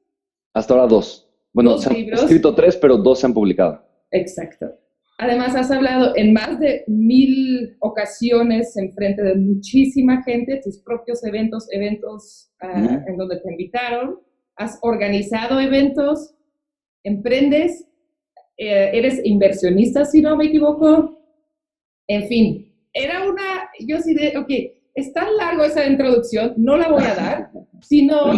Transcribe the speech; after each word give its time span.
Hasta 0.53 0.73
ahora 0.73 0.88
dos. 0.88 1.29
Bueno, 1.53 1.78
se 1.78 1.90
han 1.90 1.95
escrito 2.13 2.56
tres, 2.56 2.78
pero 2.78 2.97
dos 2.97 3.19
se 3.19 3.25
han 3.25 3.34
publicado. 3.34 3.84
Exacto. 4.12 4.73
Además, 5.19 5.56
has 5.56 5.72
hablado 5.72 6.16
en 6.16 6.34
más 6.34 6.59
de 6.59 6.84
mil 6.88 7.75
ocasiones 7.79 8.78
en 8.78 8.94
frente 8.94 9.23
de 9.23 9.35
muchísima 9.35 10.23
gente, 10.23 10.62
tus 10.63 10.78
propios 10.79 11.23
eventos, 11.23 11.67
eventos 11.72 12.52
ah, 12.61 13.03
en 13.08 13.17
donde 13.17 13.40
te 13.40 13.52
invitaron. 13.52 14.20
Has 14.55 14.79
organizado 14.81 15.59
eventos, 15.59 16.35
emprendes 17.03 17.87
eh, 18.58 18.90
eres 18.91 19.22
inversionista, 19.23 20.03
si 20.03 20.22
no 20.22 20.35
me 20.35 20.46
equivoco. 20.46 21.20
En 22.08 22.28
fin, 22.28 22.76
era 22.91 23.29
una, 23.29 23.70
yo 23.79 23.99
sí 23.99 24.16
de, 24.16 24.35
ok, 24.37 24.49
es 24.97 25.14
tan 25.14 25.38
largo 25.38 25.64
esa 25.64 25.85
introducción, 25.85 26.55
no 26.58 26.76
la 26.76 26.90
voy 26.90 27.03
a 27.03 27.14
dar, 27.14 27.52
sino 27.82 28.32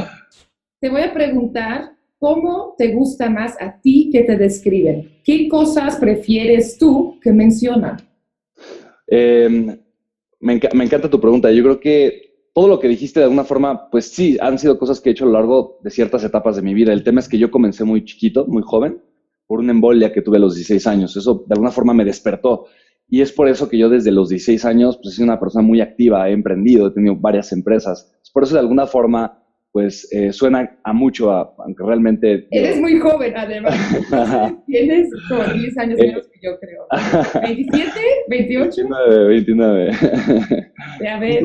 te 0.82 0.90
voy 0.90 1.02
a 1.02 1.14
preguntar 1.14 1.94
cómo 2.20 2.76
te 2.78 2.94
gusta 2.94 3.30
más 3.30 3.56
a 3.62 3.80
ti 3.80 4.10
que 4.12 4.24
te 4.24 4.36
describen. 4.36 5.10
¿Qué 5.24 5.48
cosas 5.48 5.96
prefieres 5.96 6.78
tú 6.78 7.18
que 7.22 7.32
mencionan? 7.32 7.96
Em, 9.08 9.68
me, 10.42 10.60
me 10.74 10.84
encanta 10.84 11.10
tu 11.10 11.22
pregunta. 11.22 11.50
Yo 11.50 11.64
creo 11.64 11.80
que 11.80 12.50
todo 12.54 12.68
lo 12.68 12.78
que 12.78 12.90
dijiste 12.90 13.22
de 13.22 13.26
alguna 13.26 13.46
forma, 13.46 13.90
pues 13.90 14.12
sí, 14.12 14.38
han 14.42 14.60
sido 14.60 14.78
cosas 14.78 15.00
que 15.00 15.10
he 15.10 15.12
hecho 15.14 15.24
a 15.24 15.28
lo 15.28 15.34
largo 15.34 15.80
de 15.82 15.92
ciertas 15.92 16.26
etapas 16.26 16.58
de 16.58 16.62
mi 16.62 16.74
vida. 16.74 16.92
El 16.92 17.06
tema 17.06 17.22
es 17.22 17.30
que 17.30 17.38
yo 17.38 17.50
comencé 17.52 17.86
muy 17.86 18.04
chiquito, 18.04 18.46
muy 18.48 18.64
joven 18.64 19.02
por 19.48 19.60
una 19.60 19.72
embolia 19.72 20.12
que 20.12 20.22
tuve 20.22 20.38
a 20.38 20.42
los 20.42 20.56
16 20.56 20.86
años. 20.88 21.16
Eso 21.16 21.46
de 21.48 21.54
alguna 21.54 21.72
forma 21.72 21.94
me 21.94 22.04
despertó. 22.04 22.66
Y 23.10 23.22
es 23.22 23.32
por 23.32 23.48
eso 23.48 23.68
que 23.68 23.78
yo 23.78 23.90
desde 23.90 24.12
los 24.12 24.30
16 24.30 24.66
años, 24.66 25.00
pues, 25.02 25.16
soy 25.16 25.24
una 25.24 25.40
persona 25.40 25.66
muy 25.66 25.82
activa, 25.82 26.30
he 26.30 26.34
emprendido, 26.34 26.88
he 26.88 26.92
tenido 26.92 27.16
varias 27.16 27.52
empresas. 27.52 28.12
Por 28.34 28.44
eso, 28.44 28.54
de 28.54 28.60
alguna 28.60 28.86
forma, 28.86 29.44
pues, 29.72 30.08
eh, 30.12 30.32
suena 30.32 30.80
a 30.84 30.94
mucho, 30.94 31.32
aunque 31.32 31.84
realmente... 31.84 32.48
Eres 32.52 32.80
muy 32.80 33.00
joven, 33.00 33.34
además. 33.36 33.76
Tienes 34.68 35.10
como 35.28 35.44
10 35.44 35.78
años 35.78 36.00
menos 36.00 36.28
que 36.28 36.40
yo, 36.42 36.60
creo. 36.60 36.88
¿27? 37.44 37.92
¿28? 38.30 38.76
29, 38.76 39.28
29. 39.28 39.92
Ya 41.02 41.20
ves. 41.20 41.44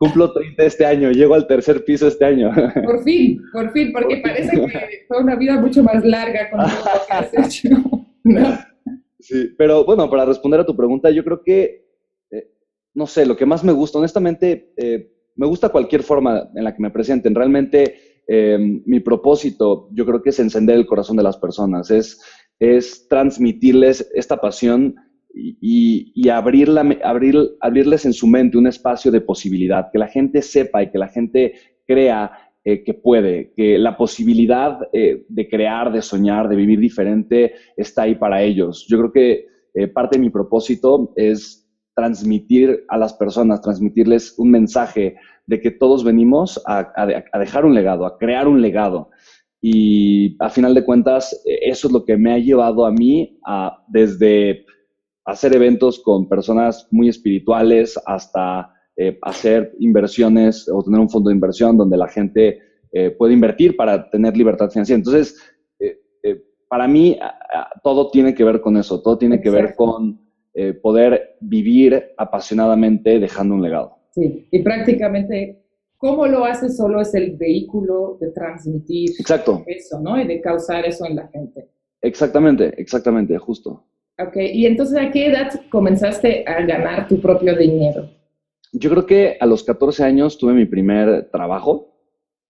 Cumplo 0.00 0.32
30 0.32 0.64
este 0.64 0.86
año, 0.86 1.10
llego 1.10 1.34
al 1.34 1.46
tercer 1.46 1.84
piso 1.84 2.08
este 2.08 2.24
año. 2.24 2.50
Por 2.84 3.04
fin, 3.04 3.38
por 3.52 3.70
fin, 3.72 3.92
porque 3.92 4.16
parece 4.16 4.50
que 4.50 5.04
fue 5.06 5.22
una 5.22 5.36
vida 5.36 5.60
mucho 5.60 5.82
más 5.82 6.02
larga 6.02 6.48
con 6.50 6.60
todo 6.60 6.70
lo 6.70 7.06
que 7.06 7.12
has 7.12 7.46
hecho. 7.46 7.68
¿no? 8.24 8.69
Sí, 9.20 9.50
pero 9.56 9.84
bueno, 9.84 10.08
para 10.08 10.24
responder 10.24 10.60
a 10.60 10.66
tu 10.66 10.76
pregunta, 10.76 11.10
yo 11.10 11.22
creo 11.24 11.42
que, 11.42 11.86
eh, 12.30 12.50
no 12.94 13.06
sé, 13.06 13.26
lo 13.26 13.36
que 13.36 13.46
más 13.46 13.62
me 13.62 13.72
gusta, 13.72 13.98
honestamente, 13.98 14.72
eh, 14.76 15.12
me 15.36 15.46
gusta 15.46 15.68
cualquier 15.68 16.02
forma 16.02 16.50
en 16.54 16.64
la 16.64 16.74
que 16.74 16.82
me 16.82 16.90
presenten. 16.90 17.34
Realmente, 17.34 18.22
eh, 18.26 18.58
mi 18.58 19.00
propósito, 19.00 19.88
yo 19.92 20.06
creo 20.06 20.22
que 20.22 20.30
es 20.30 20.38
encender 20.38 20.76
el 20.76 20.86
corazón 20.86 21.16
de 21.16 21.22
las 21.22 21.36
personas, 21.36 21.90
es, 21.90 22.20
es 22.58 23.08
transmitirles 23.08 24.10
esta 24.14 24.40
pasión 24.40 24.94
y, 25.34 26.12
y 26.14 26.28
abrirla, 26.28 26.84
abrir, 27.04 27.36
abrirles 27.60 28.04
en 28.04 28.12
su 28.12 28.26
mente 28.26 28.58
un 28.58 28.66
espacio 28.66 29.10
de 29.10 29.20
posibilidad, 29.20 29.90
que 29.92 29.98
la 29.98 30.08
gente 30.08 30.42
sepa 30.42 30.82
y 30.82 30.90
que 30.90 30.98
la 30.98 31.08
gente 31.08 31.54
crea 31.86 32.32
eh, 32.62 32.84
que 32.84 32.92
puede, 32.92 33.54
que 33.56 33.78
la 33.78 33.96
posibilidad 33.96 34.80
eh, 34.92 35.24
de 35.30 35.48
crear, 35.48 35.90
de 35.90 36.02
soñar, 36.02 36.46
de 36.46 36.56
vivir 36.56 36.78
diferente 36.78 37.54
está 37.74 38.02
ahí 38.02 38.16
para 38.16 38.42
ellos. 38.42 38.86
Yo 38.86 38.98
creo 38.98 39.12
que 39.12 39.46
eh, 39.72 39.88
parte 39.88 40.18
de 40.18 40.24
mi 40.24 40.28
propósito 40.28 41.14
es 41.16 41.66
transmitir 41.94 42.84
a 42.88 42.98
las 42.98 43.14
personas, 43.14 43.62
transmitirles 43.62 44.38
un 44.38 44.50
mensaje 44.50 45.16
de 45.46 45.58
que 45.58 45.70
todos 45.70 46.04
venimos 46.04 46.62
a, 46.66 46.92
a 47.32 47.38
dejar 47.38 47.64
un 47.64 47.74
legado, 47.74 48.04
a 48.04 48.18
crear 48.18 48.46
un 48.46 48.60
legado. 48.60 49.08
Y 49.62 50.36
a 50.38 50.50
final 50.50 50.74
de 50.74 50.84
cuentas, 50.84 51.42
eso 51.44 51.86
es 51.86 51.92
lo 51.92 52.04
que 52.04 52.18
me 52.18 52.34
ha 52.34 52.38
llevado 52.38 52.84
a 52.84 52.92
mí 52.92 53.38
a, 53.46 53.84
desde 53.88 54.66
hacer 55.24 55.54
eventos 55.54 55.98
con 56.00 56.28
personas 56.28 56.86
muy 56.90 57.08
espirituales 57.08 57.98
hasta 58.04 58.70
eh, 59.02 59.18
hacer 59.22 59.74
inversiones 59.78 60.68
o 60.68 60.82
tener 60.82 61.00
un 61.00 61.08
fondo 61.08 61.30
de 61.30 61.34
inversión 61.34 61.74
donde 61.74 61.96
la 61.96 62.06
gente 62.06 62.58
eh, 62.92 63.10
puede 63.12 63.32
invertir 63.32 63.74
para 63.74 64.10
tener 64.10 64.36
libertad 64.36 64.68
financiera. 64.68 64.98
Entonces, 64.98 65.38
eh, 65.78 65.96
para 66.68 66.86
mí, 66.86 67.18
todo 67.82 68.10
tiene 68.10 68.34
que 68.34 68.44
ver 68.44 68.60
con 68.60 68.76
eso, 68.76 69.00
todo 69.00 69.16
tiene 69.16 69.40
que 69.40 69.48
ver 69.48 69.74
con 69.74 70.20
poder 70.82 71.38
vivir 71.40 72.12
apasionadamente 72.18 73.18
dejando 73.18 73.54
un 73.54 73.62
legado. 73.62 73.96
Sí, 74.10 74.46
y 74.50 74.58
prácticamente 74.62 75.64
cómo 75.96 76.26
lo 76.26 76.44
haces 76.44 76.76
solo 76.76 77.00
es 77.00 77.14
el 77.14 77.38
vehículo 77.38 78.18
de 78.20 78.32
transmitir 78.32 79.12
Exacto. 79.18 79.64
eso, 79.66 79.98
¿no? 79.98 80.20
Y 80.20 80.26
de 80.26 80.42
causar 80.42 80.84
eso 80.84 81.06
en 81.06 81.16
la 81.16 81.26
gente. 81.28 81.70
Exactamente, 82.02 82.74
exactamente, 82.76 83.38
justo. 83.38 83.82
Ok, 84.18 84.36
y 84.36 84.66
entonces 84.66 84.98
¿a 84.98 85.10
qué 85.10 85.28
edad 85.28 85.48
comenzaste 85.70 86.44
a 86.46 86.60
ganar 86.66 87.08
tu 87.08 87.18
propio 87.18 87.56
dinero? 87.56 88.19
Yo 88.72 88.90
creo 88.90 89.06
que 89.06 89.36
a 89.40 89.46
los 89.46 89.64
14 89.64 90.04
años 90.04 90.38
tuve 90.38 90.52
mi 90.52 90.64
primer 90.64 91.28
trabajo 91.30 91.96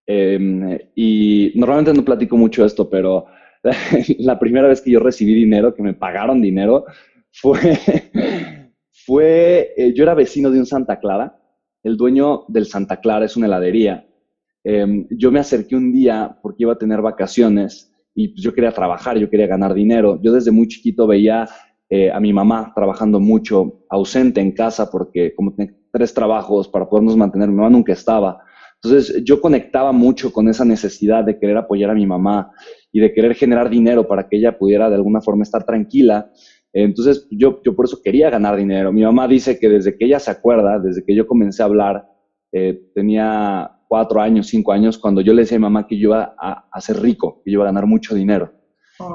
em, 0.06 0.78
y 0.94 1.52
normalmente 1.54 1.94
no 1.94 2.04
platico 2.04 2.36
mucho 2.36 2.64
esto, 2.64 2.90
pero 2.90 3.26
la 4.18 4.38
primera 4.38 4.68
vez 4.68 4.80
que 4.80 4.90
yo 4.90 5.00
recibí 5.00 5.34
dinero, 5.34 5.74
que 5.74 5.82
me 5.82 5.94
pagaron 5.94 6.42
dinero, 6.42 6.84
fue, 7.32 7.58
fue 8.92 9.72
eh, 9.76 9.94
yo 9.94 10.02
era 10.02 10.14
vecino 10.14 10.50
de 10.50 10.58
un 10.58 10.66
Santa 10.66 10.98
Clara, 10.98 11.40
el 11.82 11.96
dueño 11.96 12.44
del 12.48 12.66
Santa 12.66 13.00
Clara 13.00 13.24
es 13.24 13.36
una 13.36 13.46
heladería. 13.46 14.06
Em, 14.62 15.06
yo 15.10 15.32
me 15.32 15.40
acerqué 15.40 15.74
un 15.74 15.92
día 15.92 16.38
porque 16.42 16.64
iba 16.64 16.74
a 16.74 16.78
tener 16.78 17.00
vacaciones 17.00 17.90
y 18.14 18.28
pues, 18.28 18.42
yo 18.42 18.52
quería 18.52 18.72
trabajar, 18.72 19.16
yo 19.16 19.30
quería 19.30 19.46
ganar 19.46 19.72
dinero. 19.72 20.20
Yo 20.22 20.32
desde 20.32 20.50
muy 20.50 20.68
chiquito 20.68 21.06
veía 21.06 21.48
eh, 21.88 22.10
a 22.10 22.20
mi 22.20 22.32
mamá 22.32 22.72
trabajando 22.74 23.20
mucho, 23.20 23.84
ausente 23.88 24.40
en 24.40 24.52
casa, 24.52 24.90
porque 24.90 25.34
como 25.34 25.54
tenía 25.54 25.74
tres 25.92 26.14
trabajos 26.14 26.68
para 26.68 26.88
podernos 26.88 27.16
mantener, 27.16 27.48
mi 27.48 27.56
mamá 27.56 27.70
nunca 27.70 27.92
estaba. 27.92 28.40
Entonces 28.82 29.22
yo 29.24 29.40
conectaba 29.40 29.92
mucho 29.92 30.32
con 30.32 30.48
esa 30.48 30.64
necesidad 30.64 31.24
de 31.24 31.38
querer 31.38 31.56
apoyar 31.56 31.90
a 31.90 31.94
mi 31.94 32.06
mamá 32.06 32.50
y 32.90 33.00
de 33.00 33.12
querer 33.12 33.34
generar 33.34 33.68
dinero 33.68 34.06
para 34.08 34.26
que 34.28 34.38
ella 34.38 34.56
pudiera 34.56 34.88
de 34.88 34.96
alguna 34.96 35.20
forma 35.20 35.42
estar 35.42 35.64
tranquila. 35.64 36.30
Entonces 36.72 37.26
yo, 37.30 37.60
yo 37.62 37.74
por 37.76 37.84
eso 37.84 38.00
quería 38.02 38.30
ganar 38.30 38.56
dinero. 38.56 38.92
Mi 38.92 39.02
mamá 39.02 39.28
dice 39.28 39.58
que 39.58 39.68
desde 39.68 39.96
que 39.96 40.06
ella 40.06 40.18
se 40.18 40.30
acuerda, 40.30 40.78
desde 40.78 41.04
que 41.04 41.14
yo 41.14 41.26
comencé 41.26 41.62
a 41.62 41.66
hablar, 41.66 42.06
eh, 42.52 42.90
tenía 42.94 43.70
cuatro 43.86 44.20
años, 44.20 44.46
cinco 44.46 44.72
años, 44.72 44.98
cuando 44.98 45.20
yo 45.20 45.32
le 45.32 45.42
decía 45.42 45.56
a 45.56 45.58
mi 45.58 45.64
mamá 45.64 45.86
que 45.86 45.98
yo 45.98 46.10
iba 46.10 46.34
a, 46.38 46.80
ser 46.80 47.00
rico, 47.00 47.42
que 47.44 47.50
yo 47.50 47.56
iba 47.56 47.64
a 47.64 47.72
ganar 47.72 47.86
mucho 47.86 48.14
dinero. 48.14 48.52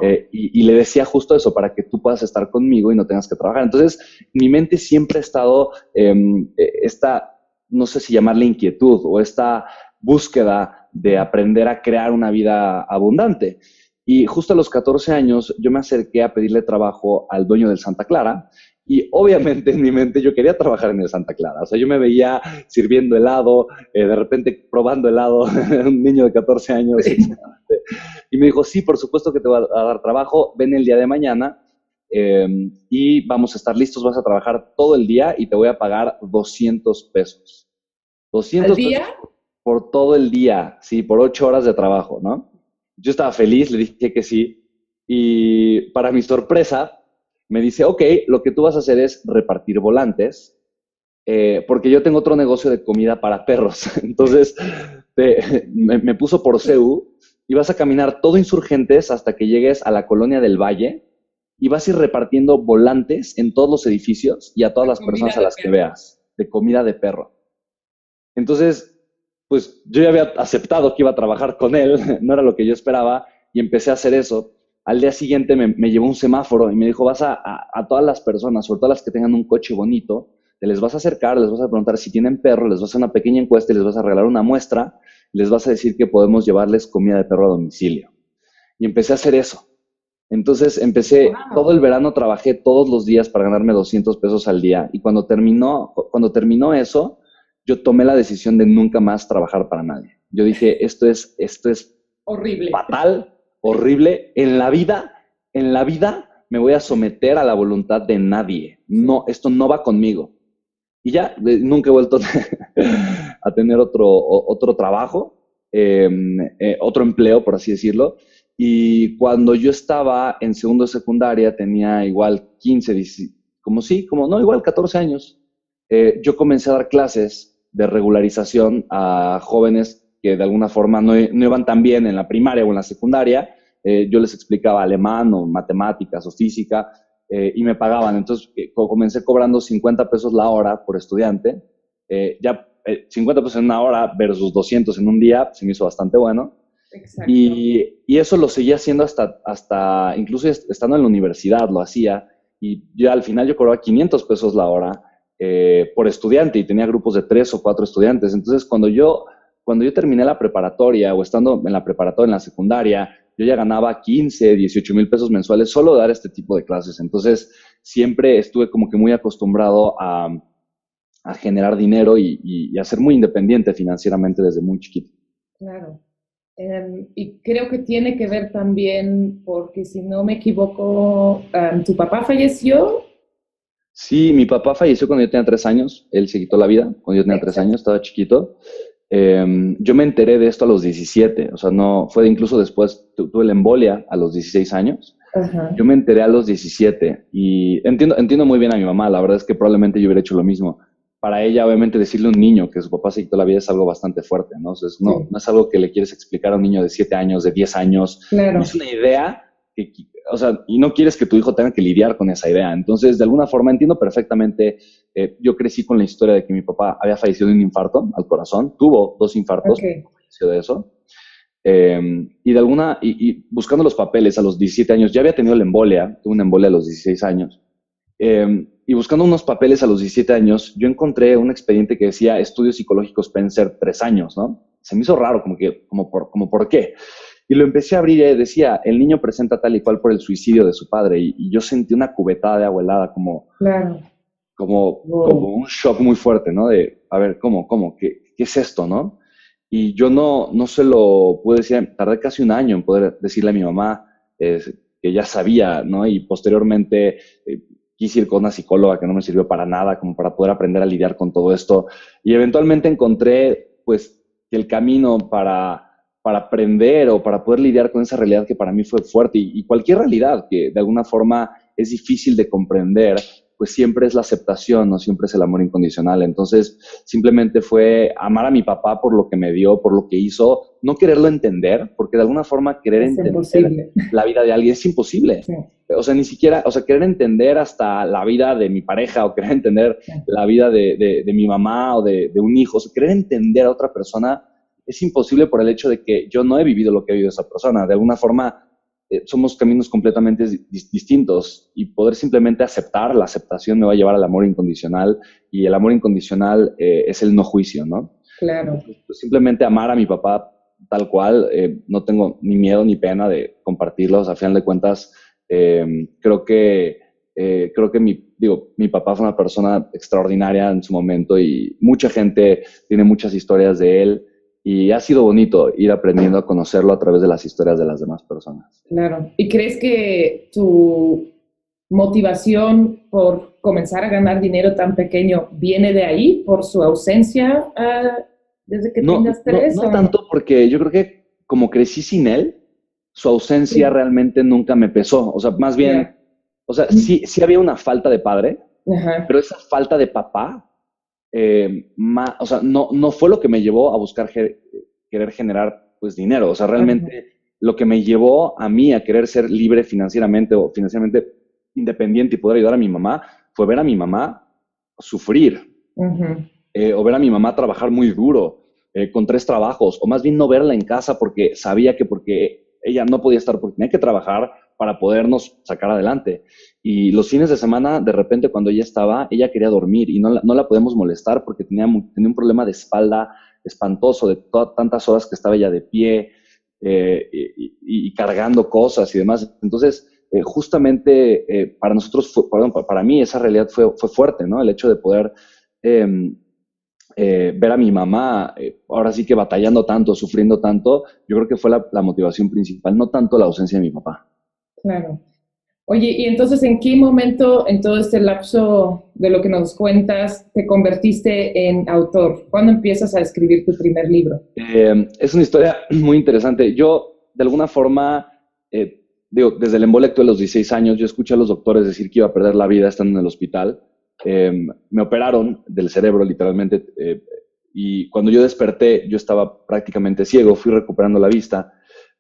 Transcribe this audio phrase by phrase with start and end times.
[0.01, 3.27] Eh, y, le decía justo eso, para que tú puedas estar conmigo y no tengas
[3.27, 3.63] que trabajar.
[3.63, 3.99] Entonces,
[4.33, 7.37] mi mente siempre ha estado em, eh, esta,
[7.69, 9.65] no sé si llamarle inquietud o esta
[9.99, 13.59] búsqueda de aprender a crear una vida abundante.
[14.05, 17.79] Y justo a los 14 años yo me acerqué a pedirle trabajo al dueño del
[17.79, 18.49] Santa Clara
[18.87, 21.63] y obviamente en mi mente yo quería trabajar en el Santa Clara.
[21.63, 25.41] O sea, yo me veía sirviendo helado, eh, de repente probando helado,
[25.85, 27.05] un niño de 14 años.
[28.31, 30.97] Y me dijo, sí, por supuesto que te va a dar trabajo, ven el día
[30.97, 31.63] de mañana
[32.09, 35.67] em, y vamos a estar listos, vas a trabajar todo el día y te voy
[35.67, 37.69] a pagar 200 pesos.
[38.33, 39.05] 200 ¿Al día?
[39.63, 42.51] por todo el día, sí, por ocho horas de trabajo, ¿no?
[42.97, 44.63] Yo estaba feliz, le dije que sí.
[45.07, 46.94] Y para mi sorpresa,
[47.49, 50.57] me dice, ok, lo que tú vas a hacer es repartir volantes,
[51.25, 53.85] eh, porque yo tengo otro negocio de comida para perros.
[54.03, 54.55] Entonces,
[55.73, 57.15] me, puso por CEU
[57.47, 61.05] y vas a caminar todo insurgentes hasta que llegues a la colonia del Valle
[61.57, 65.37] y vas a ir repartiendo volantes en todos los edificios y a todas las personas
[65.37, 67.33] a las que veas, de comida de perro.
[68.35, 68.95] Entonces,
[69.47, 72.65] pues yo ya había aceptado que iba a trabajar con él, no era lo que
[72.65, 74.51] yo esperaba, y empecé a hacer eso.
[74.85, 78.21] Al día siguiente me, llevó un semáforo y me dijo, vas a, a, todas las
[78.21, 81.49] personas, sobre todo las que tengan un coche bonito, te les vas a acercar, les
[81.49, 83.83] vas a preguntar si tienen perro, les vas a hacer una pequeña encuesta y les
[83.83, 84.99] vas a regalar una muestra,
[85.33, 88.11] les vas a decir que podemos llevarles comida de perro a domicilio.
[88.77, 89.67] Y empecé a hacer eso.
[90.29, 94.89] Entonces empecé, todo el verano trabajé todos los días para ganarme 200 pesos al día
[94.91, 97.19] y cuando terminó, cuando terminó eso,
[97.65, 100.19] yo tomé la decisión de nunca más trabajar para nadie.
[100.29, 102.71] Yo dije, esto es, esto es horrible.
[102.71, 103.34] Fatal,
[103.67, 104.31] horrible.
[104.35, 105.13] En la vida,
[105.53, 108.79] en la vida me voy a someter a la voluntad de nadie.
[108.87, 110.31] No, esto no va conmigo.
[111.03, 112.19] Y ya, nunca he vuelto
[113.41, 115.35] a tener otro, otro trabajo,
[115.71, 118.17] em, eh, otro empleo, por así decirlo.
[118.57, 122.95] Y cuando yo estaba en segundo de secundaria, tenía igual 15,
[123.61, 125.41] como sí, como no, igual 14 años.
[125.89, 131.13] Eh, yo comencé a dar clases de regularización a jóvenes que de alguna forma no,
[131.13, 133.54] no, iban tan bien en la primaria o en la secundaria,
[133.85, 136.91] eh, yo les explicaba alemán o matemáticas o física,
[137.29, 138.15] eh, y me pagaban.
[138.17, 141.61] Entonces eh, comencé cobrando 50 pesos la hora por estudiante.
[142.07, 142.67] Eh, ya
[143.09, 146.55] 50 pesos en una hora versus 200 en un día se me hizo bastante bueno.
[146.91, 147.31] Exacto.
[147.31, 152.29] Y, y, eso lo seguía haciendo hasta, hasta, incluso estando en la universidad, lo hacía.
[152.61, 154.91] Y ya al final yo cobraba 500 pesos la hora
[155.93, 158.33] por estudiante y tenía grupos de tres o cuatro estudiantes.
[158.33, 159.25] Entonces, cuando yo,
[159.65, 163.55] cuando yo terminé la preparatoria o estando en la preparatoria, en la secundaria, yo ya
[163.55, 166.99] ganaba 15, 18 mil pesos mensuales solo dar este tipo de clases.
[166.99, 167.51] Entonces,
[167.81, 170.29] siempre estuve como que muy acostumbrado a,
[171.23, 175.09] a generar dinero y, y, a ser muy independiente financieramente desde muy chiquito.
[175.57, 175.99] Claro.
[176.57, 181.95] Em, y creo que tiene que ver también, porque si no me equivoco, em, ¿tu
[181.95, 183.03] papá falleció?
[183.91, 186.07] Sí, mi papá falleció cuando yo tenía tres años.
[186.11, 188.57] Él se quitó la vida cuando yo tenía tres años, estaba chiquito.
[189.09, 193.07] Em, yo me enteré de esto a los 17, o sea, no, fue incluso después,
[193.15, 195.17] tuve la embolia a los 16 años.
[195.75, 199.19] Yo me enteré a los 17 y entiendo, entiendo muy bien a mi mamá, la
[199.19, 200.79] verdad es que probablemente yo hubiera hecho lo mismo.
[201.19, 203.69] Para ella, obviamente, decirle a un niño que su papá se quitó la vida es
[203.69, 204.73] algo bastante fuerte, ¿no?
[205.01, 207.51] no, no es algo que le quieres explicar a un niño de 7 años, de
[207.51, 208.21] 10 años.
[208.31, 209.43] No es una idea
[209.75, 209.91] que,
[210.31, 212.73] o sea, y no quieres que tu hijo tenga que lidiar con esa idea.
[212.73, 214.77] Entonces, de alguna forma, entiendo perfectamente,
[215.13, 218.09] eh, yo crecí con la historia de que mi papá había fallecido de un infarto
[218.15, 220.91] al corazón, tuvo dos infartos, falleció de eso.
[221.63, 225.55] Eh, y de alguna, y, buscando los papeles a los 17 años, ya había tenido
[225.55, 227.59] la embolia, tuve una embolia a los 16 años.
[228.19, 232.39] Eh, y buscando unos papeles a los 17 años, yo encontré un expediente que decía
[232.39, 234.63] estudios psicológicos Spencer tres años, ¿no?
[234.81, 236.93] Se me hizo raro, como que, como por, como por qué.
[237.47, 240.19] Y lo empecé a abrir y decía, el niño presenta tal y cual por el
[240.19, 241.19] suicidio de su padre.
[241.19, 243.49] Y, yo sentí una cubetada de agua helada, como,
[244.55, 246.69] como, como un shock muy fuerte, ¿no?
[246.69, 247.95] De, a ver, ¿cómo, cómo?
[247.95, 249.19] ¿Qué, qué es esto, no?
[249.69, 253.49] Y yo no, no se lo pude decir, tardé casi un año en poder decirle
[253.49, 254.05] a mi mamá
[254.39, 254.61] eh,
[255.01, 256.05] que ya sabía, ¿no?
[256.05, 257.61] Y posteriormente eh,
[257.95, 260.81] quise ir con una psicóloga que no me sirvió para nada, como para poder aprender
[260.81, 261.87] a lidiar con todo esto.
[262.23, 265.84] Y eventualmente encontré, pues, que el camino para
[266.25, 269.37] para aprender o para poder lidiar con esa realidad que para mí fue fuerte.
[269.37, 273.17] Y, cualquier realidad que de alguna forma es difícil de comprender,
[273.55, 276.23] pues siempre es la aceptación, no siempre es el amor incondicional.
[276.23, 280.17] Entonces, simplemente fue amar a mi papá por lo que me dio, por lo que
[280.17, 284.83] hizo, no quererlo entender, porque de alguna forma querer entender la vida de alguien es
[284.83, 285.43] imposible.
[285.95, 289.35] O sea, ni siquiera, o sea, querer entender hasta la vida de mi pareja o
[289.35, 292.91] querer entender la vida de, de, mi mamá o de, de un hijo, o sea,
[292.95, 294.43] querer entender a otra persona
[294.85, 297.29] es imposible por el hecho de que yo no he vivido lo que ha vivido
[297.29, 297.87] esa persona.
[297.87, 298.65] De alguna forma,
[299.09, 304.15] eh, somos caminos completamente distintos y poder simplemente aceptar, la aceptación me va a llevar
[304.15, 305.19] al amor incondicional
[305.51, 308.19] y el amor incondicional eh, es el no juicio, ¿no?
[308.39, 308.79] Claro.
[309.05, 310.51] Pues, simplemente amar a mi papá
[310.89, 314.27] tal cual, eh, no tengo ni miedo ni pena de compartirlos.
[314.27, 315.13] A final de cuentas,
[315.47, 316.99] em, creo que,
[317.35, 322.09] creo que mi, digo, mi papá fue una persona extraordinaria en su momento y mucha
[322.09, 324.25] gente tiene muchas historias de él
[324.67, 327.99] y ha sido bonito ir aprendiendo a conocerlo a través de las historias de las
[327.99, 328.83] demás personas.
[328.89, 329.31] Claro.
[329.37, 331.31] ¿Y crees que tu
[331.91, 338.17] motivación por comenzar a ganar dinero tan pequeño viene de ahí, por su ausencia ah,
[338.65, 339.75] desde que no, tengas tres?
[339.75, 342.57] No, no tanto porque yo creo que como crecí sin él,
[343.11, 345.31] su ausencia realmente nunca me pesó.
[345.31, 346.15] O sea, más bien,
[346.65, 348.57] o sea, sí, sí había una falta de padre,
[349.27, 350.67] pero esa falta de papá
[351.37, 351.91] eh,
[352.39, 356.49] o sea, no, no fue lo que me llevó a buscar querer generar pues dinero.
[356.49, 357.25] O sea, realmente
[357.59, 361.27] lo que me llevó a mí a querer ser libre financieramente o financieramente
[361.75, 363.21] independiente y poder ayudar a mi mamá
[363.53, 364.47] fue ver a mi mamá
[364.97, 365.75] sufrir
[366.73, 368.63] eh, o ver a mi mamá trabajar muy duro
[368.93, 372.77] eh, con tres trabajos o más bien no verla en casa porque sabía que porque
[372.81, 376.43] ella no podía estar porque tenía que trabajar para podernos sacar adelante.
[376.81, 380.29] Y los fines de semana, de repente, cuando ella estaba, ella quería dormir y no
[380.29, 383.33] la, no la podemos molestar porque tenía, tenía un problema de espalda
[383.65, 386.31] espantoso de todas tantas horas que estaba ella de pie
[386.81, 387.29] eh,
[387.81, 389.57] y, cargando cosas y demás.
[389.61, 394.45] Entonces, eh, justamente eh, para nosotros, fue, perdón, para mí esa realidad fue, fue fuerte,
[394.45, 394.61] ¿no?
[394.61, 395.33] El hecho de poder
[395.81, 396.37] em,
[397.17, 398.53] ver a mi mamá,
[398.89, 402.97] ahora sí que batallando tanto, sufriendo tanto, yo creo que fue la, la motivación principal,
[402.97, 404.29] no tanto la ausencia de mi papá.
[404.85, 405.19] Claro.
[405.85, 410.45] Oye, y entonces, ¿en qué momento en todo este lapso de lo que nos cuentas
[410.53, 412.45] te convertiste en autor?
[412.51, 414.43] ¿Cuándo empiezas a escribir tu primer libro?
[414.55, 416.75] Eh, es una historia muy interesante.
[416.75, 418.31] Yo, de alguna forma,
[418.69, 419.01] eh,
[419.31, 422.19] digo, desde el embolecto de los 16 años, yo escuché a los doctores decir que
[422.19, 423.81] iba a perder la vida estando en el hospital.
[424.23, 426.85] Eh, me operaron del cerebro, literalmente,
[427.73, 431.73] y cuando yo desperté, yo estaba prácticamente ciego, fui recuperando la vista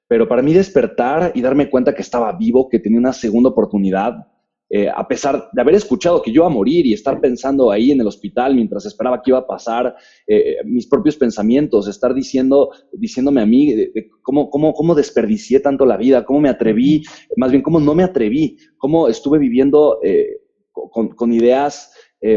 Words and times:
pero 0.07 0.27
para 0.27 0.41
mí 0.41 0.53
despertar 0.53 1.31
y 1.35 1.41
darme 1.41 1.69
cuenta 1.69 1.93
que 1.93 2.01
estaba 2.01 2.31
vivo, 2.33 2.69
que 2.69 2.79
tenía 2.79 2.99
una 2.99 3.13
segunda 3.13 3.49
oportunidad, 3.49 4.27
eh, 4.67 4.89
a 4.89 5.07
pesar 5.07 5.49
de 5.53 5.61
haber 5.61 5.75
escuchado 5.75 6.23
que 6.23 6.31
yo 6.31 6.41
iba 6.41 6.47
a 6.47 6.49
morir 6.49 6.87
y 6.87 6.93
estar 6.93 7.21
pensando 7.21 7.69
ahí 7.69 7.91
en 7.91 8.01
el 8.01 8.07
hospital 8.07 8.55
mientras 8.55 8.85
esperaba 8.87 9.21
qué 9.21 9.29
iba 9.29 9.37
a 9.37 9.45
pasar, 9.45 9.95
eh, 10.27 10.55
mis 10.65 10.87
propios 10.87 11.15
pensamientos, 11.17 11.87
estar 11.87 12.15
diciendo, 12.15 12.71
diciéndome 12.91 13.41
a 13.41 13.45
mí 13.45 13.75
cómo, 14.23 14.49
cómo, 14.49 14.73
cómo, 14.73 14.95
desperdicié 14.95 15.59
tanto 15.59 15.85
la 15.85 15.97
vida, 15.97 16.25
cómo 16.25 16.41
me 16.41 16.49
atreví, 16.49 17.03
más 17.37 17.51
bien 17.51 17.61
cómo 17.61 17.79
no 17.79 17.93
me 17.93 18.03
atreví, 18.03 18.57
cómo 18.77 19.07
estuve 19.07 19.37
viviendo 19.37 19.99
eh, 20.03 20.41
con, 20.71 21.09
con, 21.09 21.31
ideas 21.31 21.91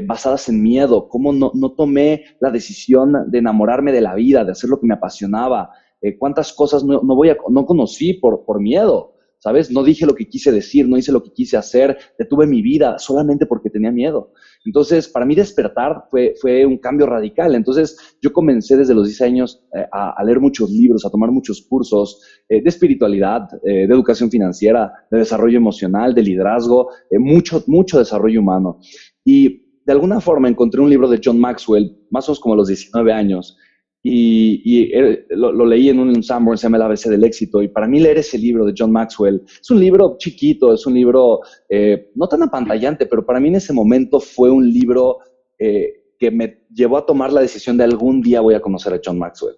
basadas 0.04 0.50
en 0.50 0.62
miedo, 0.62 1.08
cómo 1.08 1.32
no, 1.32 1.50
no, 1.54 1.72
tomé 1.72 2.24
la 2.40 2.50
decisión 2.50 3.30
de 3.30 3.38
enamorarme 3.38 3.90
de 3.90 4.02
la 4.02 4.14
vida, 4.14 4.44
de 4.44 4.52
hacer 4.52 4.68
lo 4.68 4.78
que 4.78 4.86
me 4.86 4.92
apasionaba, 4.92 5.70
cuántas 6.18 6.52
cosas 6.52 6.84
no, 6.84 7.00
no, 7.02 7.14
voy 7.14 7.30
a, 7.30 7.36
no 7.48 7.66
conocí 7.66 8.14
por, 8.14 8.44
por 8.44 8.60
miedo. 8.60 9.18
¿sabes? 9.38 9.70
No 9.70 9.84
dije 9.84 10.06
lo 10.06 10.14
que 10.14 10.28
quise 10.28 10.50
decir, 10.50 10.88
no 10.88 10.96
hice 10.96 11.12
lo 11.12 11.22
que 11.22 11.32
quise 11.32 11.56
hacer, 11.56 11.96
detuve 12.18 12.46
mi 12.46 12.60
vida 12.62 12.98
solamente 12.98 13.46
porque 13.46 13.70
tenía 13.70 13.90
miedo. 13.90 14.32
Entonces, 14.64 15.08
para 15.08 15.24
mí 15.24 15.34
despertar 15.34 16.04
fue, 16.10 16.34
fue 16.40 16.66
un 16.66 16.78
cambio 16.78 17.06
radical. 17.06 17.54
Entonces, 17.54 17.96
yo 18.20 18.32
comencé 18.32 18.76
desde 18.76 18.94
los 18.94 19.06
10 19.06 19.20
años 19.22 19.64
eh, 19.74 19.86
a, 19.92 20.22
leer 20.24 20.40
muchos 20.40 20.70
libros, 20.70 21.06
a 21.06 21.10
tomar 21.10 21.30
muchos 21.30 21.62
cursos 21.68 22.20
eh, 22.48 22.60
de 22.62 22.68
espiritualidad, 22.68 23.48
eh, 23.64 23.86
de 23.86 23.94
educación 23.94 24.30
financiera, 24.30 24.92
de 25.10 25.18
desarrollo 25.18 25.56
emocional, 25.56 26.14
de 26.14 26.22
liderazgo, 26.22 26.90
mucho, 27.12 27.62
mucho 27.66 27.98
desarrollo 27.98 28.40
humano. 28.40 28.78
Y 29.24 29.68
de 29.84 29.92
alguna 29.92 30.20
forma 30.20 30.48
encontré 30.48 30.80
un 30.80 30.90
libro 30.90 31.08
de 31.08 31.20
John 31.24 31.38
Maxwell, 31.38 31.96
más 32.10 32.28
o 32.28 32.32
menos 32.32 32.40
como 32.40 32.54
a 32.54 32.56
los 32.58 32.68
19 32.68 33.12
años, 33.12 33.56
y, 34.02 34.90
lo, 35.30 35.66
leí 35.66 35.88
en 35.88 35.98
un 35.98 36.22
Sanborn, 36.22 36.56
se 36.56 36.64
llama 36.64 36.76
El 36.76 36.84
ABC 36.84 37.04
del 37.08 37.24
éxito, 37.24 37.62
y 37.62 37.68
para 37.68 37.88
mí 37.88 38.00
leer 38.00 38.18
ese 38.18 38.38
libro 38.38 38.64
de 38.64 38.74
John 38.76 38.92
Maxwell 38.92 39.42
es 39.46 39.70
un 39.70 39.80
libro 39.80 40.16
chiquito, 40.18 40.72
es 40.72 40.86
un 40.86 40.94
libro 40.94 41.40
eh, 41.68 42.10
no 42.14 42.28
tan 42.28 42.42
apantallante, 42.42 43.06
pero 43.06 43.26
para 43.26 43.40
mí 43.40 43.48
en 43.48 43.56
ese 43.56 43.72
momento 43.72 44.20
fue 44.20 44.50
un 44.50 44.70
libro 44.70 45.18
eh, 45.58 46.04
que 46.18 46.30
me 46.30 46.64
llevó 46.72 46.98
a 46.98 47.06
tomar 47.06 47.32
la 47.32 47.40
decisión 47.40 47.76
de 47.76 47.84
algún 47.84 48.20
día 48.20 48.40
voy 48.40 48.54
a 48.54 48.60
conocer 48.60 48.92
a 48.92 49.00
John 49.04 49.18
Maxwell. 49.18 49.56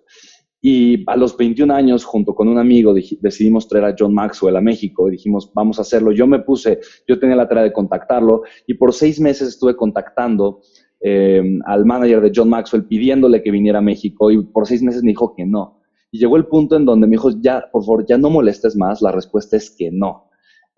Y 0.63 1.11
a 1.11 1.17
los 1.17 1.37
21 1.39 1.73
años, 1.73 2.05
junto 2.05 2.35
con 2.35 2.47
un 2.47 2.59
amigo, 2.59 2.93
decidimos 2.93 3.67
traer 3.67 3.87
a 3.87 3.95
John 3.99 4.13
Maxwell 4.13 4.57
a 4.57 4.61
México 4.61 5.09
y 5.09 5.13
dijimos, 5.13 5.51
vamos 5.55 5.79
a 5.79 5.83
hacerlo. 5.83 6.13
Yo 6.13 6.27
me 6.27 6.41
puse, 6.41 6.81
yo 7.09 7.19
tenía 7.19 7.35
la 7.35 7.49
tarea 7.49 7.65
de 7.65 7.73
contactarlo 7.73 8.43
y 8.67 8.75
por 8.75 8.93
seis 8.93 9.21
meses 9.21 9.49
estuve 9.49 9.75
contactando 9.75 10.61
eh, 11.01 11.43
al 11.67 11.85
manager 11.87 12.21
de 12.21 12.33
John 12.35 12.51
Maxwell 12.51 12.85
pidiéndole 12.85 13.43
que 13.43 13.51
viniera 13.51 13.79
a 13.79 13.83
México 13.83 14.31
y 14.31 14.43
por 14.45 14.67
seis 14.67 14.83
meses 14.83 15.03
me 15.03 15.11
dijo 15.11 15.35
que 15.35 15.47
no. 15.47 15.81
Y 16.13 16.19
llegó 16.19 16.37
el 16.37 16.47
punto 16.47 16.77
en 16.77 16.85
donde 16.85 17.07
me 17.07 17.13
dijo, 17.13 17.31
ya, 17.41 17.65
por 17.71 17.85
favor, 17.85 18.05
ya 18.07 18.19
no 18.19 18.31
molestes 18.31 18.77
más, 18.77 19.01
la 19.01 19.13
respuesta 19.13 19.57
es 19.57 19.71
que 19.71 19.91
no. 19.91 20.29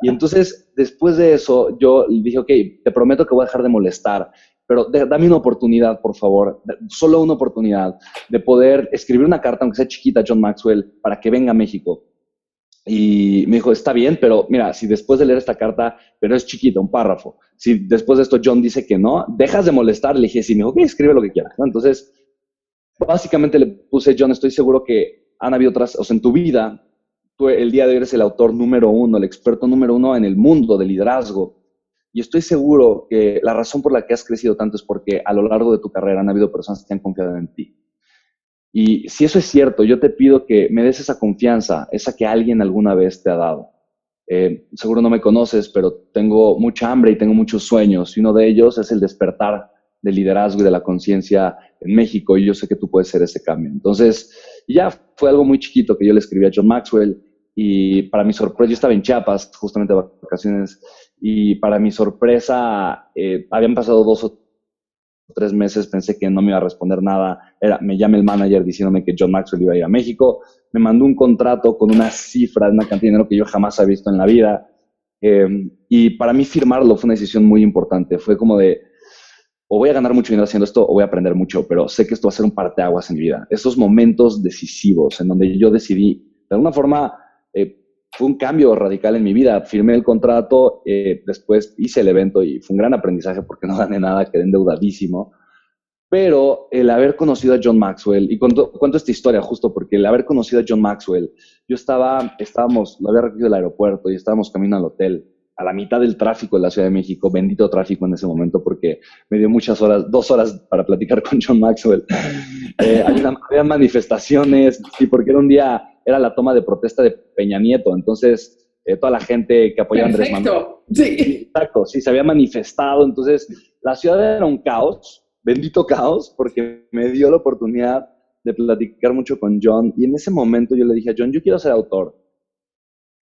Y 0.03 0.09
entonces, 0.09 0.73
después 0.77 1.17
de 1.17 1.33
eso, 1.35 1.79
yo 1.79 2.07
dije, 2.09 2.39
ok, 2.39 2.49
te 2.85 2.91
prometo 2.93 3.25
que 3.25 3.35
voy 3.35 3.45
a 3.45 3.47
dejar 3.47 3.63
de 3.63 3.69
molestar, 3.69 4.31
pero 4.67 4.87
dame 4.87 5.27
una 5.27 5.37
oportunidad, 5.37 6.01
por 6.01 6.17
favor, 6.17 6.63
solo 6.89 7.23
una 7.23 7.35
oportunidad 7.35 7.95
de 8.29 8.41
poder 8.41 8.89
escribir 8.93 9.27
una 9.27 9.41
carta, 9.41 9.65
aunque 9.65 9.77
sea 9.77 9.89
chiquita, 9.89 10.21
a 10.21 10.25
John 10.27 10.41
Maxwell, 10.41 10.93
para 11.01 11.21
que 11.21 11.31
venga 11.31 11.53
a 11.53 11.55
México. 11.55 12.05
Y 12.85 13.45
me 13.47 13.57
dijo, 13.57 13.71
está 13.71 13.93
bien, 13.93 14.19
pero 14.21 14.47
mira, 14.49 14.73
si 14.73 14.87
después 14.87 15.21
de 15.21 15.27
leer 15.27 15.39
esta 15.39 15.55
carta, 15.55 15.97
pero 16.19 16.35
es 16.35 16.47
chiquita, 16.47 16.81
un 16.81 16.91
párrafo, 16.91 17.39
si 17.57 17.87
después 17.87 18.17
de 18.17 18.25
esto 18.25 18.41
John 18.45 18.61
dice 18.61 18.85
que 18.87 18.99
no, 18.99 19.25
dejas 19.29 19.67
de 19.67 19.73
molestar, 19.73 20.17
le 20.17 20.23
dije, 20.23 20.43
sí, 20.43 20.55
me 20.55 20.59
dijo, 20.59 20.71
ok, 20.71 20.79
escribe 20.79 21.15
lo 21.15 21.23
que 21.23 21.31
quieras. 21.31 21.55
Entonces, 21.59 22.13
básicamente 22.99 23.59
le 23.59 23.67
puse, 23.67 24.17
John, 24.19 24.33
estoy 24.33 24.51
seguro 24.51 24.83
que 24.83 25.35
han 25.39 25.55
habido 25.55 25.71
otras, 25.71 25.97
o 25.97 26.03
sea, 26.03 26.15
en 26.15 26.23
tu 26.23 26.33
vida, 26.33 26.85
tú 27.37 27.49
el 27.49 27.71
día 27.71 27.85
de 27.85 27.91
hoy 27.91 27.97
eres 27.99 28.15
el 28.15 28.21
autor 28.21 28.53
número 28.53 28.91
uno, 28.91 29.17
el 29.17 29.25
experto 29.25 29.67
número 29.67 29.95
uno 29.95 30.17
en 30.17 30.25
el 30.25 30.37
mundo 30.37 30.77
del 30.77 30.89
liderazgo. 30.89 31.63
Y 32.13 32.21
estoy 32.21 32.43
seguro 32.43 33.07
que 33.09 33.41
la 33.43 33.55
razón 33.55 33.81
por 33.81 33.93
la 33.93 34.07
que 34.07 34.15
has 34.15 34.25
crecido 34.25 34.57
tanto 34.57 34.77
es 34.77 34.83
porque 34.83 35.23
a 35.25 35.33
lo 35.33 35.49
largo 35.49 35.73
de 35.73 35.79
tu 35.79 35.91
carrera 35.91 36.21
han 36.21 36.29
habido 36.29 36.53
personas 36.53 36.85
que 36.85 36.93
han 36.93 37.01
confiado 37.01 37.37
en 37.37 37.49
ti. 37.55 37.77
Y 38.73 39.09
si 39.09 39.25
eso 39.25 39.39
es 39.39 39.45
cierto, 39.45 39.85
yo 39.85 40.01
te 40.01 40.09
pido 40.09 40.47
que 40.47 40.69
me 40.71 40.83
des 40.83 40.99
esa 40.99 41.19
confianza, 41.19 41.89
esa 41.93 42.17
que 42.17 42.27
alguien 42.27 42.63
alguna 42.63 42.95
vez 42.95 43.23
te 43.23 43.31
ha 43.31 43.37
dado. 43.37 43.69
Eh, 44.27 44.67
seguro 44.75 45.03
no 45.03 45.11
me 45.11 45.21
conoces, 45.21 45.69
pero 45.69 45.93
tengo 46.13 46.59
mucha 46.59 46.91
hambre 46.91 47.11
y 47.11 47.19
tengo 47.19 47.35
muchos 47.35 47.65
sueños. 47.65 48.17
Y 48.17 48.21
uno 48.21 48.33
de 48.33 48.49
ellos 48.49 48.79
es 48.79 48.91
el 48.91 48.99
despertar 49.01 49.71
del 50.01 50.15
liderazgo 50.15 50.63
y 50.63 50.65
de 50.65 50.71
la 50.71 50.83
conciencia 50.83 51.57
en 51.81 51.95
México. 51.95 52.39
Y 52.39 52.47
yo 52.47 52.55
sé 52.55 52.67
que 52.67 52.77
tú 52.77 52.89
puedes 52.89 53.09
ser 53.09 53.23
ese 53.23 53.43
cambio. 53.43 53.71
Entonces, 53.71 54.65
ya 54.67 54.91
fue 55.17 55.29
algo 55.29 55.45
muy 55.45 55.59
chiquito 55.59 55.99
que 55.99 56.07
yo 56.07 56.15
le 56.15 56.21
escribí 56.21 56.47
a 56.47 56.51
John 56.55 56.67
Maxwell. 56.67 57.23
Y 57.55 58.05
para 58.05 58.25
mi 58.25 58.33
sorpresa, 58.33 58.71
yo 58.71 58.75
estaba 58.75 58.95
en 58.95 59.03
Chiapas, 59.03 59.51
justamente 59.55 59.93
de 59.93 60.01
vacaciones. 60.23 60.81
Y 61.21 61.57
para 61.57 61.79
mi 61.79 61.91
sorpresa, 61.91 63.11
eh, 63.15 63.47
habían 63.51 63.75
pasado 63.75 64.03
dos 64.03 64.25
o 64.25 64.42
tres 65.33 65.53
meses 65.53 65.87
pensé 65.87 66.19
que 66.19 66.31
no 66.31 66.43
me 66.43 66.49
iba 66.49 66.59
a 66.59 66.61
responder 66.61 67.03
nada. 67.03 67.39
Era, 67.61 67.79
me 67.81 67.97
llama 67.97 68.17
el 68.17 68.25
manager 68.25 68.65
diciéndome 68.65 69.05
que 69.05 69.15
John 69.19 69.31
Maxwell 69.31 69.63
iba 69.63 69.73
a 69.73 69.77
ir 69.77 69.85
a 69.85 69.89
México. 69.89 70.41
Me 70.73 70.81
mandó 70.81 71.05
un 71.05 71.15
contrato 71.15 71.77
con 71.77 71.91
una 71.91 72.11
cifra 72.11 72.69
una 72.69 72.87
cantidad 72.87 73.01
de 73.01 73.09
dinero 73.09 73.29
que 73.29 73.37
yo 73.37 73.45
jamás 73.45 73.79
había 73.81 73.91
visto 73.91 74.11
en 74.11 74.19
la 74.19 74.27
vida. 74.27 74.69
Eh, 75.21 75.71
y 75.89 76.11
para 76.11 76.33
mí 76.33 76.45
firmarlo 76.45 76.97
fue 76.97 77.09
una 77.09 77.15
decisión 77.15 77.45
muy 77.45 77.63
importante. 77.63 78.19
Fue 78.19 78.37
como 78.37 78.59
de, 78.59 78.81
o 79.69 79.79
voy 79.79 79.89
a 79.89 79.95
ganar 79.95 80.13
mucho 80.13 80.33
dinero 80.33 80.45
haciendo 80.45 80.65
esto 80.65 80.87
o 80.87 80.93
voy 80.93 81.03
a 81.03 81.07
aprender 81.07 81.35
mucho, 81.35 81.67
pero 81.67 81.89
sé 81.89 82.07
que 82.07 82.13
esto 82.13 82.29
va 82.29 82.31
a 82.31 82.37
ser 82.37 82.45
un 82.45 82.55
parteaguas 82.55 83.09
en 83.09 83.17
mi 83.17 83.23
vida. 83.23 83.47
Esos 83.49 83.79
momentos 83.79 84.43
decisivos 84.43 85.19
en 85.21 85.29
donde 85.29 85.59
yo 85.59 85.71
decidí, 85.71 86.45
de 86.51 86.57
alguna 86.57 86.73
forma, 86.73 87.15
fue 88.13 88.27
un 88.27 88.37
cambio 88.37 88.75
radical 88.75 89.17
en 89.17 89.25
mi 89.25 89.33
vida. 89.33 89.63
Firmé 89.63 89.95
el 89.95 90.05
contrato, 90.05 90.83
eh, 90.85 91.23
después 91.27 91.75
hice 91.79 92.01
el 92.01 92.09
evento 92.09 92.43
y 92.43 92.61
fue 92.61 92.75
un 92.75 92.79
gran 92.79 92.95
aprendizaje 92.95 93.43
porque 93.43 93.67
no 93.69 93.77
gané 93.77 93.99
nada, 93.99 94.31
quedé 94.31 94.43
endeudadísimo. 94.43 95.33
Pero 96.11 96.69
el 96.71 96.91
haber 96.91 97.17
conocido 97.17 97.55
a 97.55 97.61
John 97.63 97.79
Maxwell, 97.79 98.31
y 98.31 98.39
cuento, 98.39 98.71
esta 98.93 99.11
historia 99.11 99.41
justo 99.41 99.73
porque 99.73 99.97
el 99.97 100.05
haber 100.05 100.27
conocido 100.27 100.61
a 100.61 100.65
John 100.69 100.83
Maxwell, 100.83 101.33
yo 101.67 101.75
estaba, 101.75 102.37
estábamos, 102.39 102.99
lo 103.01 103.09
había 103.09 103.23
recogido 103.23 103.47
del 103.47 103.55
aeropuerto 103.55 104.11
y 104.11 104.17
estábamos 104.17 104.51
camino 104.51 104.77
al 104.77 104.85
hotel 104.85 105.27
a 105.57 105.65
la 105.65 105.73
mitad 105.73 106.01
del 106.01 106.19
tráfico 106.19 106.57
de 106.57 106.63
la 106.63 106.71
Ciudad 106.71 106.89
de 106.89 106.93
México, 106.93 107.31
bendito 107.31 107.69
tráfico 107.71 108.07
en 108.07 108.15
ese 108.15 108.27
momento 108.27 108.63
porque 108.63 109.01
me 109.31 109.39
dio 109.39 109.49
muchas 109.49 109.81
horas, 109.81 110.11
dos 110.11 110.31
horas 110.31 110.53
para 110.69 110.85
platicar 110.85 111.23
con 111.29 111.39
John 111.41 111.61
Maxwell. 111.61 112.05
Eh, 112.79 113.03
había, 113.07 113.65
manifestaciones, 113.65 114.83
y 114.99 115.07
porque 115.07 115.31
era 115.31 115.39
un 115.39 115.49
día 115.49 115.83
era 116.05 116.19
la 116.19 116.35
toma 116.35 116.55
de 116.55 116.63
protesta 116.63 117.03
de 117.03 117.11
Peña 117.11 117.59
Nieto. 117.59 117.95
Entonces, 117.95 118.63
eh, 118.85 118.97
toda 118.97 119.13
la 119.13 119.21
gente 119.21 119.75
que 119.75 119.81
apoyaba 119.81 120.09
a 120.09 120.11
Andrés 120.11 120.33
Manuel. 120.33 120.65
Sí. 120.91 121.49
Exacto, 121.55 121.87
sí, 121.87 122.01
se 122.01 122.11
había 122.11 122.25
manifestado. 122.25 123.05
Entonces, 123.05 123.49
la 123.83 123.95
ciudad 123.95 124.37
era 124.37 124.47
un 124.47 124.59
caos, 124.59 125.25
bendito 125.43 125.87
caos, 125.87 126.35
porque 126.37 126.89
me 126.93 127.11
dio 127.11 127.31
la 127.31 127.37
oportunidad 127.37 128.09
de 128.45 128.55
platicar 128.55 129.13
mucho 129.13 129.39
con 129.39 129.61
John. 129.63 129.93
Y 129.97 130.05
en 130.05 130.15
ese 130.15 130.31
momento 130.31 130.75
yo 130.75 130.85
le 130.85 130.95
dije 130.95 131.11
a 131.11 131.15
John, 131.17 131.33
yo 131.33 131.43
quiero 131.43 131.59
ser 131.59 131.73
autor. 131.73 132.17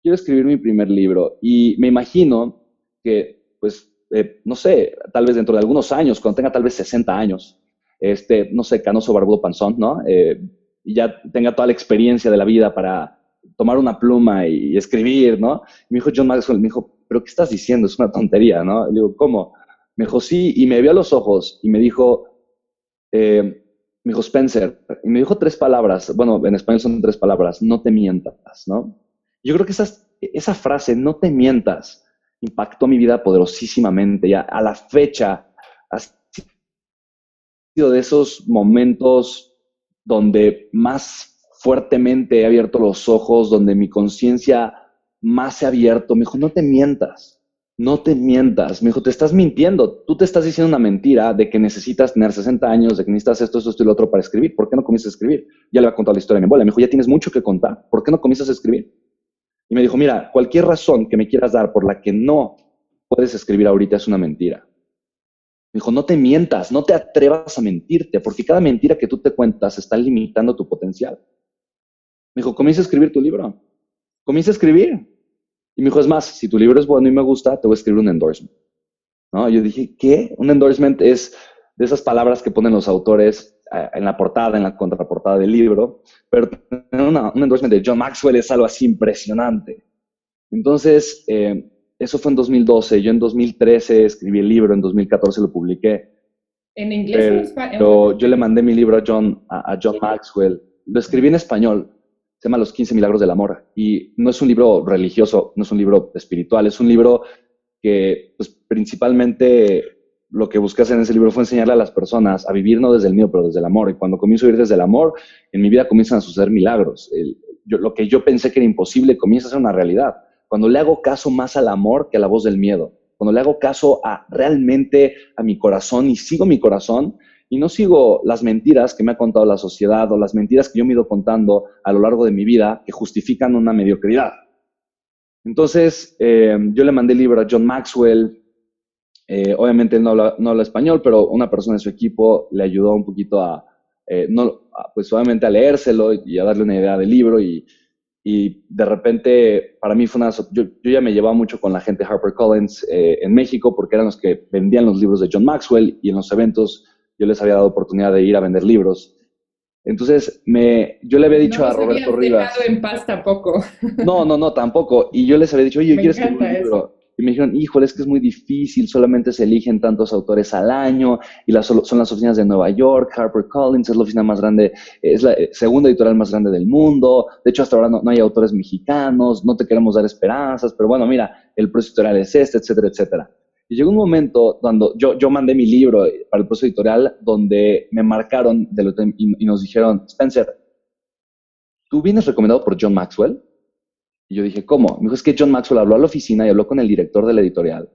Quiero 0.03 0.15
escribir 0.15 0.45
mi 0.45 0.57
primer 0.57 0.91
libro. 0.91 1.39
Y 1.43 1.77
me 1.79 1.89
imagino 1.89 2.65
que, 3.05 3.57
pues, 3.61 3.93
eh, 4.11 4.41
no 4.45 4.55
sé, 4.55 4.97
tal 5.13 5.27
vez 5.27 5.37
dentro 5.37 5.55
de 5.55 5.61
algunos 5.61 5.93
años, 5.93 6.21
cuando 6.21 6.37
tenga 6.37 6.53
tal 6.53 6.63
vez 6.63 6.75
60 6.75 7.17
años, 7.17 7.59
este, 8.01 8.51
no 8.53 8.65
sé, 8.65 8.83
canoso, 8.83 9.13
barbudo, 9.13 9.41
panzón, 9.41 9.77
¿no? 9.79 10.03
Eh, 10.07 10.41
y 10.85 10.95
ya 10.95 11.21
tenga 11.33 11.55
toda 11.55 11.67
la 11.67 11.73
experiencia 11.73 12.31
de 12.31 12.37
la 12.37 12.45
vida 12.45 12.75
para 12.75 13.19
tomar 13.57 13.79
una 13.79 13.99
pluma 13.99 14.47
y 14.47 14.77
escribir, 14.77 15.41
¿no? 15.41 15.63
Y 15.89 15.95
me 15.95 15.97
dijo 15.99 16.11
John 16.15 16.27
Maxwell, 16.27 16.59
me 16.59 16.69
dijo, 16.69 16.99
¿pero 17.09 17.23
qué 17.23 17.31
estás 17.31 17.51
diciendo? 17.51 17.87
Es 17.87 17.99
una 17.99 18.11
tontería, 18.11 18.65
¿no? 18.65 18.87
Le 18.87 18.95
digo, 18.95 19.17
¿cómo? 19.17 19.55
Me 19.97 20.07
dijo, 20.07 20.21
sí, 20.21 20.55
y 20.57 20.67
me 20.67 20.81
vio 20.81 20.91
a 20.91 20.95
los 20.95 21.13
ojos 21.13 21.61
y 21.63 21.69
me 21.69 21.79
dijo, 21.79 22.27
eh, 23.13 23.63
me 24.05 24.11
dijo 24.11 24.21
Spencer, 24.21 24.85
y 25.05 25.09
me 25.09 25.21
dijo 25.21 25.39
tres 25.39 25.57
palabras, 25.57 26.15
bueno, 26.17 26.41
en 26.45 26.55
español 26.55 26.81
son 26.81 27.01
tres 27.01 27.17
palabras, 27.17 27.63
no 27.63 27.83
te 27.83 27.91
mientas, 27.91 28.65
¿no? 28.67 28.99
Yo 29.45 29.55
creo 29.55 29.67
que 29.67 29.73
esa, 29.73 30.55
frase, 30.55 30.95
no 30.97 31.17
te 31.17 31.31
mientas, 31.31 32.05
impactó 32.41 32.87
mi 32.87 32.97
vida 32.97 33.23
poderosísimamente. 33.23 34.29
Ya 34.29 34.41
a 34.41 34.61
la 34.61 34.75
fecha 34.75 35.49
ha 35.91 35.99
sido 37.75 37.91
de 37.91 37.99
esos 37.99 38.49
momentos 38.49 39.52
donde 40.05 40.69
más 40.73 41.33
fuertemente 41.53 42.41
he 42.41 42.47
abierto 42.47 42.79
los 42.79 43.09
ojos, 43.09 43.51
donde 43.51 43.75
mi 43.75 43.89
conciencia 43.89 44.75
más 45.21 45.57
se 45.57 45.65
ha 45.65 45.69
abierto. 45.69 46.15
Me 46.15 46.21
dijo, 46.21 46.39
no 46.39 46.51
te 46.51 46.63
mientas, 46.63 47.41
no 47.79 48.01
te 48.01 48.15
mientas. 48.15 48.83
Me 48.83 48.89
dijo, 48.89 49.03
te 49.03 49.11
estás 49.11 49.33
mintiendo. 49.33 50.05
Tú 50.07 50.17
te 50.17 50.25
estás 50.25 50.45
diciendo 50.45 50.69
una 50.69 50.79
mentira 50.79 51.33
de 51.33 51.49
que 51.49 51.59
necesitas 51.59 52.15
tener 52.15 52.33
60 52.33 52.67
años, 52.69 52.99
de 52.99 53.05
que 53.05 53.11
necesitas 53.11 53.41
esto, 53.41 53.59
esto, 53.59 53.71
esto 53.71 53.83
y 53.83 53.87
lo 53.87 53.93
otro 53.93 54.11
para 54.11 54.21
escribir. 54.21 54.57
¿Por 54.57 54.69
qué 54.69 54.77
no 54.77 54.85
comienzas 54.85 55.07
a 55.07 55.15
escribir? 55.15 55.47
Ya 55.71 55.81
le 55.81 55.87
había 55.87 55.97
contado 55.97 56.15
la 56.15 56.19
historia 56.19 56.39
a 56.39 56.41
mi 56.41 56.47
abuela. 56.47 56.65
Me 56.65 56.71
dijo, 56.71 56.81
ya 56.81 56.89
tienes 56.89 57.09
mucho 57.09 57.31
que 57.31 57.43
contar. 57.43 57.87
¿Por 57.91 58.03
qué 58.03 58.11
no 58.11 58.21
comienzas 58.21 58.49
a 58.49 58.53
escribir? 58.53 58.93
Y 59.69 59.75
me 59.75 59.81
dijo, 59.81 59.97
mira, 59.97 60.31
cualquier 60.33 60.67
razón 60.67 61.09
que 61.09 61.17
me 61.17 61.29
quieras 61.29 61.53
dar 61.53 61.73
por 61.73 61.87
la 61.87 62.01
que 62.01 62.13
no 62.13 62.57
puedes 63.09 63.35
escribir 63.35 63.67
ahorita 63.67 63.97
es 63.97 64.09
una 64.09 64.19
mentira. 64.19 64.67
Me 65.73 65.79
dijo, 65.79 65.91
no 65.91 66.05
te 66.05 66.17
mientas, 66.17 66.71
no 66.71 66.85
te 66.85 66.93
atrevas 66.93 67.57
a 67.57 67.63
mentirte, 67.63 68.21
porque 68.21 68.45
cada 68.45 68.61
mentira 68.61 68.99
que 68.99 69.09
tú 69.09 69.19
te 69.19 69.35
cuentas 69.35 69.79
está 69.79 69.97
limitando 69.97 70.55
tu 70.55 70.69
potencial. 70.69 71.19
Me 72.35 72.43
dijo, 72.43 72.55
comienza 72.55 72.81
a 72.81 72.85
escribir 72.85 73.11
tu 73.13 73.21
libro. 73.21 73.59
Comienza 74.25 74.51
a 74.51 74.53
escribir. 74.53 75.09
Y 75.75 75.83
me 75.83 75.87
dijo, 75.87 76.01
es 76.01 76.07
más, 76.07 76.27
si 76.27 76.49
tu 76.49 76.59
libro 76.59 76.79
es 76.79 76.87
bueno 76.87 77.09
y 77.09 77.13
me 77.13 77.23
gusta, 77.23 77.59
te 77.59 77.67
voy 77.67 77.75
a 77.75 77.79
escribir 77.79 78.01
un 78.01 78.09
endorsement. 78.09 78.53
¿No? 79.33 79.49
Yo 79.49 79.63
dije, 79.63 79.97
¿qué? 79.97 80.35
Un 80.37 80.51
endorsement 80.51 81.01
es 81.01 81.35
de 81.77 81.85
esas 81.87 82.03
palabras 82.03 82.43
que 82.43 82.51
ponen 82.51 82.73
los 82.73 82.87
autores 82.87 83.59
eh, 83.73 83.89
en 83.95 84.05
la 84.05 84.17
portada, 84.17 84.59
en 84.59 84.65
la 84.65 84.77
contraportada 84.77 85.39
del 85.39 85.53
libro, 85.53 86.03
pero 86.29 86.51
un 86.93 87.43
endorsement 87.43 87.73
de 87.73 87.83
John 87.85 87.97
Maxwell 87.97 88.37
es 88.37 88.51
algo 88.51 88.67
así 88.67 88.85
impresionante. 88.85 89.87
Entonces, 90.51 91.25
eh, 91.29 91.72
eso 92.03 92.19
fue 92.19 92.33
en 92.33 92.37
2012. 92.37 93.01
Yo 93.01 93.11
en 93.11 93.19
2013 93.19 94.07
escribí 94.07 94.41
el 94.41 94.49
libro, 94.49 94.75
en 94.75 94.81
2014 94.81 95.41
lo 95.41 95.53
publiqué. 95.53 96.11
¿En 96.75 96.93
inglés 96.93 97.31
o 97.31 97.35
en 97.35 97.39
español? 97.41 98.19
Yo 98.19 98.29
le 98.29 98.37
mandé 98.37 98.63
mi 98.63 98.75
libro 98.75 98.97
a 98.97 99.05
John, 99.07 99.45
a, 99.49 99.79
John 99.81 99.97
Maxwell. 100.01 100.61
Lo 100.87 100.99
escribí 100.99 101.29
en 101.29 101.37
español. 101.37 101.93
Se 102.39 102.49
llama 102.49 102.59
Los 102.59 102.73
15 102.73 102.95
Milagros 102.97 103.21
del 103.21 103.31
Amor. 103.31 103.71
Y 103.77 104.15
no 104.17 104.31
es 104.31 104.43
un 104.43 104.49
libro 104.49 104.85
religioso, 104.85 105.53
no 105.55 105.63
es 105.63 105.71
un 105.71 105.79
libro 105.79 106.11
espiritual, 106.15 106.67
es 106.67 106.81
un 106.81 106.89
libro 106.89 107.23
que 107.81 108.35
pues, 108.37 108.49
principalmente 108.49 109.85
lo 110.31 110.49
que 110.49 110.59
busqué 110.59 110.83
hacer 110.83 110.97
en 110.97 111.03
ese 111.03 111.13
libro 111.13 111.31
fue 111.31 111.45
enseñarle 111.45 111.75
a 111.75 111.77
las 111.77 111.93
personas 111.93 112.49
a 112.49 112.53
vivir 112.53 112.81
no 112.81 112.93
desde 112.93 113.09
el 113.09 113.15
miedo, 113.15 113.31
pero 113.31 113.47
desde 113.47 113.61
el 113.61 113.67
amor. 113.67 113.91
Y 113.91 113.95
cuando 113.95 114.19
comienzo 114.19 114.47
a 114.47 114.49
vivir 114.49 114.61
desde 114.61 114.75
el 114.75 114.81
amor, 114.81 115.13
en 115.53 115.63
mi 115.63 115.69
vida 115.69 115.87
comienzan 115.87 116.19
a 116.19 116.23
suceder 116.23 116.51
milagros. 116.51 117.13
lo 117.67 117.95
que 117.95 118.09
yo 118.09 118.25
pensé 118.25 118.51
que 118.51 118.59
era 118.59 118.67
imposible 118.67 119.17
comienza 119.17 119.47
a 119.47 119.51
ser 119.51 119.61
una 119.61 119.73
realidad. 119.73 120.17
Cuando 120.53 120.69
le 120.69 120.81
hago 120.81 121.01
caso 121.01 121.31
más 121.31 121.57
al 121.57 121.67
amor 121.67 122.11
que 122.11 122.19
a 122.19 122.21
la 122.21 122.27
voz 122.27 122.45
del 122.45 122.59
miedo. 122.59 122.93
Cuando 123.17 123.33
le 123.33 123.41
hago 123.41 123.59
caso 123.59 124.03
a 124.05 124.27
realmente 124.29 125.15
a 125.35 125.43
mi 125.43 125.57
corazón 125.57 126.11
y 126.11 126.17
sigo 126.17 126.45
mi 126.45 126.61
corazón 126.61 127.17
y 127.49 127.57
no 127.57 127.71
sigo 127.71 128.21
las 128.27 128.43
mentiras 128.43 128.93
que 128.95 129.03
me 129.03 129.13
ha 129.13 129.17
contado 129.17 129.47
la 129.47 129.57
sociedad 129.57 130.13
o 130.13 130.19
las 130.19 130.35
mentiras 130.35 130.69
que 130.69 130.79
yo 130.79 130.85
me 130.85 130.93
he 130.93 130.97
ido 130.97 131.09
contando 131.09 131.65
a 131.83 131.91
lo 131.95 132.01
largo 132.01 132.27
de 132.27 132.33
mi 132.33 132.45
vida 132.45 132.83
que 132.85 132.93
justifican 132.93 133.55
una 133.55 133.73
mediocridad. 133.73 134.33
Entonces, 135.43 136.15
eh, 136.19 136.59
yo 136.75 136.85
le 136.85 136.93
mandé 136.93 137.15
el 137.15 137.21
libro 137.21 137.41
a 137.41 137.47
John 137.51 137.65
Maxwell, 137.65 138.39
eh, 139.27 139.55
obviamente 139.57 139.97
él 139.97 140.03
no 140.03 140.11
habla, 140.11 140.63
español, 140.63 141.01
pero 141.03 141.29
una 141.29 141.51
persona 141.51 141.77
de 141.77 141.83
su 141.83 141.89
equipo 141.89 142.49
le 142.51 142.65
ayudó 142.65 142.93
un 142.93 143.07
poquito 143.07 143.41
a, 143.41 143.65
eh, 144.07 144.27
no, 144.29 144.69
pues 144.95 145.11
obviamente 145.15 145.47
a 145.47 145.51
leérselo 145.51 146.13
y 146.13 146.39
a 146.39 146.45
darle 146.45 146.65
una 146.65 146.77
idea 146.77 146.99
del 146.99 147.09
libro 147.09 147.41
y, 147.41 147.65
y 148.25 148.65
de 148.69 148.85
repente 148.85 149.79
para 149.81 149.95
mí 149.95 150.07
fue 150.07 150.21
una... 150.21 150.31
Yo, 150.53 150.65
yo, 150.83 150.91
ya 150.91 151.01
me 151.01 151.13
llevaba 151.13 151.35
mucho 151.35 151.61
con 151.61 151.73
la 151.73 151.81
gente 151.81 152.05
de 152.05 152.11
HarperCollins 152.11 152.87
eh, 152.91 153.19
en 153.23 153.35
México 153.35 153.75
porque 153.75 153.97
eran 153.97 154.07
los 154.07 154.17
que 154.17 154.47
vendían 154.53 154.87
los 154.87 155.01
libros 155.01 155.21
de 155.21 155.29
John 155.33 155.45
Maxwell 155.45 155.99
y 156.03 156.11
en 156.11 156.17
los 156.17 156.31
eventos 156.31 156.85
yo 157.19 157.27
les 157.27 157.41
había 157.43 157.55
dado 157.55 157.67
oportunidad 157.67 158.13
de 158.13 158.23
ir 158.23 158.37
a 158.37 158.41
vender 158.41 158.63
libros. 158.63 159.17
Entonces, 159.85 160.43
me, 160.47 160.99
yo 161.03 161.19
le 161.19 161.27
había 161.27 161.41
dicho 161.41 161.67
a 161.67 161.73
Roberto 161.73 162.15
Rivas... 162.15 162.53
en 162.67 162.81
paz 162.81 163.05
tampoco. 163.05 163.65
No, 164.05 164.25
no, 164.25 164.39
no, 164.39 164.53
tampoco. 164.53 165.11
Y 165.13 165.27
yo 165.27 165.37
les 165.37 165.53
había 165.53 165.65
dicho, 165.65 165.81
oye, 165.81 165.91
yo 165.91 165.97
quiero 165.97 166.11
escribir 166.13 166.39
un 166.39 166.53
libro. 166.55 166.95
Y 167.17 167.23
me 167.23 167.33
dijeron, 167.33 167.55
híjole, 167.55 167.87
es 167.87 167.93
que 167.93 168.03
es 168.03 168.09
muy 168.09 168.21
difícil, 168.21 168.89
solamente 168.89 169.33
se 169.33 169.45
eligen 169.45 169.81
tantos 169.81 170.13
autores 170.13 170.55
al 170.55 170.71
año, 170.71 171.19
y 171.47 171.53
las, 171.53 171.67
son 171.67 171.99
las 171.99 172.11
oficinas 172.11 172.37
de 172.37 172.45
Nueva 172.45 172.71
York, 172.71 173.13
HarperCollins 173.17 173.91
es 173.91 173.97
la 173.97 174.03
oficina 174.03 174.23
más 174.23 174.41
grande, 174.41 174.73
es 175.03 175.23
la 175.23 175.35
eh, 175.35 175.51
segunda 175.53 175.91
editorial 175.91 176.17
más 176.17 176.31
grande 176.31 176.51
del 176.51 176.67
mundo, 176.67 177.27
de 177.45 177.51
hecho 177.51 177.63
hasta 177.63 177.77
ahora 177.77 177.91
no, 177.91 178.03
hay 178.07 178.19
autores 178.19 178.53
mexicanos, 178.53 179.45
no 179.45 179.57
te 179.57 179.67
queremos 179.67 179.95
dar 179.95 180.07
esperanzas, 180.07 180.75
pero 180.75 180.89
bueno, 180.89 181.07
mira, 181.07 181.53
el 181.55 181.71
proceso 181.71 181.93
editorial 181.93 182.17
es 182.17 182.35
este, 182.35 182.59
etcétera, 182.59 182.89
etcétera. 182.89 183.31
Y 183.69 183.77
llegó 183.77 183.91
un 183.91 183.97
momento 183.97 184.59
cuando 184.61 184.95
yo, 184.97 185.19
yo 185.19 185.31
mandé 185.31 185.55
mi 185.55 185.67
libro 185.67 186.05
para 186.31 186.43
el 186.43 186.47
proceso 186.47 186.67
editorial 186.67 187.17
donde 187.21 187.89
me 187.91 188.03
marcaron 188.03 188.69
y 189.17 189.45
nos 189.47 189.63
dijeron, 189.63 190.05
Spencer, 190.07 190.47
¿tú 191.89 192.03
vienes 192.03 192.27
recomendado 192.27 192.65
por 192.65 192.77
John 192.79 192.95
Maxwell? 192.95 193.41
Y 194.33 194.37
yo 194.37 194.45
dije, 194.45 194.65
¿cómo? 194.65 194.97
Me 194.97 195.03
dijo, 195.03 195.15
es 195.15 195.23
que 195.23 195.37
John 195.39 195.51
Maxwell 195.51 195.81
habló 195.81 195.95
a 195.95 195.99
la 195.99 196.07
oficina 196.07 196.47
y 196.47 196.49
habló 196.49 196.67
con 196.67 196.81
el 196.81 196.89
director 196.89 197.27
de 197.27 197.35
la 197.35 197.43
editorial 197.43 197.91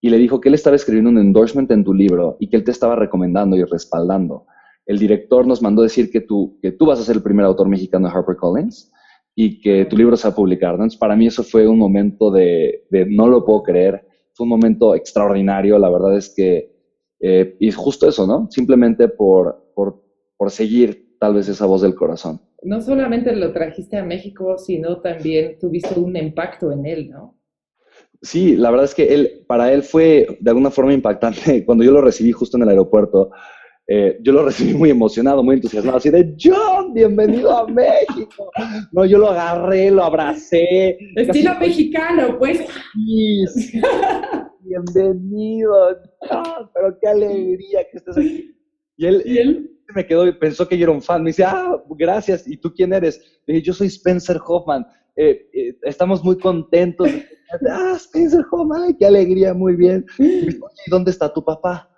y 0.00 0.10
le 0.10 0.16
dijo 0.16 0.40
que 0.40 0.48
él 0.48 0.54
estaba 0.54 0.76
escribiendo 0.76 1.10
un 1.10 1.18
endorsement 1.18 1.68
en 1.72 1.82
tu 1.82 1.92
libro 1.92 2.36
y 2.38 2.48
que 2.48 2.56
él 2.56 2.62
te 2.62 2.70
estaba 2.70 2.94
recomendando 2.94 3.56
y 3.56 3.64
respaldando. 3.64 4.46
El 4.86 5.00
director 5.00 5.44
nos 5.44 5.60
mandó 5.60 5.82
decir 5.82 6.08
que 6.12 6.20
tú, 6.20 6.56
que 6.62 6.70
tú 6.70 6.86
vas 6.86 7.00
a 7.00 7.02
ser 7.02 7.16
el 7.16 7.22
primer 7.24 7.44
autor 7.46 7.68
mexicano 7.68 8.06
de 8.06 8.14
HarperCollins 8.14 8.92
y 9.34 9.60
que 9.60 9.84
tu 9.86 9.96
libro 9.96 10.16
se 10.16 10.28
va 10.28 10.32
a 10.32 10.36
publicar. 10.36 10.74
Entonces, 10.74 10.96
para 10.96 11.16
mí 11.16 11.26
eso 11.26 11.42
fue 11.42 11.66
un 11.66 11.78
momento 11.78 12.30
de, 12.30 12.86
de, 12.88 13.04
no 13.06 13.26
lo 13.26 13.44
puedo 13.44 13.64
creer. 13.64 14.06
Fue 14.34 14.44
un 14.44 14.50
momento 14.50 14.94
extraordinario. 14.94 15.80
La 15.80 15.90
verdad 15.90 16.16
es 16.16 16.32
que, 16.32 16.76
eh, 17.18 17.56
y 17.58 17.72
justo 17.72 18.08
eso, 18.08 18.24
¿no? 18.24 18.46
Simplemente 18.52 19.08
por, 19.08 19.72
por, 19.74 20.00
por 20.36 20.52
seguir 20.52 21.16
tal 21.18 21.34
vez 21.34 21.48
esa 21.48 21.66
voz 21.66 21.82
del 21.82 21.96
corazón 21.96 22.40
no 22.62 22.80
solamente 22.80 23.34
lo 23.34 23.52
trajiste 23.52 23.96
a 23.96 24.04
México, 24.04 24.56
sino 24.58 25.00
también 25.00 25.58
tuviste 25.58 25.98
un 25.98 26.16
impacto 26.16 26.72
en 26.72 26.86
él, 26.86 27.10
¿no? 27.10 27.38
Sí, 28.20 28.54
la 28.54 28.70
verdad 28.70 28.84
es 28.84 28.94
que 28.94 29.12
él, 29.12 29.44
para 29.48 29.72
él 29.72 29.82
fue 29.82 30.38
de 30.38 30.50
alguna 30.50 30.70
forma 30.70 30.92
impactante. 30.92 31.64
Cuando 31.66 31.84
yo 31.84 31.90
lo 31.90 32.00
recibí 32.00 32.30
justo 32.32 32.56
en 32.56 32.62
el 32.62 32.68
aeropuerto, 32.68 33.30
eh, 33.88 34.18
yo 34.22 34.32
lo 34.32 34.44
recibí 34.46 34.74
muy 34.74 34.90
emocionado, 34.90 35.42
muy 35.42 35.56
entusiasmado, 35.56 35.98
así 35.98 36.10
de 36.10 36.36
John, 36.40 36.94
bienvenido 36.94 37.50
a 37.50 37.66
México. 37.66 38.50
No, 38.92 39.04
yo 39.04 39.18
lo 39.18 39.30
agarré, 39.30 39.90
lo 39.90 40.04
abracé. 40.04 40.96
Estilo 41.16 41.58
mexicano, 41.58 42.38
pues. 42.38 42.60
bienvenido, 44.60 45.98
John, 46.20 46.70
pero 46.72 46.96
qué 47.00 47.08
alegría 47.08 47.80
que 47.90 47.98
estés 47.98 48.16
aquí. 48.16 48.56
¿Y 48.96 49.06
él, 49.06 49.22
¿Y 49.26 49.38
él? 49.38 49.72
Me 49.94 50.06
quedó 50.06 50.26
y 50.26 50.32
pensó 50.32 50.66
que 50.66 50.76
yo 50.76 50.84
era 50.84 50.92
un 50.92 51.02
fan. 51.02 51.22
Me 51.22 51.30
dice, 51.30 51.44
ah, 51.44 51.82
gracias. 51.90 52.46
¿Y 52.46 52.56
tú 52.56 52.72
quién 52.72 52.92
eres? 52.92 53.20
Le 53.46 53.54
dije, 53.54 53.66
yo 53.66 53.72
soy 53.72 53.88
Spencer 53.88 54.38
Hoffman. 54.44 54.86
Eh, 55.16 55.48
eh, 55.52 55.76
estamos 55.82 56.22
muy 56.24 56.38
contentos. 56.38 57.08
ah, 57.70 57.94
Spencer 57.96 58.44
Hoffman, 58.50 58.94
qué 58.98 59.06
alegría, 59.06 59.54
muy 59.54 59.76
bien. 59.76 60.04
Y 60.18 60.50
¿y 60.50 60.90
dónde 60.90 61.10
está 61.10 61.32
tu 61.32 61.44
papá? 61.44 61.88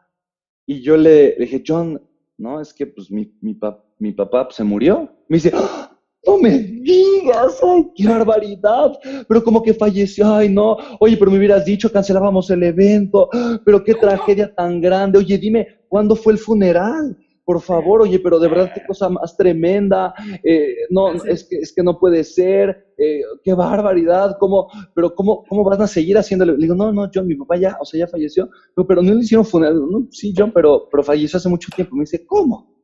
Y 0.67 0.81
yo 0.81 0.97
le, 0.97 1.37
dije, 1.39 1.63
John, 1.67 2.01
no, 2.39 2.61
es 2.61 2.73
que 2.73 2.87
pues 2.87 3.11
mi, 3.11 3.37
mi, 3.41 3.59
mi 3.99 4.13
papá 4.13 4.49
se 4.51 4.65
murió. 4.65 5.11
Me 5.29 5.37
dice, 5.37 5.53
¡Ah! 5.55 5.95
no 6.27 6.39
me 6.39 6.59
digas, 6.59 7.61
ay, 7.63 7.91
qué 7.95 8.09
barbaridad, 8.09 8.99
pero 9.29 9.43
como 9.43 9.63
que 9.63 9.75
falleció, 9.75 10.35
ay, 10.35 10.49
no, 10.49 10.77
oye, 11.01 11.17
pero 11.17 11.31
me 11.31 11.39
hubieras 11.39 11.65
dicho, 11.65 11.91
cancelábamos 11.91 12.51
el 12.51 12.63
evento, 12.63 13.29
pero 13.65 13.83
qué 13.83 13.95
tragedia 13.95 14.53
tan 14.55 14.81
grande, 14.81 15.19
oye, 15.19 15.37
dime, 15.39 15.67
¿cuándo 15.89 16.17
fue 16.17 16.33
el 16.33 16.39
funeral? 16.39 17.17
Por 17.45 17.61
favor, 17.61 18.03
oye, 18.03 18.19
pero 18.19 18.39
de 18.39 18.49
verdad 18.49 18.73
qué 18.75 18.83
cosa 18.87 19.09
más 19.09 19.37
tremenda, 19.37 20.15
eh, 20.43 20.75
no, 20.91 21.13
es 21.13 21.47
que, 21.49 21.57
es 21.57 21.73
que 21.75 21.83
no 21.83 21.99
puede 21.99 22.25
ser, 22.25 22.93
eh, 22.97 23.21
qué 23.43 23.53
barbaridad, 23.53 24.37
¿cómo, 24.41 24.69
pero 24.95 25.15
cómo, 25.15 25.45
cómo 25.49 25.63
van 25.65 25.83
a 25.83 25.87
seguir 25.87 26.17
haciéndole? 26.17 26.53
Le 26.53 26.59
digo, 26.59 26.75
no, 26.75 26.93
no, 26.93 27.11
John, 27.13 27.27
mi 27.27 27.37
papá 27.37 27.57
ya, 27.57 27.77
o 27.81 27.85
sea, 27.85 28.01
ya 28.01 28.07
falleció, 28.07 28.49
pero, 28.89 29.03
no 29.03 29.15
le 29.15 29.21
hicieron 29.21 29.45
funeral, 29.45 29.77
no, 29.91 30.07
sí, 30.11 30.33
John, 30.37 30.53
pero, 30.55 30.89
pero 30.91 31.03
falleció 31.03 31.37
hace 31.37 31.49
mucho 31.49 31.69
tiempo. 31.75 31.97
Me 31.97 32.03
dice, 32.03 32.25
¿cómo? 32.25 32.75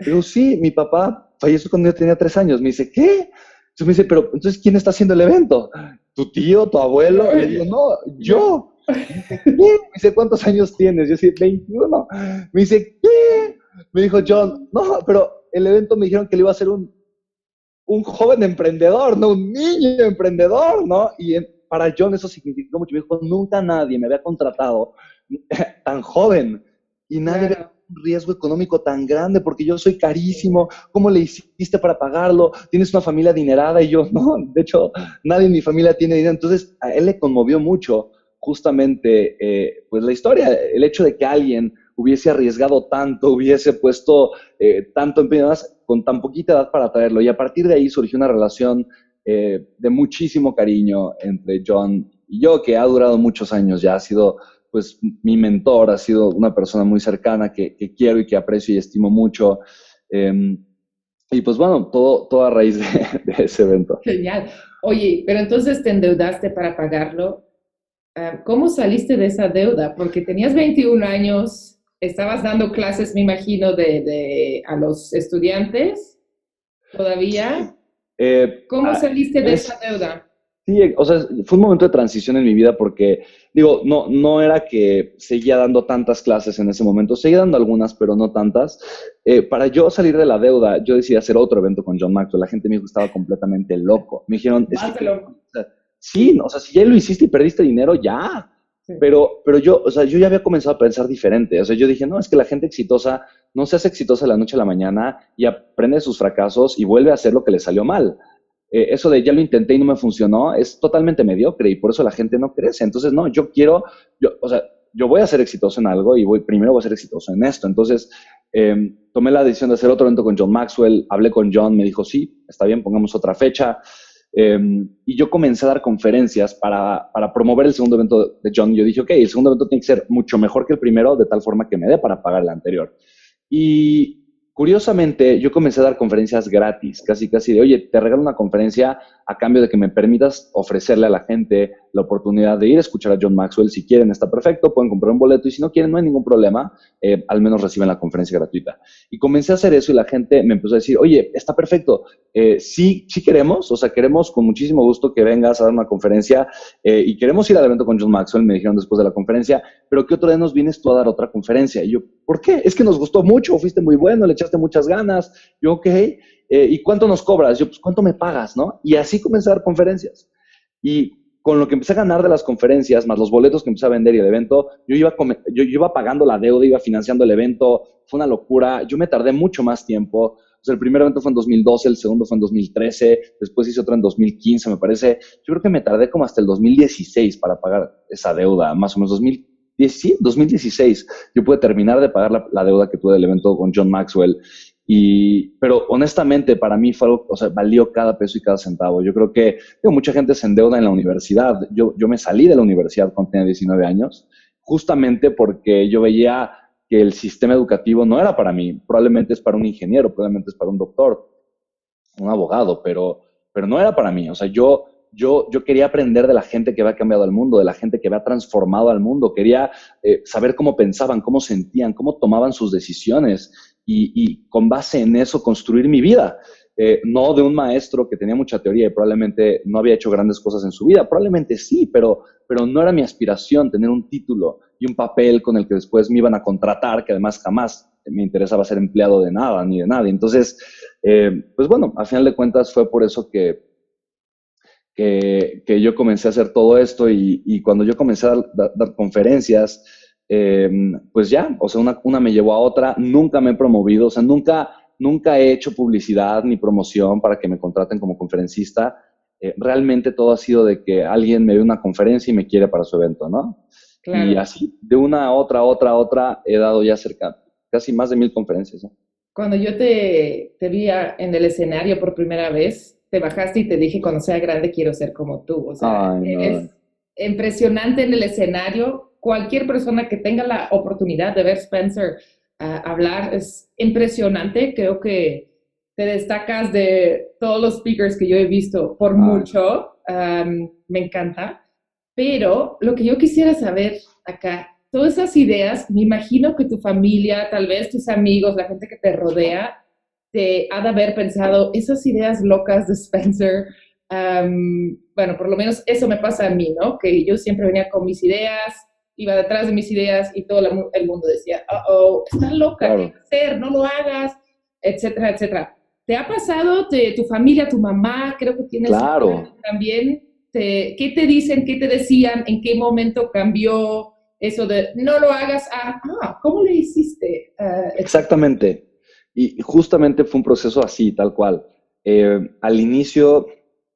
Le 0.00 0.06
digo, 0.06 0.22
sí, 0.22 0.58
mi 0.60 0.70
papá 0.70 1.34
falleció 1.38 1.70
cuando 1.70 1.88
yo 1.88 1.94
tenía 1.94 2.16
tres 2.16 2.36
años. 2.36 2.60
Me 2.60 2.68
dice, 2.68 2.90
¿qué? 2.90 3.30
Entonces 3.80 3.86
me 3.86 3.86
dice, 3.88 4.04
pero 4.04 4.30
entonces, 4.34 4.60
¿quién 4.62 4.76
está 4.76 4.90
haciendo 4.90 5.14
el 5.14 5.22
evento? 5.22 5.70
¿Tu 6.14 6.30
tío, 6.32 6.68
tu 6.68 6.78
abuelo? 6.78 7.32
Le 7.34 7.46
digo, 7.46 7.64
no, 7.64 7.88
yo. 8.18 8.66
Me 8.90 8.96
dice, 8.96 9.40
¿qué? 9.44 9.52
Me 9.52 9.90
dice, 9.94 10.14
¿cuántos 10.14 10.44
años 10.46 10.76
tienes? 10.76 11.08
Yo 11.08 11.12
decía, 11.12 11.32
21. 11.38 12.08
Me 12.52 12.60
dice, 12.60 12.98
¿qué? 13.00 13.39
Me 13.92 14.02
dijo 14.02 14.18
John, 14.26 14.68
no, 14.72 14.98
pero 15.06 15.30
el 15.52 15.66
evento 15.66 15.96
me 15.96 16.06
dijeron 16.06 16.28
que 16.28 16.36
le 16.36 16.42
iba 16.42 16.50
a 16.50 16.54
ser 16.54 16.68
un, 16.68 16.92
un 17.86 18.02
joven 18.02 18.42
emprendedor, 18.42 19.18
no 19.18 19.30
un 19.30 19.52
niño 19.52 20.04
emprendedor, 20.04 20.86
¿no? 20.86 21.10
Y 21.18 21.34
para 21.68 21.92
John 21.96 22.14
eso 22.14 22.28
significó 22.28 22.78
mucho. 22.78 22.94
Me 22.94 23.00
dijo, 23.00 23.18
nunca 23.22 23.62
nadie 23.62 23.98
me 23.98 24.06
había 24.06 24.22
contratado 24.22 24.92
tan 25.84 26.02
joven 26.02 26.62
y 27.08 27.20
nadie 27.20 27.46
había 27.46 27.72
un 27.88 28.04
riesgo 28.04 28.32
económico 28.32 28.80
tan 28.80 29.06
grande 29.06 29.40
porque 29.40 29.64
yo 29.64 29.78
soy 29.78 29.98
carísimo. 29.98 30.68
¿Cómo 30.92 31.10
le 31.10 31.20
hiciste 31.20 31.78
para 31.78 31.98
pagarlo? 31.98 32.52
Tienes 32.70 32.92
una 32.94 33.00
familia 33.00 33.32
adinerada 33.32 33.82
y 33.82 33.88
yo, 33.88 34.06
no, 34.12 34.36
de 34.54 34.60
hecho, 34.60 34.92
nadie 35.24 35.46
en 35.46 35.52
mi 35.52 35.60
familia 35.60 35.94
tiene 35.94 36.16
dinero. 36.16 36.34
Entonces, 36.34 36.76
a 36.80 36.92
él 36.92 37.06
le 37.06 37.18
conmovió 37.18 37.58
mucho 37.58 38.10
justamente 38.38 39.36
eh, 39.38 39.84
pues 39.90 40.02
la 40.02 40.12
historia, 40.12 40.48
el 40.54 40.82
hecho 40.82 41.04
de 41.04 41.16
que 41.16 41.26
alguien 41.26 41.74
hubiese 42.00 42.30
arriesgado 42.30 42.86
tanto, 42.86 43.32
hubiese 43.32 43.74
puesto 43.74 44.30
eh, 44.58 44.90
tanto 44.94 45.20
empeño 45.20 45.50
con 45.84 46.02
tan 46.02 46.20
poquita 46.22 46.54
edad 46.54 46.70
para 46.70 46.90
traerlo. 46.90 47.20
Y 47.20 47.28
a 47.28 47.36
partir 47.36 47.68
de 47.68 47.74
ahí 47.74 47.90
surgió 47.90 48.16
una 48.16 48.28
relación 48.28 48.86
eh, 49.24 49.68
de 49.76 49.90
muchísimo 49.90 50.54
cariño 50.54 51.12
entre 51.20 51.62
John 51.66 52.10
y 52.26 52.40
yo, 52.40 52.62
que 52.62 52.76
ha 52.76 52.84
durado 52.84 53.18
muchos 53.18 53.52
años 53.52 53.82
ya, 53.82 53.96
ha 53.96 54.00
sido 54.00 54.38
pues 54.70 54.98
mi 55.22 55.36
mentor, 55.36 55.90
ha 55.90 55.98
sido 55.98 56.30
una 56.30 56.54
persona 56.54 56.84
muy 56.84 57.00
cercana 57.00 57.52
que, 57.52 57.76
quiero 57.96 58.20
y 58.20 58.26
que 58.26 58.36
aprecio 58.36 58.74
y 58.74 58.78
estimo 58.78 59.10
mucho. 59.10 59.58
Em, 60.08 60.64
y 61.30 61.42
pues 61.42 61.56
bueno, 61.58 61.90
todo, 61.90 62.28
todo 62.28 62.44
a 62.44 62.50
raíz 62.50 62.78
de, 63.24 63.44
ese 63.44 63.64
evento. 63.64 64.00
Genial. 64.04 64.48
Oye, 64.82 65.24
pero 65.26 65.40
entonces 65.40 65.82
te 65.82 65.90
endeudaste 65.90 66.50
para 66.50 66.76
pagarlo. 66.76 67.44
Ah, 68.14 68.42
¿Cómo 68.44 68.68
saliste 68.68 69.16
de 69.16 69.26
esa 69.26 69.48
deuda? 69.48 69.94
Porque 69.96 70.22
tenías 70.22 70.54
21 70.54 71.04
años, 71.04 71.79
estabas 72.00 72.42
dando 72.42 72.72
clases, 72.72 73.14
me 73.14 73.20
imagino, 73.20 73.74
de, 73.74 74.62
a 74.66 74.76
los 74.76 75.12
estudiantes 75.12 76.18
todavía. 76.92 77.76
Eh, 78.18 78.64
¿Cómo 78.68 78.90
ah, 78.90 78.94
saliste 78.94 79.40
de 79.42 79.52
esa 79.52 79.78
deuda? 79.78 80.26
Sí, 80.66 80.94
o 80.96 81.04
sea, 81.04 81.20
fue 81.46 81.56
un 81.56 81.62
momento 81.62 81.86
de 81.86 81.92
transición 81.92 82.36
en 82.36 82.44
mi 82.44 82.54
vida 82.54 82.76
porque, 82.76 83.24
digo, 83.54 83.82
no, 83.84 84.08
no 84.08 84.42
era 84.42 84.64
que 84.64 85.14
seguía 85.18 85.56
dando 85.56 85.84
tantas 85.84 86.22
clases 86.22 86.58
en 86.58 86.68
ese 86.68 86.84
momento, 86.84 87.16
seguía 87.16 87.38
dando 87.38 87.56
algunas, 87.56 87.94
pero 87.94 88.14
no 88.14 88.30
tantas. 88.30 88.78
Eh, 89.24 89.42
para 89.42 89.66
yo 89.66 89.90
salir 89.90 90.16
de 90.16 90.26
la 90.26 90.38
deuda, 90.38 90.82
yo 90.84 90.96
decidí 90.96 91.16
hacer 91.16 91.36
otro 91.36 91.60
evento 91.60 91.82
con 91.82 91.98
John 91.98 92.12
Maxwell. 92.12 92.40
La 92.40 92.46
gente 92.46 92.68
me 92.68 92.74
dijo 92.74 92.82
que 92.82 92.90
estaba 92.90 93.12
completamente 93.12 93.76
loco. 93.76 94.24
Me 94.28 94.36
dijeron, 94.36 94.68
es 94.70 94.80
sí, 95.98 96.38
o 96.42 96.48
sea, 96.48 96.60
si 96.60 96.74
ya 96.74 96.84
lo 96.84 96.94
hiciste 96.94 97.24
y 97.24 97.28
perdiste 97.28 97.62
dinero, 97.62 97.94
ya. 97.94 98.50
Pero, 98.98 99.42
pero 99.44 99.58
yo, 99.58 99.82
o 99.84 99.90
sea, 99.90 100.04
yo 100.04 100.18
ya 100.18 100.26
había 100.26 100.42
comenzado 100.42 100.74
a 100.74 100.78
pensar 100.78 101.06
diferente. 101.06 101.60
O 101.60 101.64
sea, 101.64 101.76
yo 101.76 101.86
dije, 101.86 102.06
no, 102.06 102.18
es 102.18 102.28
que 102.28 102.36
la 102.36 102.44
gente 102.44 102.66
exitosa 102.66 103.26
no 103.54 103.66
se 103.66 103.76
hace 103.76 103.88
exitosa 103.88 104.26
la 104.26 104.36
noche 104.36 104.56
a 104.56 104.58
la 104.58 104.64
mañana 104.64 105.18
y 105.36 105.44
aprende 105.44 106.00
sus 106.00 106.18
fracasos 106.18 106.78
y 106.78 106.84
vuelve 106.84 107.10
a 107.10 107.14
hacer 107.14 107.32
lo 107.32 107.44
que 107.44 107.52
le 107.52 107.58
salió 107.58 107.84
mal. 107.84 108.16
Eh, 108.72 108.88
eso 108.90 109.10
de 109.10 109.22
ya 109.22 109.32
lo 109.32 109.40
intenté 109.40 109.74
y 109.74 109.78
no 109.78 109.84
me 109.84 109.96
funcionó 109.96 110.54
es 110.54 110.78
totalmente 110.78 111.24
mediocre 111.24 111.68
y 111.70 111.76
por 111.76 111.90
eso 111.90 112.02
la 112.02 112.10
gente 112.10 112.38
no 112.38 112.54
crece. 112.54 112.84
Entonces, 112.84 113.12
no, 113.12 113.28
yo 113.28 113.50
quiero, 113.50 113.84
yo, 114.20 114.30
o 114.40 114.48
sea, 114.48 114.62
yo 114.92 115.08
voy 115.08 115.20
a 115.20 115.26
ser 115.26 115.40
exitoso 115.40 115.80
en 115.80 115.86
algo 115.86 116.16
y 116.16 116.24
voy, 116.24 116.40
primero 116.40 116.72
voy 116.72 116.80
a 116.80 116.82
ser 116.82 116.92
exitoso 116.92 117.32
en 117.32 117.44
esto. 117.44 117.66
Entonces, 117.66 118.10
em, 118.52 118.96
tomé 119.12 119.30
la 119.30 119.44
decisión 119.44 119.70
de 119.70 119.74
hacer 119.74 119.90
otro 119.90 120.06
evento 120.06 120.24
con 120.24 120.36
John 120.36 120.50
Maxwell, 120.50 121.06
hablé 121.10 121.30
con 121.30 121.50
John, 121.52 121.76
me 121.76 121.84
dijo, 121.84 122.04
sí, 122.04 122.42
está 122.48 122.64
bien, 122.66 122.82
pongamos 122.82 123.14
otra 123.14 123.34
fecha. 123.34 123.78
Em, 124.32 124.88
y 125.04 125.16
yo 125.16 125.28
comencé 125.28 125.66
a 125.66 125.70
dar 125.70 125.82
conferencias 125.82 126.54
para, 126.54 127.10
para, 127.12 127.32
promover 127.32 127.66
el 127.66 127.74
segundo 127.74 127.96
evento 127.96 128.38
de 128.42 128.52
John. 128.54 128.74
Yo 128.74 128.84
dije, 128.84 129.00
ok, 129.00 129.10
el 129.10 129.28
segundo 129.28 129.50
evento 129.50 129.68
tiene 129.68 129.80
que 129.80 129.86
ser 129.86 130.06
mucho 130.08 130.38
mejor 130.38 130.66
que 130.66 130.74
el 130.74 130.78
primero, 130.78 131.16
de 131.16 131.26
tal 131.26 131.42
forma 131.42 131.68
que 131.68 131.76
me 131.76 131.88
dé 131.88 131.98
para 131.98 132.22
pagar 132.22 132.42
el 132.42 132.48
anterior. 132.48 132.96
Y 133.48 134.20
Curiosamente, 134.60 135.40
yo 135.40 135.50
comencé 135.50 135.80
a 135.80 135.84
dar 135.84 135.96
conferencias 135.96 136.46
gratis, 136.46 137.00
casi 137.00 137.30
casi 137.30 137.54
de, 137.54 137.62
oye, 137.62 137.78
te 137.90 137.98
regalo 137.98 138.20
una 138.20 138.34
conferencia 138.34 138.98
a 139.30 139.38
cambio 139.38 139.62
de 139.62 139.68
que 139.68 139.76
me 139.76 139.88
permitas 139.88 140.50
ofrecerle 140.54 141.06
a 141.06 141.08
la 141.08 141.20
gente 141.20 141.70
la 141.92 142.02
oportunidad 142.02 142.58
de 142.58 142.68
ir 142.68 142.78
a 142.78 142.80
escuchar 142.80 143.12
a 143.12 143.18
John 143.20 143.36
Maxwell. 143.36 143.70
Si 143.70 143.86
quieren, 143.86 144.10
está 144.10 144.28
perfecto, 144.28 144.74
pueden 144.74 144.90
comprar 144.90 145.12
un 145.12 145.20
boleto 145.20 145.46
y 145.46 145.52
si 145.52 145.62
no 145.62 145.70
quieren, 145.70 145.92
no 145.92 145.98
hay 145.98 146.02
ningún 146.02 146.24
problema, 146.24 146.72
eh, 147.00 147.24
al 147.28 147.40
menos 147.40 147.62
reciben 147.62 147.86
la 147.86 148.00
conferencia 148.00 148.40
gratuita. 148.40 148.80
Y 149.08 149.18
comencé 149.18 149.52
a 149.52 149.54
hacer 149.54 149.72
eso 149.72 149.92
y 149.92 149.94
la 149.94 150.04
gente 150.04 150.42
me 150.42 150.54
empezó 150.54 150.74
a 150.74 150.78
decir, 150.78 150.98
oye, 150.98 151.30
está 151.32 151.54
perfecto, 151.54 152.06
eh, 152.34 152.58
sí, 152.58 153.06
sí 153.08 153.22
queremos, 153.22 153.70
o 153.70 153.76
sea, 153.76 153.90
queremos 153.90 154.32
con 154.32 154.46
muchísimo 154.46 154.82
gusto 154.82 155.14
que 155.14 155.22
vengas 155.22 155.60
a 155.60 155.64
dar 155.64 155.72
una 155.72 155.86
conferencia 155.86 156.48
eh, 156.82 157.04
y 157.06 157.16
queremos 157.16 157.48
ir 157.50 157.56
al 157.56 157.66
evento 157.66 157.86
con 157.86 158.00
John 158.00 158.10
Maxwell, 158.10 158.44
me 158.44 158.54
dijeron 158.54 158.74
después 158.74 158.98
de 158.98 159.04
la 159.04 159.12
conferencia, 159.12 159.62
pero 159.88 160.04
¿qué 160.06 160.14
otro 160.14 160.28
día 160.28 160.38
nos 160.38 160.52
vienes 160.52 160.82
tú 160.82 160.90
a 160.90 160.96
dar 160.96 161.06
otra 161.06 161.30
conferencia? 161.30 161.84
Y 161.84 161.92
yo, 161.92 162.00
¿por 162.26 162.40
qué? 162.40 162.62
Es 162.64 162.74
que 162.74 162.82
nos 162.82 162.98
gustó 162.98 163.22
mucho, 163.22 163.56
fuiste 163.60 163.80
muy 163.80 163.94
bueno, 163.94 164.26
le 164.26 164.32
echaste 164.32 164.58
muchas 164.58 164.88
ganas. 164.88 165.32
Yo, 165.62 165.74
ok, 165.74 165.86
eh, 166.50 166.66
¿y 166.68 166.82
cuánto 166.82 167.06
nos 167.06 167.22
cobras? 167.22 167.58
Yo, 167.60 167.66
pues, 167.66 167.78
¿cuánto 167.78 168.02
me 168.02 168.12
pagas? 168.12 168.56
¿no? 168.56 168.80
Y 168.82 168.96
así 168.96 169.20
comencé 169.20 169.48
a 169.48 169.54
dar 169.54 169.62
conferencias. 169.62 170.28
Y 170.82 171.12
con 171.42 171.60
lo 171.60 171.68
que 171.68 171.74
empecé 171.74 171.92
a 171.92 171.96
ganar 171.96 172.22
de 172.22 172.28
las 172.28 172.42
conferencias, 172.42 173.06
más 173.06 173.18
los 173.18 173.30
boletos 173.30 173.62
que 173.62 173.70
empecé 173.70 173.86
a 173.86 173.90
vender 173.90 174.14
y 174.14 174.18
el 174.18 174.26
evento, 174.26 174.68
yo 174.86 174.96
iba, 174.96 175.14
yo, 175.54 175.62
iba 175.62 175.92
pagando 175.92 176.26
la 176.26 176.38
deuda, 176.38 176.66
iba 176.66 176.80
financiando 176.80 177.22
el 177.24 177.30
evento, 177.30 178.02
fue 178.06 178.18
una 178.18 178.26
locura. 178.26 178.82
Yo 178.82 178.98
me 178.98 179.06
tardé 179.06 179.32
mucho 179.32 179.62
más 179.62 179.86
tiempo. 179.86 180.18
O 180.36 180.62
sea, 180.62 180.72
el 180.74 180.80
primer 180.80 181.00
evento 181.02 181.20
fue 181.20 181.30
en 181.30 181.36
2012, 181.36 181.88
el 181.88 181.96
segundo 181.96 182.26
fue 182.26 182.36
en 182.36 182.40
2013, 182.40 183.20
después 183.40 183.68
hice 183.68 183.80
otro 183.80 183.94
en 183.94 184.02
2015, 184.02 184.70
me 184.70 184.76
parece. 184.76 185.20
Yo 185.46 185.54
creo 185.54 185.62
que 185.62 185.70
me 185.70 185.80
tardé 185.80 186.10
como 186.10 186.24
hasta 186.24 186.40
el 186.40 186.48
2016 186.48 187.38
para 187.38 187.58
pagar 187.60 187.90
esa 188.10 188.34
deuda, 188.34 188.74
más 188.74 188.96
o 188.96 188.98
menos 188.98 189.10
2016. 189.10 191.06
Yo 191.34 191.44
pude 191.44 191.58
terminar 191.58 192.00
de 192.00 192.10
pagar 192.10 192.48
la 192.52 192.64
deuda 192.64 192.90
que 192.90 192.98
tuve 192.98 193.14
del 193.14 193.24
evento 193.24 193.56
con 193.56 193.72
John 193.74 193.88
Maxwell 193.88 194.36
y, 194.92 195.50
pero 195.60 195.86
honestamente, 195.88 196.56
para 196.56 196.76
mí 196.76 196.92
fue 196.92 197.06
algo, 197.06 197.24
o 197.28 197.36
sea, 197.36 197.48
valió 197.48 197.92
cada 197.92 198.18
peso 198.18 198.38
y 198.38 198.40
cada 198.40 198.56
centavo. 198.56 199.04
Yo 199.04 199.14
creo 199.14 199.32
que 199.32 199.58
mucha 199.84 200.12
gente 200.12 200.34
se 200.34 200.48
endeuda 200.48 200.78
en 200.78 200.84
la 200.84 200.90
universidad. 200.90 201.60
Yo, 201.70 201.94
yo 201.96 202.08
me 202.08 202.18
salí 202.18 202.48
de 202.48 202.56
la 202.56 202.62
universidad 202.62 203.12
cuando 203.14 203.30
tenía 203.30 203.44
19 203.44 203.86
años, 203.86 204.26
justamente 204.58 205.30
porque 205.30 205.88
yo 205.88 206.00
veía 206.00 206.50
que 206.88 207.00
el 207.00 207.12
sistema 207.12 207.54
educativo 207.54 208.04
no 208.04 208.18
era 208.18 208.34
para 208.34 208.52
mí. 208.52 208.82
Probablemente 208.84 209.32
es 209.32 209.40
para 209.40 209.56
un 209.56 209.64
ingeniero, 209.64 210.12
probablemente 210.12 210.50
es 210.50 210.56
para 210.56 210.72
un 210.72 210.78
doctor, 210.78 211.24
un 212.18 212.28
abogado, 212.28 212.82
pero, 212.82 213.20
pero 213.52 213.68
no 213.68 213.78
era 213.78 213.94
para 213.94 214.10
mí. 214.10 214.28
O 214.28 214.34
sea, 214.34 214.48
yo, 214.48 214.86
yo, 215.12 215.46
yo 215.52 215.62
quería 215.62 215.86
aprender 215.86 216.26
de 216.26 216.34
la 216.34 216.42
gente 216.42 216.74
que 216.74 216.82
había 216.82 216.96
cambiado 216.96 217.22
el 217.22 217.30
mundo, 217.30 217.58
de 217.58 217.64
la 217.64 217.74
gente 217.74 218.00
que 218.00 218.08
había 218.08 218.24
transformado 218.24 218.90
al 218.90 218.98
mundo. 218.98 219.34
Quería 219.34 219.70
eh, 220.02 220.22
saber 220.24 220.56
cómo 220.56 220.74
pensaban, 220.74 221.20
cómo 221.20 221.38
sentían, 221.38 221.92
cómo 221.92 222.16
tomaban 222.16 222.52
sus 222.52 222.72
decisiones 222.72 223.52
y, 223.86 224.48
con 224.48 224.68
base 224.68 225.00
en 225.00 225.16
eso 225.16 225.42
construir 225.42 225.88
mi 225.88 226.00
vida. 226.00 226.38
Eh, 226.76 227.02
no 227.04 227.34
de 227.34 227.42
un 227.42 227.54
maestro 227.54 228.08
que 228.08 228.16
tenía 228.16 228.34
mucha 228.34 228.58
teoría 228.58 228.86
y 228.86 228.90
probablemente 228.90 229.60
no 229.66 229.80
había 229.80 229.94
hecho 229.94 230.10
grandes 230.10 230.40
cosas 230.40 230.64
en 230.64 230.72
su 230.72 230.86
vida. 230.86 231.08
Probablemente 231.08 231.56
sí, 231.58 231.90
pero, 231.92 232.22
pero 232.48 232.64
no 232.64 232.80
era 232.80 232.92
mi 232.92 233.02
aspiración 233.02 233.70
tener 233.70 233.90
un 233.90 234.08
título 234.08 234.60
y 234.78 234.88
un 234.88 234.94
papel 234.94 235.42
con 235.42 235.56
el 235.56 235.68
que 235.68 235.74
después 235.74 236.10
me 236.10 236.18
iban 236.18 236.34
a 236.34 236.42
contratar, 236.42 237.04
que 237.04 237.12
además 237.12 237.40
jamás 237.42 237.90
me 238.06 238.22
interesaba 238.22 238.64
ser 238.64 238.78
empleado 238.78 239.20
de 239.20 239.30
nada 239.30 239.64
ni 239.64 239.80
de 239.80 239.86
nada. 239.86 240.08
Entonces, 240.08 240.56
eh, 241.02 241.30
pues 241.56 241.68
bueno, 241.68 241.92
a 241.96 242.04
final 242.04 242.24
de 242.24 242.34
cuentas 242.34 242.72
fue 242.72 242.90
por 242.90 243.02
eso 243.02 243.28
que, 243.30 243.62
que, 244.94 245.80
yo 245.80 245.94
comencé 245.94 246.28
a 246.28 246.30
hacer 246.30 246.52
todo 246.52 246.76
esto 246.78 247.08
y, 247.08 247.62
cuando 247.62 247.84
yo 247.84 247.96
comencé 247.96 248.26
a 248.26 248.36
dar 248.54 248.94
conferencias, 248.96 249.84
Em, 250.32 250.92
pues 251.12 251.28
ya, 251.28 251.56
o 251.58 251.68
sea, 251.68 251.80
una, 251.80 251.98
una 252.04 252.20
me 252.20 252.32
llevó 252.32 252.52
a 252.52 252.58
otra, 252.60 252.94
nunca 252.96 253.40
me 253.40 253.50
he 253.50 253.54
promovido, 253.54 254.06
o 254.06 254.10
sea, 254.10 254.22
nunca, 254.22 254.70
nunca 254.96 255.36
he 255.40 255.50
hecho 255.50 255.72
publicidad 255.74 256.44
ni 256.44 256.56
promoción 256.56 257.20
para 257.20 257.36
que 257.36 257.48
me 257.48 257.58
contraten 257.58 257.98
como 257.98 258.16
conferencista. 258.16 258.96
Eh, 259.40 259.54
realmente 259.56 260.12
todo 260.12 260.30
ha 260.30 260.36
sido 260.36 260.64
de 260.64 260.84
que 260.84 261.02
alguien 261.02 261.44
me 261.44 261.56
ve 261.56 261.60
una 261.60 261.80
conferencia 261.80 262.30
y 262.30 262.36
me 262.36 262.46
quiere 262.46 262.68
para 262.68 262.84
su 262.84 262.96
evento, 263.02 263.28
¿no? 263.28 263.66
Y 264.06 264.36
así, 264.36 264.78
de 264.80 264.94
una 264.94 265.24
a 265.24 265.32
otra, 265.32 265.64
otra, 265.64 265.96
otra, 265.96 266.42
he 266.44 266.56
dado 266.56 266.84
ya 266.84 266.96
cerca, 266.96 267.36
casi 267.68 267.92
más 267.92 268.10
de 268.10 268.16
mil 268.16 268.32
conferencias. 268.32 268.86
Cuando 269.34 269.56
yo 269.56 269.76
te, 269.76 270.54
te 270.60 270.68
vi 270.68 270.88
en 270.88 271.34
el 271.34 271.44
escenario 271.44 271.98
por 271.98 272.14
primera 272.14 272.50
vez, 272.50 273.02
te 273.10 273.18
bajaste 273.18 273.60
y 273.60 273.68
te 273.68 273.76
dije, 273.76 274.00
cuando 274.00 274.20
sea 274.20 274.38
grande 274.38 274.70
quiero 274.70 274.94
ser 274.94 275.12
como 275.12 275.42
tú. 275.42 275.70
O 275.70 275.74
sea, 275.74 276.20
es 276.22 276.70
impresionante 277.16 278.04
en 278.04 278.14
el 278.14 278.22
escenario 278.22 279.09
cualquier 279.20 279.66
persona 279.66 280.08
que 280.08 280.16
tenga 280.16 280.46
la 280.46 280.68
oportunidad 280.70 281.34
de 281.34 281.42
ver 281.42 281.58
Spencer 281.58 282.16
ah, 282.58 282.82
hablar 282.84 283.34
es 283.34 283.70
impresionante. 283.76 284.74
Creo 284.74 284.98
que 284.98 285.50
te 285.96 286.06
destacas 286.06 286.72
de 286.72 287.34
todos 287.38 287.60
los 287.60 287.78
speakers 287.78 288.18
que 288.18 288.26
yo 288.26 288.36
he 288.36 288.46
visto 288.46 288.96
por 288.96 289.14
mucho. 289.16 289.96
me 290.88 290.98
encanta. 290.98 291.66
Pero 292.14 292.78
lo 292.80 292.94
que 292.94 293.04
yo 293.04 293.16
quisiera 293.16 293.54
saber 293.54 293.98
acá, 294.24 294.68
todas 294.90 295.14
esas 295.14 295.36
ideas, 295.36 295.90
me 295.90 296.02
imagino 296.02 296.56
que 296.56 296.64
tu 296.64 296.78
familia, 296.78 297.48
tal 297.50 297.66
vez 297.66 297.90
tus 297.90 298.08
amigos, 298.08 298.56
la 298.56 298.64
gente 298.64 298.88
que 298.88 298.96
te 298.96 299.14
rodea, 299.14 299.84
te 300.32 300.68
ha 300.70 300.80
de 300.80 300.88
haber 300.88 301.14
pensado 301.14 301.70
esas 301.74 302.04
ideas 302.06 302.40
locas 302.42 302.86
de 302.86 302.94
Spencer. 302.94 303.66
bueno, 304.08 305.36
por 305.36 305.48
lo 305.48 305.56
menos 305.56 305.82
eso 305.86 306.08
me 306.08 306.16
pasa 306.16 306.46
a 306.46 306.50
mí, 306.50 306.74
¿no? 306.80 306.98
Que 306.98 307.24
yo 307.24 307.36
siempre 307.36 307.66
venía 307.66 307.88
con 307.88 308.04
mis 308.04 308.22
ideas, 308.22 308.74
iba 309.20 309.36
detrás 309.36 309.66
de 309.66 309.72
mis 309.72 309.90
ideas 309.90 310.30
y 310.34 310.46
todo 310.46 310.60
el 310.92 311.06
mundo 311.06 311.26
decía, 311.28 311.62
oh, 311.88 312.24
estás 312.32 312.52
loca, 312.52 312.96
¿qué 312.96 313.12
hacer? 313.20 313.58
No 313.58 313.68
lo 313.68 313.84
hagas, 313.84 314.32
etcétera, 314.80 315.30
etcétera. 315.30 315.76
¿Te 316.06 316.16
ha 316.16 316.26
pasado 316.26 316.88
de 316.90 317.12
tu 317.12 317.24
familia, 317.24 317.68
tu 317.68 317.78
mamá, 317.78 318.34
creo 318.38 318.56
que 318.56 318.64
tienes 318.64 318.90
claro. 318.90 319.54
también? 319.62 320.26
¿Qué 320.52 321.12
te 321.14 321.26
dicen, 321.26 321.64
qué 321.64 321.76
te 321.76 321.86
decían, 321.86 322.44
en 322.46 322.62
qué 322.62 322.74
momento 322.74 323.30
cambió 323.30 324.14
eso 324.40 324.66
de 324.66 324.88
no 324.96 325.20
lo 325.20 325.30
hagas 325.30 325.68
a, 325.70 326.00
ah, 326.22 326.38
¿cómo 326.42 326.62
le 326.62 326.72
hiciste? 326.72 327.52
Ah, 327.58 327.92
Exactamente. 327.98 328.88
Y 329.34 329.60
justamente 329.60 330.24
fue 330.24 330.38
un 330.38 330.44
proceso 330.44 330.82
así, 330.82 331.12
tal 331.12 331.34
cual. 331.34 331.64
Eh, 332.02 332.40
al 332.62 332.80
inicio, 332.80 333.46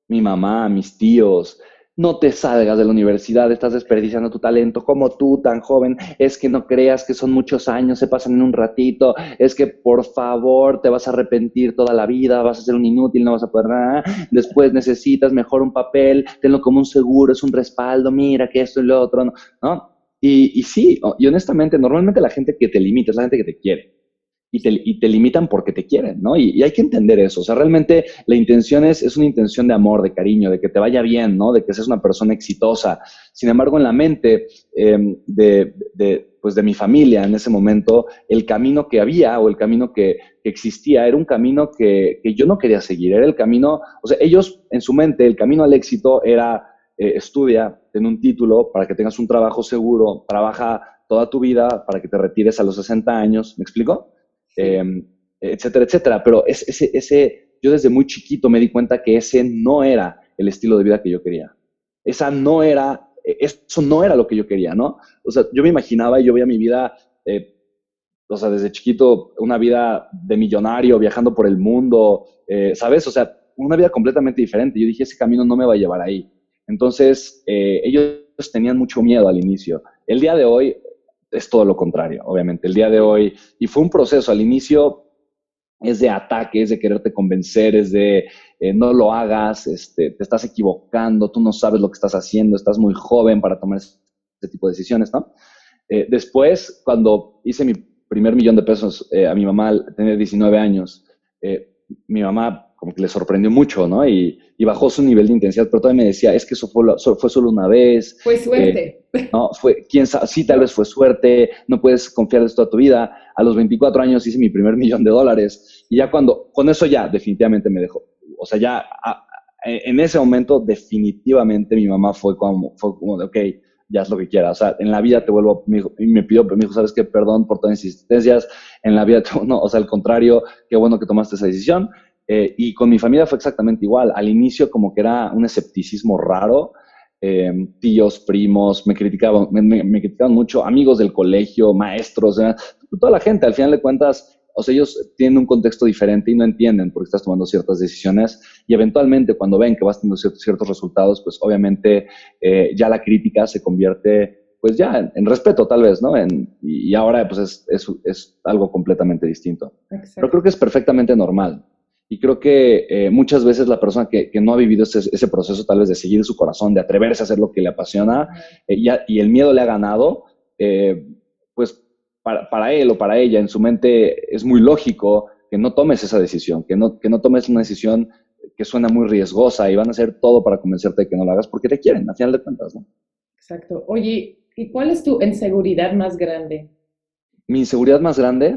mi 0.09 0.21
mamá, 0.21 0.69
mis 0.69 0.97
tíos, 0.99 1.59
no 1.97 2.19
te 2.19 2.33
salgas 2.33 2.77
de 2.77 2.85
la 2.85 2.91
universidad, 2.91 3.51
estás 3.53 3.73
desperdiciando 3.73 4.31
tu 4.31 4.39
talento, 4.39 4.85
como 4.85 5.11
tú 5.11 5.41
tan 5.43 5.61
joven, 5.61 5.97
es 6.19 6.39
que 6.39 6.49
no 6.49 6.67
creas 6.67 7.05
que 7.05 7.15
son 7.15 7.31
muchos 7.31 7.69
años, 7.69 7.99
se 7.99 8.09
pasan 8.09 8.35
en 8.35 8.43
un 8.43 8.53
ratito, 8.53 9.15
es 9.39 9.55
que 9.55 9.69
por 9.69 10.05
favor 10.05 10.81
te 10.81 10.89
vas 10.89 11.07
a 11.07 11.13
arrepentir 11.13 11.77
toda 11.77 11.95
la 11.95 12.07
vida, 12.07 12.43
vas 12.43 12.59
a 12.59 12.63
ser 12.63 12.75
un 12.75 12.85
inútil, 12.85 13.25
no 13.25 13.33
vas 13.33 13.45
a 13.45 13.51
poder 13.51 13.69
nada, 13.69 14.05
después 14.31 14.73
necesitas 14.73 15.33
mejor 15.33 15.63
un 15.63 15.73
papel, 15.73 16.25
tenlo 16.41 16.61
como 16.61 16.79
un 16.79 16.85
seguro, 16.85 17.33
es 17.33 17.43
un 17.43 17.53
respaldo, 17.53 18.11
mira 18.11 18.49
que 18.49 18.61
esto 18.63 18.81
y 18.81 18.85
lo 18.85 19.01
otro, 19.01 19.25
¿no? 19.63 19.91
Y, 20.21 20.59
y 20.59 20.63
sí, 20.63 21.01
y 21.19 21.27
honestamente, 21.27 21.79
normalmente 21.79 22.21
la 22.21 22.31
gente 22.31 22.57
que 22.59 22.69
te 22.69 22.81
limita 22.81 23.11
es 23.11 23.17
la 23.17 23.25
gente 23.25 23.37
que 23.37 23.45
te 23.45 23.59
quiere. 23.59 24.04
Y 24.55 24.63
te, 24.63 24.71
y 24.71 25.01
te 25.01 25.09
limitan 25.09 25.49
porque 25.49 25.73
te 25.73 25.85
quieren, 25.85 26.23
¿no? 26.23 26.37
Y, 26.37 26.63
hay 26.63 26.71
que 26.71 26.81
entender 26.81 27.19
eso. 27.19 27.41
O 27.41 27.45
sea, 27.45 27.57
realmente 27.57 28.05
la 28.27 28.37
intención 28.37 28.85
es, 28.85 29.03
es 29.03 29.17
una 29.17 29.27
intención 29.27 29.67
de 29.67 29.75
amor, 29.75 30.01
de 30.01 30.15
cariño, 30.15 30.49
de 30.49 30.61
que 30.61 30.69
te 30.69 30.79
vaya 30.79 31.03
bien, 31.03 31.37
¿no? 31.37 31.53
De 31.53 31.65
que 31.65 31.75
seas 31.75 31.89
una 31.89 32.01
persona 32.01 32.35
exitosa. 32.35 33.01
Sin 33.33 33.49
embargo, 33.49 33.79
en 33.79 33.83
la 33.83 33.93
mente 33.93 34.47
eh, 34.77 35.17
de, 35.27 35.75
de, 35.95 36.37
pues 36.41 36.55
de 36.55 36.63
mi 36.63 36.73
familia 36.73 37.25
en 37.25 37.35
ese 37.35 37.51
momento, 37.51 38.07
el 38.29 38.47
camino 38.47 38.87
que 38.87 39.01
había 39.01 39.41
o 39.41 39.49
el 39.49 39.57
camino 39.57 39.93
que, 39.93 40.19
que 40.41 40.49
existía 40.49 41.09
era 41.09 41.17
un 41.17 41.25
camino 41.25 41.73
que, 41.77 42.21
que, 42.23 42.33
yo 42.37 42.47
no 42.47 42.57
quería 42.57 42.81
seguir. 42.81 43.13
Era 43.13 43.27
el 43.27 43.35
camino, 43.35 43.81
o 44.05 44.07
sea, 44.07 44.19
ellos 44.21 44.63
en 44.71 44.81
su 44.81 44.93
mente, 44.93 45.27
el 45.27 45.35
camino 45.35 45.65
al 45.65 45.73
éxito 45.73 46.23
era 46.23 46.65
eh, 46.97 47.15
estudia, 47.17 47.77
ten 47.93 48.07
un 48.07 48.21
título 48.21 48.71
para 48.73 48.87
que 48.87 48.95
tengas 48.95 49.19
un 49.19 49.27
trabajo 49.27 49.65
seguro, 49.65 50.25
trabaja 50.29 50.81
toda 51.09 51.29
tu 51.29 51.41
vida 51.41 51.85
para 51.85 52.01
que 52.01 52.07
te 52.07 52.17
retires 52.17 52.61
a 52.61 52.63
los 52.63 52.77
60 52.77 53.11
años. 53.19 53.59
¿Me 53.59 53.63
explico? 53.65 54.14
Eh, 54.57 54.83
etcétera, 55.41 55.85
etcétera. 55.85 56.23
Pero 56.23 56.47
ese, 56.47 56.91
ese, 56.93 57.59
yo 57.63 57.71
desde 57.71 57.89
muy 57.89 58.07
chiquito 58.07 58.49
me 58.49 58.61
di 58.61 58.71
cuenta 58.71 59.03
que 59.03 59.17
ese 59.17 59.45
no 59.45 59.83
era 59.85 60.21
el 60.37 60.49
estilo 60.49 60.79
de 60.79 60.85
vida 60.85 61.03
que 61.03 61.11
yo 61.11 61.23
quería. 61.23 61.55
Esa 62.05 62.31
no 62.31 62.63
era, 62.63 63.09
eso 63.25 63.83
no 63.83 64.05
era 64.05 64.17
lo 64.17 64.27
que 64.27 64.37
yo 64.37 64.47
quería, 64.47 64.75
¿no? 64.75 64.99
O 65.25 65.31
sea, 65.31 65.45
yo 65.53 65.63
me 65.63 65.71
imaginaba 65.71 66.21
y 66.21 66.25
yo 66.25 66.35
veía 66.35 66.47
mi 66.47 66.59
vida, 66.59 66.95
eh, 67.25 67.55
o 68.29 68.37
sea, 68.37 68.51
desde 68.51 68.73
chiquito, 68.73 69.33
una 69.39 69.59
vida 69.59 70.09
de 70.13 70.37
millonario, 70.37 70.99
viajando 70.99 71.35
por 71.35 71.47
el 71.47 71.57
mundo, 71.57 72.27
eh, 72.47 72.73
¿sabes? 72.75 73.07
O 73.07 73.11
sea, 73.11 73.35
una 73.57 73.77
vida 73.77 73.89
completamente 73.89 74.41
diferente. 74.41 74.81
Yo 74.81 74.87
dije, 74.87 75.05
ese 75.05 75.17
camino 75.17 75.45
no 75.45 75.57
me 75.57 75.67
va 75.67 75.75
a 75.75 75.79
llevar 75.79 76.01
ahí. 76.01 76.31
Entonces, 76.67 77.43
eh, 77.47 77.81
ellos 77.85 78.25
tenían 78.53 78.77
mucho 78.77 79.03
miedo 79.03 79.29
al 79.29 79.39
inicio. 79.39 79.83
El 80.07 80.21
día 80.21 80.35
de 80.35 80.45
hoy, 80.45 80.77
es 81.35 81.51
todo 81.51 81.65
lo 81.65 81.77
contrario, 81.77 82.23
obviamente. 82.25 82.67
El 82.67 82.75
día 82.75 82.89
de 82.89 83.01
hoy, 83.01 83.35
y 83.59 83.67
fue 83.67 83.83
un 83.83 83.91
proceso, 83.91 84.33
al 84.33 84.41
inicio 84.41 85.05
es 85.81 86.01
de 86.01 86.09
ataque, 86.09 86.63
es 86.63 86.71
de 86.71 86.79
quererte 86.79 87.13
convencer, 87.13 87.75
es 87.77 87.93
de 87.93 88.25
eh, 88.61 88.73
no 88.73 88.93
lo 88.93 89.13
hagas, 89.13 89.67
este, 89.67 90.11
te 90.11 90.23
estás 90.23 90.45
equivocando, 90.45 91.31
tú 91.31 91.41
no 91.41 91.53
sabes 91.53 91.81
lo 91.81 91.89
que 91.89 91.97
estás 91.97 92.15
haciendo, 92.15 92.57
estás 92.57 92.79
muy 92.79 92.95
joven 92.95 93.41
para 93.41 93.59
tomar 93.59 93.79
ese 93.79 94.49
tipo 94.51 94.67
de 94.67 94.73
decisiones, 94.73 95.13
¿no? 95.13 95.33
Eh, 95.89 96.07
después, 96.09 96.81
cuando 96.85 97.41
hice 97.45 97.65
mi 97.65 97.75
primer 98.09 98.35
millón 98.35 98.57
de 98.57 98.63
pesos 98.63 99.09
eh, 99.13 99.27
a 99.27 99.35
mi 99.35 99.45
mamá 99.45 99.69
al 99.69 99.95
tener 99.97 100.17
19 100.17 100.59
años, 100.59 101.05
mi 102.07 102.23
mamá 102.23 102.64
como 102.85 102.95
que 102.95 103.01
le 103.01 103.09
sorprendió 103.09 103.51
mucho, 103.51 103.89
¿no? 103.89 104.07
Y, 104.07 104.39
y, 104.59 104.65
bajó 104.67 104.91
su 104.91 105.03
nivel 105.03 105.27
de 105.27 105.33
intensidad, 105.33 105.69
pero 105.71 105.81
todavía 105.81 106.03
me 106.03 106.09
decía, 106.09 106.35
es 106.35 106.45
que 106.45 106.53
eso 106.53 106.69
fue, 106.69 106.85
fue 107.19 107.31
solo 107.31 107.49
una 107.49 107.67
vez. 107.67 108.19
Fue 108.23 108.37
suerte. 108.37 109.07
Eh, 109.15 109.31
no, 109.33 109.49
fue, 109.59 109.87
quién 109.89 110.07
sabe, 110.07 110.27
sí, 110.27 110.47
tal 110.47 110.61
vez 110.61 110.71
fue 110.71 110.85
suerte, 110.85 111.49
no 111.67 111.81
puedes 111.81 112.11
confiar 112.11 112.43
en 112.43 112.55
toda 112.55 112.69
tu 112.69 112.77
vida. 112.77 113.11
A 113.37 113.43
los 113.43 113.57
24 113.57 114.03
años 114.03 114.27
hice 114.27 114.39
mi 114.39 114.51
primer 114.51 114.77
millón 114.77 115.03
de 115.03 115.11
dólares 115.11 115.87
y 115.89 115.97
ya 115.97 116.11
cuando, 116.11 116.51
con 116.53 116.69
eso 116.69 116.85
ya 116.85 117.09
definitivamente 117.09 117.71
me 117.71 117.81
dejó. 117.81 118.05
O 118.39 118.45
sea, 118.45 118.59
ya 118.59 118.85
a, 119.03 119.27
en 119.65 119.99
ese 119.99 120.19
momento 120.19 120.61
definitivamente 120.61 121.75
mi 121.75 121.89
mamá 121.89 122.13
fue 122.13 122.37
como, 122.37 122.75
fue 122.77 122.99
como 122.99 123.17
de, 123.17 123.25
ok, 123.25 123.37
ya 123.89 124.03
es 124.03 124.11
lo 124.11 124.19
que 124.19 124.29
quieras. 124.29 124.61
O 124.61 124.65
sea, 124.65 124.77
en 124.79 124.91
la 124.91 125.01
vida 125.01 125.25
te 125.25 125.31
vuelvo, 125.31 125.65
me, 125.67 125.83
me 125.99 126.23
pidió, 126.23 126.45
me 126.45 126.57
dijo, 126.57 126.73
¿sabes 126.73 126.93
qué? 126.93 127.05
Perdón 127.05 127.47
por 127.47 127.59
todas 127.59 127.73
las 127.79 127.85
insistencias. 127.85 128.49
En 128.83 128.95
la 128.95 129.05
vida, 129.05 129.23
no, 129.45 129.61
o 129.61 129.69
sea, 129.69 129.81
al 129.81 129.87
contrario, 129.87 130.43
qué 130.69 130.77
bueno 130.77 130.99
que 130.99 131.07
tomaste 131.07 131.37
esa 131.37 131.47
decisión. 131.47 131.89
Eh, 132.27 132.55
y 132.57 132.75
con 132.75 132.89
mi 132.91 132.99
familia 132.99 133.27
fue 133.27 133.37
exactamente 133.37 133.85
igual. 133.85 134.13
Al 134.15 134.29
inicio 134.29 134.71
como 134.71 134.95
que 134.95 135.01
era 135.01 135.33
un 135.33 135.45
escepticismo 135.45 136.19
raro. 136.19 136.73
Eh, 137.21 137.51
tíos, 137.81 138.21
primos, 138.21 138.87
me 138.87 138.95
criticaban, 138.95 139.49
me, 139.51 139.63
me, 139.63 139.83
me, 139.83 140.01
criticaban 140.01 140.35
mucho, 140.35 140.63
amigos 140.63 140.99
del 140.99 141.11
colegio, 141.11 141.73
maestros, 141.73 142.39
eh, 142.39 142.55
toda 143.01 143.13
la 143.13 143.21
gente. 143.21 143.47
Al 143.47 143.55
final 143.55 143.71
de 143.71 143.81
cuentas, 143.81 144.45
o 144.55 144.63
sea, 144.63 144.73
ellos 144.73 145.13
tienen 145.17 145.39
un 145.39 145.47
contexto 145.47 145.85
diferente 145.87 146.31
y 146.31 146.37
no 146.37 146.45
entienden 146.45 146.93
por 146.93 147.03
qué 147.03 147.09
estás 147.09 147.25
tomando 147.25 147.45
ciertas 147.45 147.81
decisiones 147.81 148.41
y 148.67 148.75
eventualmente 148.75 149.35
cuando 149.37 149.59
ven 149.59 149.75
que 149.75 149.85
vas 149.85 150.01
teniendo 150.01 150.17
ciertos, 150.17 150.41
ciertos 150.43 150.69
resultados, 150.69 151.23
pues 151.23 151.39
obviamente 151.41 152.07
eh, 152.41 152.71
ya 152.77 152.89
la 152.89 153.03
crítica 153.03 153.47
se 153.47 153.63
convierte 153.63 154.45
pues 154.61 154.79
ya 154.79 154.99
en, 154.99 155.13
en 155.15 155.27
respeto 155.27 155.67
tal 155.67 155.83
vez, 155.83 156.01
¿no? 156.01 156.17
En, 156.17 156.57
y, 156.63 156.91
y, 156.91 156.95
ahora 156.95 157.27
pues 157.29 157.39
es, 157.41 157.67
es, 157.69 157.87
es, 158.05 158.41
algo 158.45 158.71
completamente 158.71 159.27
distinto. 159.27 159.75
Exacto. 159.91 160.13
Pero 160.15 160.31
creo 160.31 160.43
que 160.43 160.49
es 160.49 160.57
perfectamente 160.57 161.15
normal. 161.15 161.67
Y 162.09 162.21
creo 162.21 162.39
que 162.39 162.87
eh, 162.89 163.11
muchas 163.11 163.45
veces 163.45 163.67
la 163.67 163.81
persona 163.81 164.09
que, 164.09 164.31
que 164.31 164.41
no 164.41 164.53
ha 164.53 164.57
vivido 164.57 164.83
ese, 164.83 164.99
ese, 164.99 165.29
proceso 165.29 165.65
tal 165.65 165.81
vez 165.81 165.89
de 165.89 165.95
seguir 165.95 166.25
su 166.25 166.37
corazón, 166.37 166.75
de 166.75 166.81
atreverse 166.81 167.23
a 167.23 167.25
hacer 167.25 167.39
lo 167.39 167.51
que 167.51 167.63
le 167.63 167.69
apasiona 167.69 168.29
eh, 168.69 168.77
y, 168.77 168.89
y, 169.09 169.21
el 169.21 169.31
miedo 169.31 169.53
le 169.53 169.63
ha 169.63 169.65
ganado, 169.65 170.25
eh, 170.59 171.07
pues 171.55 171.83
para, 172.23 172.49
para, 172.51 172.73
él 172.73 172.91
o 172.91 172.99
para 172.99 173.19
ella 173.19 173.41
en 173.41 173.49
su 173.49 173.59
mente 173.59 174.35
es 174.35 174.45
muy 174.45 174.61
lógico 174.61 175.31
que 175.51 175.59
no 175.59 175.73
tomes 175.73 176.05
esa 176.05 176.19
decisión, 176.19 176.65
que 176.65 176.77
no, 176.77 176.99
que 176.99 177.09
no 177.09 177.21
tomes 177.21 177.49
una 177.49 177.61
decisión 177.61 178.11
que 178.57 178.65
suena 178.65 178.89
muy 178.89 179.09
riesgosa 179.09 179.71
y 179.71 179.77
van 179.77 179.89
a 179.89 179.91
hacer 179.91 180.21
todo 180.21 180.43
para 180.43 180.59
convencerte 180.59 181.03
de 181.03 181.09
que 181.09 181.17
no 181.17 181.25
lo 181.25 181.33
hagas 181.33 181.49
porque 181.49 181.69
te 181.69 181.81
quieren, 181.81 182.09
a 182.09 182.15
final 182.15 182.33
de 182.33 182.43
cuentas, 182.43 182.75
¿no? 182.75 182.87
Exacto. 183.37 183.85
Oye, 183.89 184.39
¿y 184.57 184.71
cuál 184.71 184.91
es 184.91 185.03
tu 185.03 185.21
inseguridad 185.21 185.93
más 185.93 186.17
grande? 186.17 186.71
Mi 187.47 187.61
inseguridad 187.61 188.01
más 188.01 188.19
grande, 188.19 188.57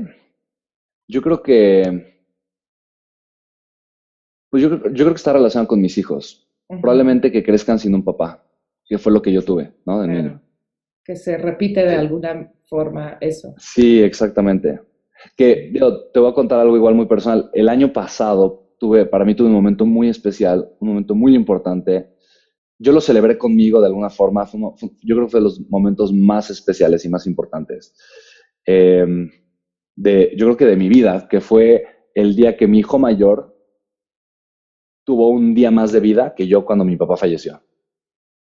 yo 1.07 1.21
creo 1.21 1.41
que 1.41 2.16
pues 4.57 4.81
yo, 4.81 4.89
yo, 4.89 5.05
creo 5.05 5.09
que 5.09 5.17
está 5.17 5.33
relacionado 5.33 5.67
con 5.67 5.81
mis 5.81 5.97
hijos. 5.97 6.47
Uh 6.67 6.75
-huh. 6.75 6.81
Probablemente 6.81 7.31
que 7.31 7.43
crezcan 7.43 7.79
sin 7.79 7.93
un 7.93 8.03
papá, 8.03 8.43
que 8.85 8.97
fue 8.97 9.11
lo 9.11 9.21
que 9.21 9.31
yo 9.31 9.43
tuve, 9.43 9.73
¿no? 9.85 10.01
De 10.01 10.07
claro. 10.07 10.41
Que 11.03 11.15
se 11.15 11.37
repite 11.37 11.85
de 11.85 11.95
alguna 11.95 12.51
forma 12.65 13.17
eso. 13.21 13.53
Sí, 13.57 14.01
exactamente. 14.01 14.81
Que 15.35 15.71
yo, 15.73 16.09
te 16.11 16.19
voy 16.19 16.31
a 16.31 16.33
contar 16.33 16.59
algo 16.59 16.75
igual 16.75 16.95
muy 16.95 17.05
personal. 17.05 17.49
El 17.53 17.69
año 17.69 17.93
pasado 17.93 18.73
tuve, 18.79 19.05
para 19.05 19.25
mí 19.25 19.35
tuve 19.35 19.47
un 19.47 19.53
momento 19.53 19.85
muy 19.85 20.09
especial, 20.09 20.69
un 20.79 20.89
momento 20.89 21.15
muy 21.15 21.35
importante. 21.35 22.09
Yo 22.79 22.91
lo 22.91 22.99
celebré 22.99 23.37
conmigo 23.37 23.79
de 23.79 23.87
alguna 23.87 24.09
forma. 24.09 24.45
Fue, 24.45 24.59
fue, 24.75 24.89
yo 25.01 25.15
creo 25.15 25.27
que 25.27 25.31
fue 25.31 25.39
de 25.39 25.45
los 25.45 25.61
momentos 25.69 26.11
más 26.11 26.49
especiales 26.49 27.05
y 27.05 27.09
más 27.09 27.25
importantes. 27.25 27.95
Eh, 28.65 29.05
de, 29.95 30.33
yo 30.35 30.45
creo 30.47 30.57
que 30.57 30.65
de 30.65 30.75
mi 30.75 30.89
vida, 30.89 31.27
que 31.29 31.41
fue 31.41 31.85
el 32.13 32.35
día 32.35 32.57
que 32.57 32.67
mi 32.67 32.79
hijo 32.79 32.99
mayor 32.99 33.56
tuvo 35.07 35.29
un 35.29 35.55
día 35.55 35.71
más 35.71 35.93
de 35.93 36.01
vida 36.01 36.35
que 36.35 36.47
yo 36.47 36.65
cuando 36.65 36.83
mi 36.83 36.97
papá 36.97 37.15
falleció. 37.15 37.61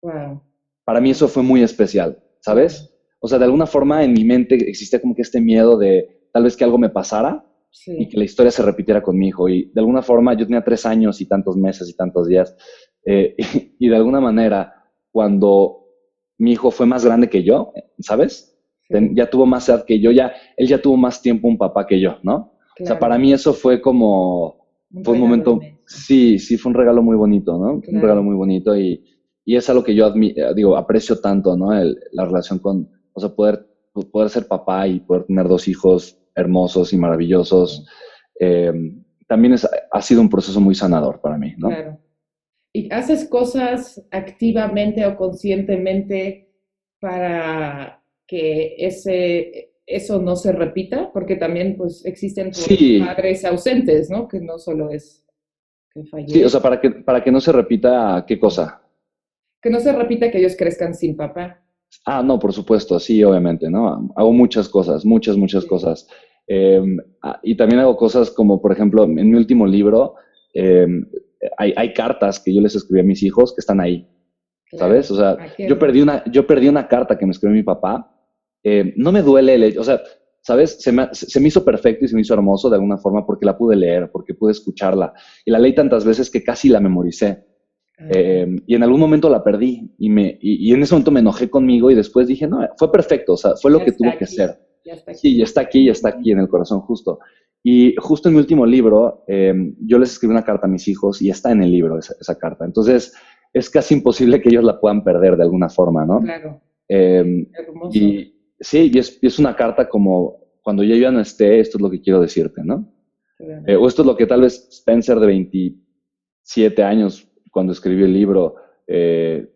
Wow. 0.02 0.42
Para 0.84 1.00
mí 1.00 1.10
eso 1.10 1.28
fue 1.28 1.44
muy 1.44 1.62
especial, 1.62 2.18
¿sabes? 2.40 2.92
O 3.20 3.28
sea, 3.28 3.38
de 3.38 3.44
alguna 3.44 3.66
forma 3.66 4.02
en 4.02 4.12
mi 4.12 4.24
mente 4.24 4.56
existía 4.56 5.00
como 5.00 5.14
que 5.14 5.22
este 5.22 5.40
miedo 5.40 5.78
de 5.78 6.26
tal 6.32 6.42
vez 6.42 6.56
que 6.56 6.64
algo 6.64 6.76
me 6.76 6.90
pasara 6.90 7.46
sí. 7.70 7.94
y 8.00 8.08
que 8.08 8.18
la 8.18 8.24
historia 8.24 8.50
se 8.50 8.64
repitiera 8.64 9.00
con 9.00 9.16
mi 9.16 9.28
hijo. 9.28 9.48
Y 9.48 9.70
de 9.72 9.80
alguna 9.80 10.02
forma 10.02 10.34
yo 10.34 10.46
tenía 10.46 10.64
tres 10.64 10.84
años 10.84 11.20
y 11.20 11.26
tantos 11.26 11.56
meses 11.56 11.88
y 11.88 11.94
tantos 11.94 12.26
días. 12.26 12.56
Eh, 13.06 13.36
y, 13.38 13.76
y, 13.86 13.88
de 13.88 13.96
alguna 13.96 14.20
manera, 14.20 14.90
cuando 15.12 15.84
mi 16.38 16.52
hijo 16.52 16.72
fue 16.72 16.86
más 16.86 17.04
grande 17.04 17.30
que 17.30 17.44
yo, 17.44 17.72
¿sabes? 18.00 18.58
Sí. 18.88 19.10
Ya 19.14 19.30
tuvo 19.30 19.46
más 19.46 19.68
edad 19.68 19.84
que 19.84 20.00
yo, 20.00 20.10
ya, 20.10 20.32
él 20.56 20.66
ya 20.66 20.82
tuvo 20.82 20.96
más 20.96 21.22
tiempo 21.22 21.46
un 21.46 21.56
papá 21.56 21.86
que 21.86 22.00
yo, 22.00 22.18
¿no? 22.24 22.58
Claro. 22.74 22.84
O 22.84 22.86
sea, 22.86 22.98
para 22.98 23.16
mí 23.16 23.32
eso 23.32 23.52
fue 23.52 23.80
como 23.80 24.58
un 24.90 25.04
fue 25.04 25.14
un 25.14 25.20
momento, 25.20 25.60
sí, 25.86 26.38
sí, 26.38 26.56
fue 26.56 26.70
un 26.70 26.78
regalo 26.78 27.02
muy 27.02 27.16
bonito, 27.16 27.52
¿no? 27.58 27.80
Claro. 27.80 27.96
Un 27.96 28.02
regalo 28.02 28.22
muy 28.22 28.34
bonito 28.34 28.76
y, 28.76 29.04
y 29.44 29.56
es 29.56 29.68
algo 29.70 29.82
que 29.84 29.94
yo 29.94 30.12
digo, 30.54 30.76
aprecio 30.76 31.20
tanto, 31.20 31.56
¿no? 31.56 31.72
El, 31.72 31.98
la 32.12 32.24
relación 32.24 32.58
con, 32.58 32.90
o 33.12 33.20
sea, 33.20 33.30
poder, 33.30 33.66
poder 34.12 34.30
ser 34.30 34.46
papá 34.46 34.86
y 34.86 35.00
poder 35.00 35.24
tener 35.24 35.48
dos 35.48 35.68
hijos 35.68 36.20
hermosos 36.34 36.92
y 36.92 36.96
maravillosos, 36.96 37.86
eh, 38.38 38.72
también 39.26 39.54
es, 39.54 39.68
ha 39.90 40.02
sido 40.02 40.20
un 40.20 40.30
proceso 40.30 40.60
muy 40.60 40.74
sanador 40.74 41.20
para 41.20 41.36
mí, 41.36 41.54
¿no? 41.58 41.68
Claro. 41.68 41.98
¿Y 42.72 42.92
haces 42.92 43.28
cosas 43.28 44.06
activamente 44.10 45.04
o 45.06 45.16
conscientemente 45.16 46.52
para 47.00 48.02
que 48.26 48.74
ese, 48.78 49.72
eso 49.88 50.20
no 50.20 50.36
se 50.36 50.52
repita, 50.52 51.10
porque 51.12 51.36
también 51.36 51.76
pues 51.76 52.04
existen 52.04 52.52
sí. 52.52 53.00
padres 53.04 53.44
ausentes, 53.44 54.10
¿no? 54.10 54.28
Que 54.28 54.38
no 54.38 54.58
solo 54.58 54.90
es 54.90 55.24
que 55.90 56.04
fallecen. 56.04 56.34
Sí, 56.34 56.44
o 56.44 56.48
sea, 56.48 56.60
para 56.60 56.78
que, 56.78 56.90
para 56.90 57.24
que 57.24 57.32
no 57.32 57.40
se 57.40 57.52
repita, 57.52 58.24
¿qué 58.28 58.38
cosa? 58.38 58.82
Que 59.62 59.70
no 59.70 59.80
se 59.80 59.92
repita 59.92 60.30
que 60.30 60.38
ellos 60.38 60.56
crezcan 60.56 60.94
sin 60.94 61.16
papá. 61.16 61.62
Ah, 62.04 62.22
no, 62.22 62.38
por 62.38 62.52
supuesto, 62.52 63.00
sí, 63.00 63.24
obviamente, 63.24 63.70
¿no? 63.70 64.10
Hago 64.14 64.32
muchas 64.32 64.68
cosas, 64.68 65.06
muchas, 65.06 65.38
muchas 65.38 65.62
sí. 65.62 65.68
cosas. 65.68 66.06
Eh, 66.46 66.82
y 67.42 67.56
también 67.56 67.80
hago 67.80 67.96
cosas 67.96 68.30
como, 68.30 68.60
por 68.60 68.72
ejemplo, 68.72 69.04
en 69.04 69.14
mi 69.30 69.34
último 69.34 69.66
libro, 69.66 70.16
eh, 70.52 70.86
hay, 71.56 71.72
hay, 71.76 71.94
cartas 71.94 72.40
que 72.40 72.54
yo 72.54 72.60
les 72.60 72.74
escribí 72.74 73.00
a 73.00 73.04
mis 73.04 73.22
hijos 73.22 73.54
que 73.54 73.60
están 73.60 73.80
ahí, 73.80 74.06
claro. 74.68 74.86
¿sabes? 74.86 75.10
O 75.10 75.16
sea, 75.16 75.36
ah, 75.40 75.46
yo, 75.58 75.78
perdí 75.78 76.02
una, 76.02 76.22
yo 76.30 76.46
perdí 76.46 76.68
una 76.68 76.88
carta 76.88 77.16
que 77.16 77.24
me 77.24 77.32
escribió 77.32 77.56
mi 77.56 77.62
papá 77.62 78.17
eh, 78.62 78.92
no 78.96 79.12
me 79.12 79.22
duele 79.22 79.54
el 79.54 79.62
hecho, 79.64 79.80
o 79.80 79.84
sea, 79.84 80.00
¿sabes? 80.40 80.80
Se 80.80 80.92
me, 80.92 81.08
se 81.12 81.40
me, 81.40 81.48
hizo 81.48 81.64
perfecto 81.64 82.04
y 82.04 82.08
se 82.08 82.14
me 82.14 82.22
hizo 82.22 82.34
hermoso 82.34 82.70
de 82.70 82.76
alguna 82.76 82.98
forma 82.98 83.26
porque 83.26 83.46
la 83.46 83.56
pude 83.56 83.76
leer, 83.76 84.10
porque 84.10 84.34
pude 84.34 84.52
escucharla. 84.52 85.12
Y 85.44 85.50
la 85.50 85.58
leí 85.58 85.74
tantas 85.74 86.04
veces 86.04 86.30
que 86.30 86.42
casi 86.42 86.68
la 86.68 86.80
memoricé. 86.80 87.44
Eh, 88.10 88.46
y 88.66 88.74
en 88.76 88.82
algún 88.84 89.00
momento 89.00 89.28
la 89.28 89.42
perdí 89.42 89.92
y, 89.98 90.08
me, 90.08 90.38
y, 90.40 90.70
y, 90.70 90.72
en 90.72 90.82
ese 90.82 90.94
momento 90.94 91.10
me 91.10 91.18
enojé 91.18 91.50
conmigo 91.50 91.90
y 91.90 91.96
después 91.96 92.28
dije, 92.28 92.46
no, 92.46 92.60
fue 92.76 92.92
perfecto, 92.92 93.32
o 93.32 93.36
sea, 93.36 93.56
fue 93.60 93.72
lo 93.72 93.84
que 93.84 93.90
tuvo 93.90 94.12
que 94.16 94.26
ser. 94.26 94.56
Ya 94.84 94.92
está 94.94 95.10
aquí. 95.10 95.20
Sí, 95.20 95.36
ya 95.36 95.44
está 95.44 95.60
aquí, 95.62 95.86
ya 95.86 95.92
está 95.92 96.08
aquí 96.10 96.30
en 96.30 96.38
el 96.38 96.48
corazón 96.48 96.80
justo. 96.80 97.18
Y 97.62 97.96
justo 97.96 98.28
en 98.28 98.36
mi 98.36 98.40
último 98.40 98.64
libro, 98.64 99.24
eh, 99.26 99.52
yo 99.80 99.98
les 99.98 100.12
escribí 100.12 100.30
una 100.30 100.44
carta 100.44 100.66
a 100.66 100.70
mis 100.70 100.86
hijos 100.86 101.20
y 101.20 101.28
está 101.28 101.50
en 101.50 101.62
el 101.64 101.72
libro 101.72 101.98
esa, 101.98 102.14
esa 102.20 102.38
carta. 102.38 102.64
Entonces, 102.64 103.12
es 103.52 103.68
casi 103.68 103.94
imposible 103.94 104.40
que 104.40 104.48
ellos 104.48 104.64
la 104.64 104.78
puedan 104.78 105.02
perder 105.02 105.36
de 105.36 105.42
alguna 105.42 105.68
forma, 105.68 106.04
¿no? 106.06 106.20
Claro, 106.20 106.60
Eh, 106.88 107.46
hermoso. 107.52 107.98
y 107.98 108.37
sí, 108.60 108.90
y 108.92 108.98
es, 108.98 109.18
y 109.20 109.26
es 109.26 109.38
una 109.38 109.54
carta 109.56 109.88
como, 109.88 110.38
cuando 110.62 110.82
yo 110.82 110.94
ya 110.96 111.10
no 111.10 111.20
esté, 111.20 111.60
esto 111.60 111.78
es 111.78 111.82
lo 111.82 111.90
que 111.90 112.00
quiero 112.00 112.20
decirte, 112.20 112.62
¿no? 112.64 112.92
Eh, 113.66 113.76
o 113.76 113.86
esto 113.86 114.02
es 114.02 114.06
lo 114.06 114.16
que 114.16 114.26
tal 114.26 114.42
vez 114.42 114.68
Spencer 114.70 115.20
de 115.20 115.26
27 115.26 116.82
años, 116.82 117.28
cuando 117.52 117.72
escribió 117.72 118.06
el 118.06 118.12
libro, 118.12 118.56
eh, 118.86 119.48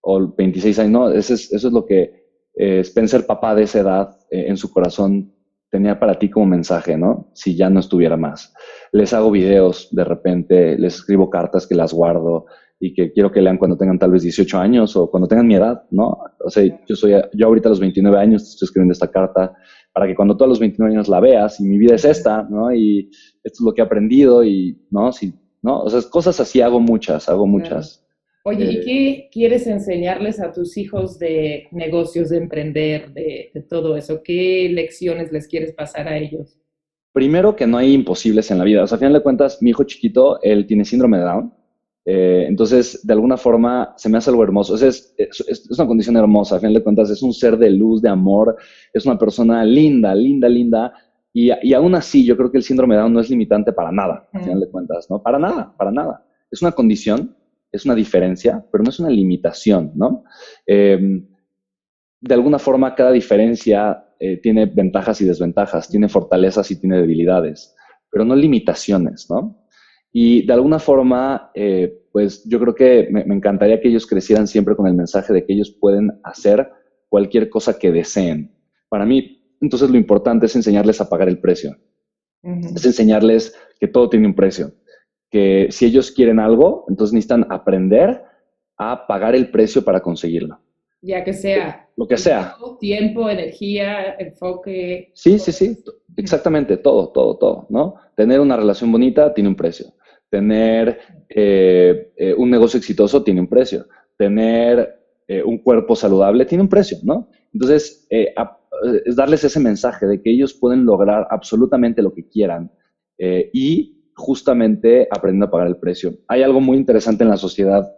o 0.00 0.34
26 0.34 0.78
años, 0.78 0.92
no, 0.92 1.10
eso 1.10 1.34
es, 1.34 1.52
eso 1.52 1.68
es 1.68 1.72
lo 1.72 1.84
que 1.84 2.24
eh, 2.54 2.80
Spencer, 2.80 3.26
papá 3.26 3.54
de 3.54 3.64
esa 3.64 3.80
edad, 3.80 4.18
eh, 4.30 4.46
en 4.48 4.56
su 4.56 4.72
corazón 4.72 5.32
tenía 5.70 5.98
para 5.98 6.18
ti 6.18 6.30
como 6.30 6.46
mensaje, 6.46 6.96
¿no? 6.96 7.30
Si 7.34 7.56
ya 7.56 7.68
no 7.68 7.80
estuviera 7.80 8.16
más. 8.16 8.54
Les 8.92 9.12
hago 9.12 9.30
videos 9.32 9.88
de 9.90 10.04
repente, 10.04 10.78
les 10.78 10.94
escribo 10.94 11.30
cartas 11.30 11.66
que 11.66 11.74
las 11.74 11.92
guardo 11.92 12.46
y 12.86 12.92
que 12.92 13.10
quiero 13.12 13.32
que 13.32 13.40
lean 13.40 13.56
cuando 13.56 13.78
tengan 13.78 13.98
tal 13.98 14.10
vez 14.10 14.22
18 14.22 14.58
años 14.58 14.94
o 14.94 15.10
cuando 15.10 15.26
tengan 15.26 15.46
mi 15.46 15.54
edad, 15.54 15.84
¿no? 15.90 16.18
O 16.44 16.50
sea, 16.50 16.62
yo 16.86 16.94
soy, 16.94 17.14
yo 17.32 17.46
ahorita 17.46 17.68
a 17.68 17.70
los 17.70 17.80
29 17.80 18.18
años 18.18 18.42
estoy 18.42 18.66
escribiendo 18.66 18.92
esta 18.92 19.10
carta 19.10 19.56
para 19.90 20.06
que 20.06 20.14
cuando 20.14 20.36
tú 20.36 20.44
a 20.44 20.48
los 20.48 20.60
29 20.60 20.94
años 20.94 21.08
la 21.08 21.18
veas 21.18 21.58
y 21.60 21.64
mi 21.64 21.78
vida 21.78 21.94
es 21.94 22.04
esta, 22.04 22.42
¿no? 22.42 22.74
Y 22.74 23.08
esto 23.42 23.56
es 23.58 23.60
lo 23.64 23.72
que 23.72 23.80
he 23.80 23.84
aprendido 23.84 24.44
y, 24.44 24.78
¿no? 24.90 25.12
Si, 25.12 25.32
¿no? 25.62 25.80
O 25.80 25.88
sea, 25.88 26.02
cosas 26.10 26.38
así 26.40 26.60
hago 26.60 26.78
muchas, 26.78 27.26
hago 27.30 27.46
muchas. 27.46 28.06
Oye, 28.44 28.64
¿y 28.66 28.76
eh, 28.76 28.80
qué 28.84 29.28
quieres 29.32 29.66
enseñarles 29.66 30.38
a 30.38 30.52
tus 30.52 30.76
hijos 30.76 31.18
de 31.18 31.68
negocios, 31.72 32.28
de 32.28 32.36
emprender, 32.36 33.14
de, 33.14 33.50
de 33.54 33.62
todo 33.62 33.96
eso? 33.96 34.20
¿Qué 34.22 34.68
lecciones 34.70 35.32
les 35.32 35.48
quieres 35.48 35.72
pasar 35.72 36.06
a 36.06 36.18
ellos? 36.18 36.60
Primero 37.14 37.56
que 37.56 37.66
no 37.66 37.78
hay 37.78 37.94
imposibles 37.94 38.50
en 38.50 38.58
la 38.58 38.64
vida. 38.64 38.82
O 38.82 38.86
sea, 38.86 38.96
a 38.96 38.98
final 38.98 39.14
de 39.14 39.22
cuentas, 39.22 39.62
mi 39.62 39.70
hijo 39.70 39.84
chiquito, 39.84 40.38
él 40.42 40.66
tiene 40.66 40.84
síndrome 40.84 41.16
de 41.16 41.24
Down. 41.24 41.54
Eh, 42.04 42.44
entonces, 42.48 43.06
de 43.06 43.12
alguna 43.12 43.36
forma, 43.36 43.94
se 43.96 44.08
me 44.08 44.18
hace 44.18 44.30
algo 44.30 44.42
hermoso. 44.42 44.74
Es, 44.74 45.14
es, 45.16 45.40
es 45.48 45.78
una 45.78 45.86
condición 45.86 46.16
hermosa. 46.16 46.56
A 46.56 46.58
final 46.60 46.74
de 46.74 46.82
cuentas, 46.82 47.10
es 47.10 47.22
un 47.22 47.32
ser 47.32 47.56
de 47.56 47.70
luz, 47.70 48.02
de 48.02 48.08
amor. 48.08 48.56
Es 48.92 49.06
una 49.06 49.18
persona 49.18 49.64
linda, 49.64 50.14
linda, 50.14 50.48
linda. 50.48 50.92
Y, 51.32 51.50
y 51.62 51.74
aún 51.74 51.94
así, 51.94 52.24
yo 52.24 52.36
creo 52.36 52.50
que 52.50 52.58
el 52.58 52.62
síndrome 52.62 52.94
de 52.94 53.00
Down 53.00 53.12
no 53.12 53.20
es 53.20 53.28
limitante 53.30 53.72
para 53.72 53.90
nada, 53.90 54.28
a 54.32 54.38
final 54.38 54.60
de 54.60 54.70
cuentas, 54.70 55.10
¿no? 55.10 55.20
Para 55.20 55.38
nada, 55.38 55.74
para 55.76 55.90
nada. 55.90 56.24
Es 56.50 56.62
una 56.62 56.70
condición, 56.72 57.36
es 57.72 57.84
una 57.84 57.96
diferencia, 57.96 58.64
pero 58.70 58.84
no 58.84 58.90
es 58.90 59.00
una 59.00 59.10
limitación, 59.10 59.90
¿no? 59.96 60.22
Eh, 60.64 61.26
de 62.20 62.34
alguna 62.34 62.60
forma, 62.60 62.94
cada 62.94 63.10
diferencia 63.10 64.04
eh, 64.20 64.38
tiene 64.40 64.66
ventajas 64.66 65.20
y 65.20 65.24
desventajas, 65.24 65.88
tiene 65.88 66.08
fortalezas 66.08 66.70
y 66.70 66.80
tiene 66.80 67.00
debilidades, 67.00 67.74
pero 68.10 68.24
no 68.24 68.36
limitaciones, 68.36 69.26
¿no? 69.28 69.63
Y 70.16 70.46
de 70.46 70.52
alguna 70.52 70.78
forma, 70.78 71.50
eh, 71.54 71.92
pues 72.12 72.44
yo 72.44 72.60
creo 72.60 72.72
que 72.72 73.08
me, 73.10 73.24
me, 73.24 73.34
encantaría 73.34 73.80
que 73.80 73.88
ellos 73.88 74.06
crecieran 74.06 74.46
siempre 74.46 74.76
con 74.76 74.86
el 74.86 74.94
mensaje 74.94 75.32
de 75.32 75.44
que 75.44 75.52
ellos 75.52 75.72
pueden 75.72 76.20
hacer 76.22 76.70
cualquier 77.08 77.50
cosa 77.50 77.76
que 77.76 77.90
deseen. 77.90 78.54
Para 78.88 79.04
mí, 79.04 79.44
entonces 79.60 79.90
lo 79.90 79.96
importante 79.96 80.46
es 80.46 80.54
enseñarles 80.54 81.00
a 81.00 81.08
pagar 81.08 81.28
el 81.28 81.40
precio. 81.40 81.76
Uh 82.44 82.50
-huh. 82.50 82.76
Es 82.76 82.86
enseñarles 82.86 83.56
que 83.80 83.88
todo 83.88 84.08
tiene 84.08 84.28
un 84.28 84.36
precio. 84.36 84.72
Que 85.30 85.66
si 85.70 85.86
ellos 85.86 86.12
quieren 86.12 86.38
algo, 86.38 86.84
entonces 86.88 87.12
necesitan 87.12 87.46
aprender 87.50 88.22
a 88.76 89.08
pagar 89.08 89.34
el 89.34 89.50
precio 89.50 89.84
para 89.84 90.00
conseguirlo. 90.00 90.60
Ya 91.02 91.24
que 91.24 91.32
sea. 91.32 91.88
Lo 91.96 92.06
que 92.06 92.16
sea. 92.16 92.54
Tiempo, 92.78 93.28
energía, 93.28 94.14
enfoque. 94.18 95.10
Sí, 95.14 95.40
sí, 95.40 95.50
sí. 95.50 95.76
Exactamente, 96.16 96.76
todo, 96.76 97.08
todo, 97.08 97.36
todo, 97.36 97.66
¿no? 97.68 97.96
Tener 98.16 98.38
una 98.38 98.56
relación 98.56 98.92
bonita 98.92 99.34
tiene 99.34 99.48
un 99.48 99.56
precio. 99.56 99.86
Tener 100.34 100.98
eh, 101.28 102.12
eh, 102.16 102.34
un 102.36 102.50
negocio 102.50 102.76
exitoso 102.76 103.22
tiene 103.22 103.40
un 103.40 103.46
precio. 103.46 103.86
Tener 104.18 105.00
eh, 105.28 105.44
un 105.44 105.58
cuerpo 105.58 105.94
saludable 105.94 106.44
tiene 106.44 106.62
un 106.62 106.68
precio, 106.68 106.98
¿no? 107.04 107.30
Entonces, 107.52 108.04
es 108.10 108.34
darles 109.14 109.44
ese 109.44 109.60
mensaje 109.60 110.06
de 110.06 110.20
que 110.20 110.32
ellos 110.32 110.54
pueden 110.54 110.84
lograr 110.84 111.28
absolutamente 111.30 112.02
lo 112.02 112.12
que 112.12 112.26
quieran 112.26 112.72
y 113.16 114.10
justamente 114.16 115.06
aprendiendo 115.08 115.46
a 115.46 115.50
pagar 115.52 115.68
el 115.68 115.76
precio. 115.76 116.18
Hay 116.26 116.42
algo 116.42 116.60
muy 116.60 116.76
interesante 116.76 117.22
en 117.22 117.30
la 117.30 117.36
sociedad 117.36 117.88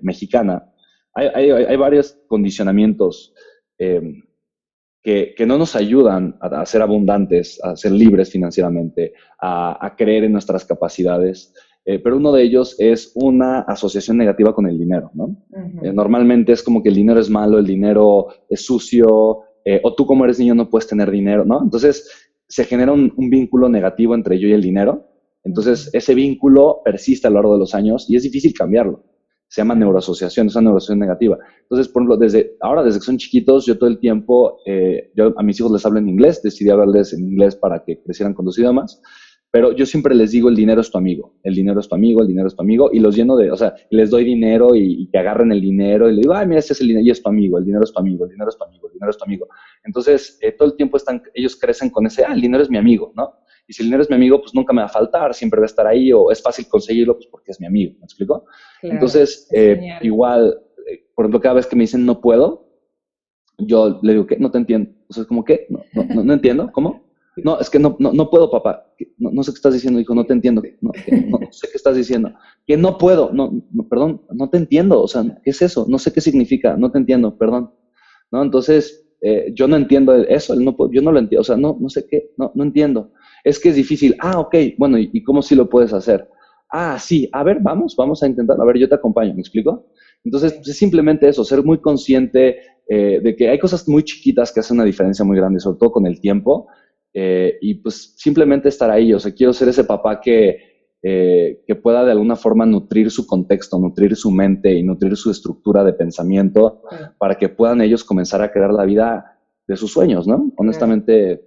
mexicana 0.00 0.72
hay, 1.14 1.76
varios 1.76 2.18
condicionamientos 2.26 3.34
que, 3.76 5.46
no 5.46 5.58
nos 5.58 5.76
ayudan 5.76 6.38
a, 6.40 6.64
ser 6.64 6.80
abundantes, 6.80 7.62
a 7.62 7.76
ser 7.76 7.92
libres 7.92 8.30
financieramente, 8.30 9.12
a 9.38 9.94
creer 9.96 10.24
en 10.24 10.32
nuestras 10.32 10.64
capacidades. 10.64 11.52
Eh, 11.86 11.98
pero 11.98 12.16
uno 12.16 12.32
de 12.32 12.42
ellos 12.42 12.76
es 12.78 13.12
una 13.14 13.60
asociación 13.60 14.16
negativa 14.16 14.54
con 14.54 14.66
el 14.66 14.78
dinero, 14.78 15.10
¿no? 15.12 15.24
Uh 15.24 15.36
-huh. 15.50 15.86
eh, 15.86 15.92
normalmente 15.92 16.52
es 16.52 16.62
como 16.62 16.82
que 16.82 16.88
el 16.88 16.94
dinero 16.94 17.20
es 17.20 17.28
malo, 17.28 17.58
el 17.58 17.66
dinero 17.66 18.28
es 18.48 18.64
sucio, 18.64 19.40
eh, 19.64 19.80
o 19.82 19.94
tú 19.94 20.06
como 20.06 20.24
eres 20.24 20.38
niño 20.38 20.54
no 20.54 20.70
puedes 20.70 20.86
tener 20.88 21.10
dinero, 21.10 21.44
¿no? 21.44 21.62
Entonces 21.62 22.08
se 22.48 22.64
genera 22.64 22.92
un, 22.92 23.12
un 23.16 23.28
vínculo 23.28 23.68
negativo 23.68 24.14
entre 24.14 24.38
yo 24.38 24.48
y 24.48 24.52
el 24.52 24.62
dinero. 24.62 25.10
Entonces 25.42 25.86
uh 25.86 25.90
-huh. 25.90 25.98
ese 25.98 26.14
vínculo 26.14 26.80
persiste 26.82 27.26
a 27.26 27.30
lo 27.30 27.36
largo 27.36 27.52
de 27.54 27.58
los 27.60 27.74
años 27.74 28.08
y 28.08 28.16
es 28.16 28.22
difícil 28.22 28.54
cambiarlo 28.54 29.04
se 29.46 29.60
llama 29.60 29.76
neuroasociación, 29.76 30.48
es 30.48 30.56
una 30.56 30.62
neuroasociación 30.62 30.98
negativa. 30.98 31.38
Entonces, 31.62 31.86
por 31.86 32.02
ejemplo, 32.02 32.16
desde 32.16 32.56
ahora, 32.60 32.82
desde 32.82 32.98
que 32.98 33.04
son 33.04 33.18
chiquitos, 33.18 33.66
yo 33.66 33.78
todo 33.78 33.88
el 33.88 34.00
tiempo, 34.00 34.58
yo 35.14 35.32
a 35.38 35.42
mis 35.44 35.60
hijos 35.60 35.70
les 35.70 35.86
hablo 35.86 36.00
en 36.00 36.08
inglés, 36.08 36.42
decidí 36.42 36.70
hablarles 36.70 37.12
en 37.12 37.20
inglés 37.20 37.54
para 37.54 37.84
que 37.84 38.02
crecieran 38.02 38.34
con 38.34 38.46
dos 38.46 38.58
idiomas, 38.58 39.00
pero 39.54 39.70
yo 39.70 39.86
siempre 39.86 40.16
les 40.16 40.32
digo, 40.32 40.48
el 40.48 40.56
dinero 40.56 40.80
es 40.80 40.90
tu 40.90 40.98
amigo, 40.98 41.36
el 41.44 41.54
dinero 41.54 41.78
es 41.78 41.88
tu 41.88 41.94
amigo, 41.94 42.22
el 42.22 42.26
dinero 42.26 42.48
es 42.48 42.56
tu 42.56 42.62
amigo, 42.62 42.90
y 42.92 42.98
los 42.98 43.14
lleno 43.14 43.36
de, 43.36 43.52
o 43.52 43.56
sea, 43.56 43.72
les 43.90 44.10
doy 44.10 44.24
dinero 44.24 44.74
y, 44.74 45.02
y 45.02 45.06
que 45.06 45.18
agarren 45.18 45.52
el 45.52 45.60
dinero, 45.60 46.10
y 46.10 46.14
le 46.16 46.22
digo, 46.22 46.34
ay, 46.34 46.48
mira, 46.48 46.58
este 46.58 46.72
es 46.72 46.80
el 46.80 46.88
dinero, 46.88 47.06
y 47.06 47.10
es 47.10 47.22
tu 47.22 47.28
amigo, 47.28 47.56
el 47.58 47.64
dinero 47.64 47.84
es 47.84 47.92
tu 47.92 48.00
amigo, 48.00 48.24
el 48.24 48.32
dinero 48.32 48.50
es 48.50 48.58
tu 48.58 48.64
amigo, 48.64 48.88
el 48.88 48.94
dinero 48.94 49.10
es 49.12 49.16
tu 49.16 49.24
amigo. 49.24 49.46
Entonces, 49.84 50.38
eh, 50.40 50.50
todo 50.50 50.70
el 50.70 50.76
tiempo 50.76 50.96
están, 50.96 51.22
ellos 51.34 51.54
crecen 51.54 51.90
con 51.90 52.04
ese, 52.04 52.24
ah, 52.24 52.32
el 52.34 52.40
dinero 52.40 52.64
es 52.64 52.68
mi 52.68 52.78
amigo, 52.78 53.12
¿no? 53.14 53.32
Y 53.68 53.74
si 53.74 53.82
el 53.82 53.86
dinero 53.86 54.02
es 54.02 54.10
mi 54.10 54.16
amigo, 54.16 54.40
pues 54.40 54.56
nunca 54.56 54.72
me 54.72 54.80
va 54.80 54.86
a 54.86 54.90
faltar, 54.90 55.32
siempre 55.34 55.60
va 55.60 55.66
a 55.66 55.70
estar 55.70 55.86
ahí, 55.86 56.12
o 56.12 56.32
es 56.32 56.42
fácil 56.42 56.66
conseguirlo, 56.66 57.14
pues 57.14 57.28
porque 57.30 57.52
es 57.52 57.60
mi 57.60 57.68
amigo, 57.68 57.94
¿me 58.00 58.06
explico? 58.06 58.46
Claro, 58.80 58.94
Entonces, 58.94 59.48
eh, 59.52 59.78
igual, 60.02 60.58
eh, 60.90 61.06
por 61.14 61.26
ejemplo, 61.26 61.40
cada 61.40 61.54
vez 61.54 61.68
que 61.68 61.76
me 61.76 61.84
dicen 61.84 62.04
no 62.04 62.20
puedo, 62.20 62.72
yo 63.58 64.00
le 64.02 64.14
digo, 64.14 64.26
¿qué? 64.26 64.36
No 64.36 64.50
te 64.50 64.58
entiendo. 64.58 64.90
O 65.08 65.12
sea, 65.12 65.24
como, 65.26 65.44
¿qué? 65.44 65.68
No, 65.70 65.84
no, 65.92 66.02
no, 66.12 66.24
no 66.24 66.32
entiendo, 66.32 66.72
¿cómo? 66.72 67.03
No, 67.36 67.58
es 67.58 67.68
que 67.68 67.78
no, 67.78 67.96
no, 67.98 68.12
no 68.12 68.30
puedo, 68.30 68.50
papá. 68.50 68.86
No, 69.18 69.30
no, 69.32 69.42
sé 69.42 69.50
qué 69.50 69.56
estás 69.56 69.74
diciendo, 69.74 69.98
hijo, 69.98 70.14
no 70.14 70.24
te 70.24 70.32
entiendo. 70.32 70.62
No, 70.80 70.92
no, 71.28 71.38
sé 71.50 71.68
qué 71.68 71.76
estás 71.76 71.96
diciendo. 71.96 72.32
Que 72.66 72.76
no 72.76 72.96
puedo. 72.96 73.32
No, 73.32 73.52
perdón, 73.90 74.22
no 74.32 74.48
te 74.50 74.58
entiendo. 74.58 75.02
O 75.02 75.08
sea, 75.08 75.24
¿qué 75.42 75.50
es 75.50 75.62
eso? 75.62 75.86
No 75.88 75.98
sé 75.98 76.12
qué 76.12 76.20
significa. 76.20 76.76
No 76.76 76.92
te 76.92 76.98
entiendo, 76.98 77.36
perdón. 77.36 77.72
¿No? 78.30 78.42
Entonces, 78.42 79.06
eh, 79.20 79.52
yo 79.54 79.66
no 79.66 79.76
entiendo 79.76 80.14
eso. 80.14 80.54
No, 80.54 80.76
yo 80.92 81.02
no 81.02 81.10
lo 81.10 81.18
entiendo. 81.18 81.40
O 81.40 81.44
sea, 81.44 81.56
no, 81.56 81.76
no 81.80 81.88
sé 81.88 82.06
qué. 82.08 82.30
No, 82.36 82.52
no 82.54 82.62
entiendo. 82.62 83.12
Es 83.42 83.58
que 83.58 83.70
es 83.70 83.76
difícil. 83.76 84.14
Ah, 84.20 84.38
ok. 84.38 84.54
Bueno, 84.78 84.98
¿y, 84.98 85.22
cómo 85.24 85.42
sí 85.42 85.56
lo 85.56 85.68
puedes 85.68 85.92
hacer? 85.92 86.28
Ah, 86.70 86.98
sí. 87.00 87.28
A 87.32 87.42
ver, 87.42 87.58
vamos, 87.60 87.96
vamos 87.96 88.22
a 88.22 88.28
intentar. 88.28 88.60
A 88.60 88.64
ver, 88.64 88.78
yo 88.78 88.88
te 88.88 88.94
acompaño. 88.94 89.34
¿Me 89.34 89.40
explico? 89.40 89.86
Entonces, 90.22 90.60
es 90.64 90.78
simplemente 90.78 91.28
eso, 91.28 91.44
ser 91.44 91.64
muy 91.64 91.78
consciente 91.80 92.58
eh, 92.88 93.20
de 93.22 93.36
que 93.36 93.48
hay 93.48 93.58
cosas 93.58 93.88
muy 93.88 94.04
chiquitas 94.04 94.52
que 94.52 94.60
hacen 94.60 94.76
una 94.76 94.84
diferencia 94.84 95.24
muy 95.24 95.36
grande, 95.36 95.60
sobre 95.60 95.78
todo 95.78 95.92
con 95.92 96.06
el 96.06 96.20
tiempo, 96.20 96.66
eh, 97.14 97.58
y 97.60 97.74
pues 97.74 98.14
simplemente 98.16 98.68
estar 98.68 98.90
ahí. 98.90 99.14
O 99.14 99.20
sea, 99.20 99.32
quiero 99.32 99.52
ser 99.52 99.68
ese 99.68 99.84
papá 99.84 100.20
que, 100.20 100.58
eh, 101.00 101.62
que 101.64 101.76
pueda 101.76 102.04
de 102.04 102.10
alguna 102.10 102.34
forma 102.34 102.66
nutrir 102.66 103.10
su 103.10 103.24
contexto, 103.24 103.78
nutrir 103.78 104.16
su 104.16 104.32
mente 104.32 104.74
y 104.74 104.82
nutrir 104.82 105.16
su 105.16 105.30
estructura 105.30 105.84
de 105.84 105.92
pensamiento 105.92 106.82
sí. 106.90 106.96
para 107.16 107.36
que 107.36 107.48
puedan 107.48 107.80
ellos 107.80 108.02
comenzar 108.02 108.42
a 108.42 108.50
crear 108.50 108.72
la 108.72 108.84
vida 108.84 109.38
de 109.66 109.76
sus 109.76 109.92
sueños, 109.92 110.26
¿no? 110.26 110.52
Honestamente. 110.56 111.42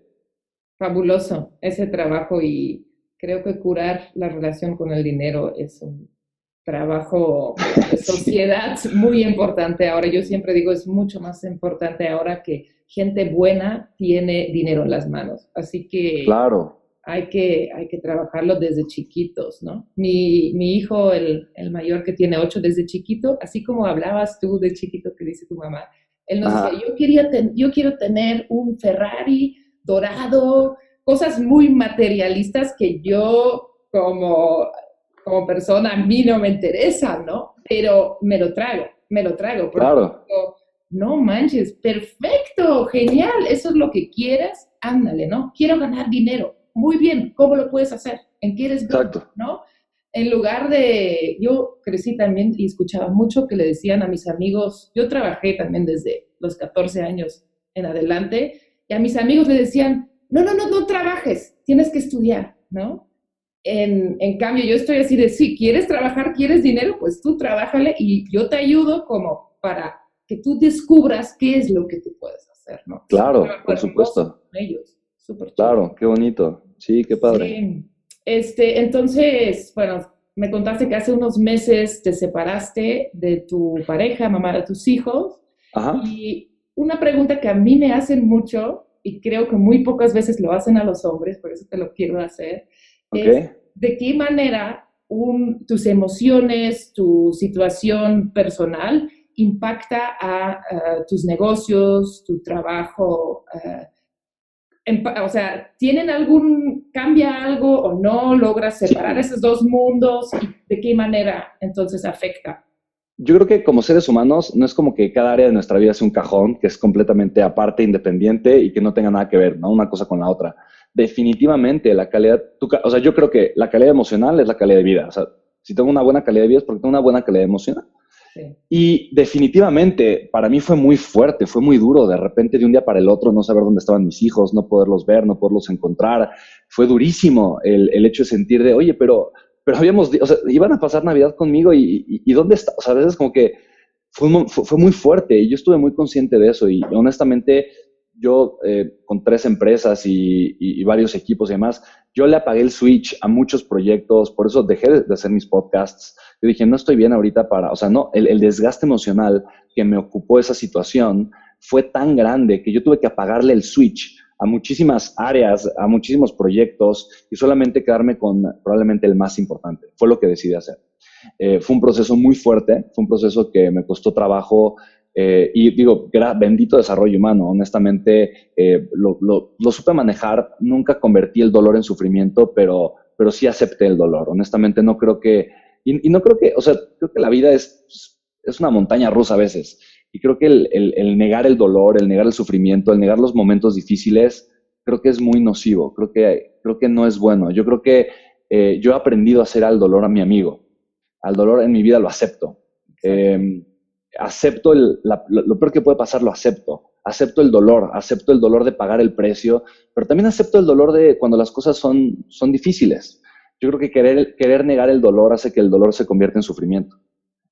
Fabuloso 0.80 1.57
ese 1.59 1.88
trabajo 1.88 2.41
y 2.41 2.88
creo 3.18 3.43
que 3.43 3.59
curar 3.59 4.09
la 4.15 4.30
relación 4.30 4.78
con 4.78 4.91
el 4.91 5.03
dinero 5.03 5.53
es 5.55 5.82
un 5.82 6.09
trabajo 6.63 7.55
de 7.91 7.97
sociedad 7.97 8.78
sí. 8.78 8.89
muy 8.93 9.24
importante 9.24 9.89
ahora. 9.89 10.07
Yo 10.07 10.22
siempre 10.22 10.53
digo, 10.53 10.72
es 10.72 10.88
mucho 10.88 11.20
más 11.20 11.43
importante 11.43 12.07
ahora 12.07 12.41
que 12.41 12.68
gente 12.88 13.30
buena 13.30 13.94
tiene 13.98 14.50
dinero 14.52 14.84
en 14.84 14.90
las 14.92 15.10
manos. 15.10 15.50
Así 15.56 15.88
que 15.88 16.24
claro. 16.26 16.82
hay, 17.04 17.30
que, 17.30 17.70
hay 17.76 17.88
que 17.88 18.00
trabajarlo 18.00 18.60
desde 18.60 18.86
chiquitos, 18.88 19.62
¿no? 19.62 19.90
Mi, 19.96 20.54
mi 20.54 20.76
hijo, 20.76 21.14
el, 21.14 21.50
el, 21.56 21.72
mayor 21.72 22.04
que 22.04 22.14
tiene 22.14 22.38
ocho 22.38 22.60
desde 22.62 22.86
chiquito, 22.86 23.38
así 23.42 23.64
como 23.64 23.86
hablabas 23.86 24.40
tú 24.40 24.60
de 24.60 24.74
chiquito 24.74 25.12
que 25.18 25.26
dice 25.26 25.46
tu 25.46 25.56
mamá, 25.56 25.84
él 26.26 26.42
nos 26.42 26.54
Ajá. 26.54 26.72
decía, 26.72 26.88
yo, 26.88 26.96
quería 26.96 27.30
ten, 27.30 27.54
yo 27.56 27.72
quiero 27.72 27.98
tener 27.98 28.46
un 28.50 28.78
Ferrari 28.80 29.56
dorado, 29.84 30.78
cosas 31.04 31.40
muy 31.40 31.70
materialistas 31.70 32.76
que 32.78 33.00
yo 33.02 33.70
como 33.92 34.68
como 35.28 35.46
persona 35.46 35.94
a 35.94 35.98
mí 35.98 36.24
no 36.24 36.40
me 36.40 36.50
interesa, 36.50 37.22
¿no? 37.26 37.56
Pero 37.68 38.18
me 38.22 38.38
lo 38.38 38.54
trago, 38.54 38.86
me 39.10 39.24
lo 39.24 39.36
trago. 39.36 39.70
Claro. 39.72 40.24
No 40.90 41.18
manches, 41.18 41.74
perfecto, 41.74 42.86
genial, 42.86 43.46
eso 43.50 43.70
es 43.70 43.76
lo 43.76 43.92
que 43.92 44.10
quieres, 44.10 44.70
ándale, 44.82 45.28
¿no? 45.28 45.52
Quiero 45.56 45.78
ganar 45.80 46.10
dinero, 46.10 46.56
muy 46.74 46.98
bien, 46.98 47.34
¿cómo 47.36 47.56
lo 47.56 47.70
puedes 47.70 47.92
hacer? 47.92 48.20
¿En 48.40 48.56
qué 48.56 48.68
eres 48.68 48.84
Exacto. 48.84 49.32
¿no? 49.36 49.62
En 50.14 50.30
lugar 50.30 50.70
de, 50.70 51.38
yo 51.42 51.80
crecí 51.84 52.16
también 52.16 52.54
y 52.56 52.66
escuchaba 52.66 53.10
mucho 53.10 53.48
que 53.48 53.56
le 53.56 53.66
decían 53.66 54.02
a 54.02 54.08
mis 54.08 54.28
amigos, 54.28 54.92
yo 54.96 55.08
trabajé 55.08 55.54
también 55.54 55.86
desde 55.86 56.28
los 56.40 56.56
14 56.56 57.02
años 57.02 57.46
en 57.74 57.86
adelante, 57.86 58.62
y 58.88 58.94
a 58.94 59.00
mis 59.00 59.18
amigos 59.18 59.48
le 59.48 59.56
decían, 59.56 60.10
no, 60.30 60.44
no, 60.44 60.54
no, 60.54 60.70
no 60.70 60.86
trabajes, 60.86 61.58
tienes 61.66 61.90
que 61.90 62.00
estudiar, 62.00 62.56
¿no? 62.70 63.10
En, 63.64 64.16
en, 64.20 64.38
cambio, 64.38 64.64
yo 64.64 64.76
estoy 64.76 64.98
así 64.98 65.18
de, 65.18 65.30
sí, 65.30 65.58
quieres 65.58 65.88
trabajar, 65.88 66.34
quieres 66.34 66.64
dinero, 66.64 66.98
pues 67.00 67.22
tú 67.22 67.38
trabájale 67.38 67.96
y 68.00 68.32
yo 68.32 68.48
te 68.48 68.56
ayudo 68.56 69.06
como 69.06 69.58
para 69.62 70.00
que 70.28 70.38
tú 70.38 70.59
descubras 70.59 71.36
qué 71.39 71.57
es 71.57 71.69
lo 71.69 71.88
que 71.88 71.99
tú 72.01 72.11
puedes 72.19 72.47
hacer, 72.49 72.82
¿no? 72.86 73.03
Claro, 73.07 73.45
por 73.65 73.78
supuesto. 73.78 74.41
Ellos, 74.53 74.97
súper 75.17 75.53
Claro, 75.53 75.95
qué 75.97 76.05
bonito. 76.05 76.63
Sí, 76.78 77.03
qué 77.03 77.17
padre. 77.17 77.47
Sí. 77.47 77.86
Este, 78.25 78.80
entonces, 78.82 79.71
bueno, 79.75 80.01
me 80.36 80.51
contaste 80.51 80.88
que 80.88 80.95
hace 80.95 81.11
unos 81.13 81.38
meses 81.38 82.01
te 82.03 82.13
separaste 82.13 83.09
de 83.13 83.38
tu 83.47 83.75
pareja, 83.88 84.30
mamá 84.30 84.53
de 84.53 84.63
tus 84.63 84.88
hijos. 84.88 85.41
Ajá. 85.73 86.01
Y 86.05 86.51
una 86.75 86.99
pregunta 86.99 87.39
que 87.39 87.47
a 87.49 87.53
mí 87.55 87.78
me 87.78 87.93
hacen 87.93 88.28
mucho, 88.28 88.84
y 89.01 89.21
creo 89.21 89.47
que 89.47 89.55
muy 89.55 89.84
pocas 89.84 90.13
veces 90.13 90.39
lo 90.39 90.51
hacen 90.51 90.78
a 90.78 90.84
los 90.84 91.05
hombres, 91.05 91.38
por 91.39 91.51
eso 91.53 91.65
te 91.69 91.78
lo 91.78 91.93
quiero 91.93 92.19
hacer, 92.19 92.67
Ok. 93.09 93.19
es 93.19 93.51
de 93.75 93.97
qué 93.97 94.13
manera 94.13 94.84
un- 95.07 95.65
tus 95.65 95.86
emociones, 95.86 96.91
tu 96.93 97.32
situación 97.34 98.32
personal 98.34 99.09
impacta 99.38 100.18
a, 100.20 100.52
a 100.52 101.06
tus 101.08 101.26
negocios, 101.26 102.24
tu 102.26 102.42
trabajo. 102.42 103.46
eh, 103.54 103.88
en 104.86 105.06
o 105.06 105.30
sea, 105.30 105.70
¿tienen 105.78 106.10
algún, 106.10 106.90
cambia 106.94 107.44
algo 107.44 107.82
o 107.82 108.02
no? 108.02 108.36
¿Logras 108.36 108.80
separar 108.80 109.18
esos 109.18 109.42
dos 109.42 109.62
mundos? 109.62 110.32
¿Y 110.42 110.48
de 110.74 110.80
qué 110.80 110.96
manera 110.96 111.54
entonces 111.60 112.06
afecta? 112.06 112.64
Yo 113.18 113.36
creo 113.36 113.48
que 113.48 113.64
como 113.66 113.82
seres 113.82 114.08
humanos 114.08 114.56
no 114.56 114.66
es 114.66 114.74
como 114.74 114.96
que 114.96 115.12
cada 115.12 115.34
área 115.34 115.48
de 115.48 115.52
nuestra 115.52 115.78
vida 115.78 115.94
sea 115.94 116.06
un 116.06 116.14
cajón 116.14 116.58
que 116.60 116.68
es 116.68 116.78
completamente 116.78 117.42
aparte, 117.42 117.84
independiente 117.84 118.60
y 118.60 118.72
que 118.72 118.80
no 118.80 118.94
tenga 118.94 119.12
nada 119.12 119.28
que 119.28 119.36
ver, 119.36 119.60
¿no? 119.60 119.72
Una 119.72 119.90
cosa 119.90 120.08
con 120.08 120.22
la 120.22 120.30
otra. 120.30 120.56
Definitivamente 120.94 121.94
la 121.94 122.10
calidad, 122.10 122.42
tu 122.58 122.70
o 122.84 122.90
sea, 122.90 123.00
yo 123.00 123.14
creo 123.14 123.30
que 123.30 123.52
la 123.56 123.70
calidad 123.70 123.92
emocional 123.92 124.40
es 124.40 124.48
la 124.48 124.56
calidad 124.56 124.78
de 124.78 124.84
vida. 124.84 125.08
O 125.08 125.12
sea, 125.12 125.26
si 125.64 125.76
tengo 125.76 125.90
una 125.90 126.02
buena 126.02 126.24
calidad 126.24 126.44
de 126.44 126.48
vida 126.48 126.60
es 126.60 126.64
porque 126.64 126.80
tengo 126.80 126.92
una 126.92 127.02
buena 127.02 127.24
calidad 127.24 127.44
emocional. 127.44 127.86
Y 128.70 129.14
definitivamente 129.16 130.30
para 130.32 130.50
mí 130.50 130.60
fue 130.60 130.76
muy 130.76 130.98
fuerte, 130.98 131.46
fue 131.46 131.62
muy 131.62 131.78
duro. 131.78 132.08
De 132.08 132.18
repente, 132.18 132.58
de 132.58 132.66
un 132.66 132.72
día 132.72 132.86
para 132.86 133.00
el 133.00 133.10
otro, 133.10 133.32
no 133.32 133.44
saber 133.44 133.64
dónde 133.64 133.80
estaban 133.80 134.06
mis 134.06 134.22
hijos, 134.22 134.54
no 134.54 134.68
poderlos 134.68 135.06
ver, 135.06 135.26
no 135.26 135.40
poderlos 135.40 135.70
encontrar. 135.70 136.30
Fue 136.70 136.88
durísimo 136.88 137.60
el, 137.64 137.90
el 137.94 138.06
hecho 138.06 138.24
de 138.24 138.30
sentir 138.30 138.64
de, 138.64 138.74
oye, 138.74 138.94
pero, 138.94 139.32
pero 139.64 139.78
habíamos, 139.78 140.12
o 140.20 140.26
sea, 140.26 140.38
iban 140.48 140.74
a 140.74 140.80
pasar 140.80 141.04
Navidad 141.04 141.36
conmigo 141.36 141.74
y, 141.74 142.06
y, 142.08 142.34
¿dónde 142.34 142.56
está? 142.56 142.74
O 142.78 142.82
sea, 142.82 142.94
a 142.94 142.98
veces 142.98 143.16
como 143.16 143.32
que 143.32 143.54
fue 144.12 144.30
muy 144.80 144.92
fuerte 144.92 145.40
y 145.40 145.50
yo 145.50 145.56
estuve 145.56 145.78
muy 145.78 145.94
consciente 145.94 146.40
de 146.40 146.50
eso 146.50 146.68
y 146.70 146.82
honestamente 146.92 147.68
yo 148.20 148.57
eh, 148.65 148.97
con 149.05 149.24
tres 149.24 149.45
empresas 149.45 150.05
y, 150.05 150.55
y- 150.59 150.82
y 150.82 150.84
varios 150.84 151.15
equipos 151.15 151.49
y 151.49 151.53
demás, 151.53 151.82
yo 152.13 152.26
le 152.28 152.36
apagué 152.36 152.61
el 152.61 152.72
switch 152.72 153.15
a 153.22 153.28
muchos 153.28 153.63
proyectos, 153.63 154.32
por 154.32 154.47
eso 154.47 154.63
dejé 154.63 154.89
de, 154.91 155.01
de 155.01 155.13
hacer 155.13 155.30
mis 155.32 155.45
podcasts. 155.45 156.15
Yo 156.41 156.47
dije, 156.47 156.65
no 156.65 156.76
estoy 156.76 156.95
bien 156.95 157.13
ahorita 157.13 157.47
para, 157.47 157.72
o 157.72 157.76
sea, 157.76 157.89
no, 157.89 158.09
el, 158.13 158.28
el 158.28 158.39
desgaste 158.39 158.86
emocional 158.86 159.43
que 159.76 159.84
me 159.84 159.97
ocupó 159.97 160.39
esa 160.39 160.53
situación 160.53 161.32
fue 161.59 161.84
tan 161.84 162.15
grande 162.15 162.61
que 162.63 162.72
yo 162.74 162.84
tuve 162.84 162.99
que 162.99 163.07
apagarle 163.07 163.53
el 163.53 163.63
switch 163.63 164.18
a 164.39 164.45
muchísimas 164.45 165.13
áreas, 165.18 165.68
a 165.78 165.88
muchísimos 165.88 166.32
proyectos 166.32 167.09
y 167.32 167.36
solamente 167.36 167.84
quedarme 167.84 168.18
con 168.18 168.43
probablemente 168.63 169.07
el 169.07 169.15
más 169.15 169.39
importante. 169.39 169.88
Fue 169.95 170.07
lo 170.07 170.20
que 170.20 170.28
decidí 170.28 170.53
hacer. 170.53 170.78
Eh, 171.39 171.59
fue 171.59 171.76
un 171.76 171.82
proceso 171.82 172.15
muy 172.15 172.36
fuerte, 172.36 172.86
fue 172.93 173.03
un 173.03 173.07
proceso 173.07 173.49
que 173.51 173.72
me 173.72 173.86
costó 173.86 174.13
trabajo 174.13 174.76
eh, 175.20 175.51
y 175.55 175.72
digo, 175.76 176.09
bendito 176.39 176.78
desarrollo 176.78 177.18
humano, 177.18 177.49
honestamente 177.49 178.51
eh, 178.55 178.88
lo, 178.93 179.18
lo- 179.22 179.55
lo 179.57 179.72
supe 179.72 179.93
manejar, 179.93 180.51
nunca 180.59 180.99
convertí 180.99 181.41
el 181.41 181.51
dolor 181.51 181.76
en 181.76 181.84
sufrimiento, 181.84 182.53
pero, 182.53 182.93
pero 183.18 183.32
sí 183.32 183.47
acepté 183.47 183.88
el 183.88 183.97
dolor, 183.97 184.30
honestamente 184.30 184.84
no 184.84 184.97
creo 184.97 185.20
que, 185.20 185.49
y, 185.84 186.07
y 186.07 186.09
no 186.11 186.22
creo 186.22 186.38
que, 186.38 186.53
o 186.55 186.61
sea, 186.61 186.76
creo 186.99 187.11
que 187.11 187.20
la 187.22 187.30
vida 187.30 187.51
es, 187.51 188.20
es 188.43 188.59
una 188.59 188.70
montaña 188.70 189.09
rusa 189.09 189.34
a 189.34 189.38
veces, 189.38 189.80
y 190.11 190.20
creo 190.20 190.38
que 190.38 190.45
el, 190.45 190.70
el- 190.72 190.93
el 190.95 191.18
negar 191.18 191.47
el 191.47 191.57
dolor, 191.57 191.99
el 191.99 192.07
negar 192.07 192.28
el 192.28 192.34
sufrimiento, 192.34 192.93
el 192.93 192.99
negar 192.99 193.18
los 193.20 193.34
momentos 193.36 193.76
difíciles, 193.76 194.51
creo 194.84 195.01
que 195.01 195.09
es 195.09 195.20
muy 195.20 195.41
nocivo, 195.41 195.93
creo 195.95 196.11
que, 196.11 196.59
creo 196.63 196.78
que 196.80 196.89
no 196.89 197.07
es 197.07 197.18
bueno, 197.18 197.51
yo 197.51 197.65
creo 197.65 197.82
que 197.82 198.07
eh, 198.49 198.80
yo 198.82 198.91
he 198.91 198.95
aprendido 198.95 199.41
a 199.41 199.43
hacer 199.43 199.63
al 199.63 199.80
dolor 199.80 200.05
a 200.05 200.09
mi 200.09 200.22
amigo, 200.22 200.63
al 201.22 201.36
dolor 201.36 201.63
en 201.63 201.72
mi 201.72 201.84
vida 201.84 201.99
lo 201.99 202.07
acepto. 202.07 202.59
Eh, 203.03 203.63
acepto 204.20 204.74
el, 204.74 204.99
la- 205.03 205.24
lo, 205.30 205.60
peor 205.60 205.72
que 205.72 205.82
puede 205.82 205.97
pasar, 205.97 206.24
lo 206.24 206.32
acepto. 206.32 206.91
Acepto 207.03 207.41
el 207.41 207.51
dolor, 207.51 207.91
acepto 207.93 208.32
el 208.32 208.39
dolor 208.41 208.64
de 208.64 208.74
pagar 208.74 208.99
el 209.01 209.14
precio, 209.14 209.64
pero 209.93 210.08
también 210.08 210.28
acepto 210.28 210.60
el 210.60 210.66
dolor 210.66 210.91
de 210.91 211.18
cuando 211.18 211.38
las 211.38 211.51
cosas 211.51 211.78
son, 211.78 212.26
son 212.28 212.51
difíciles. 212.51 213.22
Yo 213.62 213.70
creo 213.70 213.80
que 213.80 213.91
querer, 213.91 214.36
querer 214.38 214.66
negar 214.66 214.89
el 214.89 215.01
dolor 215.01 215.34
hace 215.34 215.51
que 215.53 215.60
el 215.62 215.70
dolor 215.70 215.93
se 215.93 216.05
convierta 216.05 216.39
en 216.39 216.43
sufrimiento. 216.43 216.97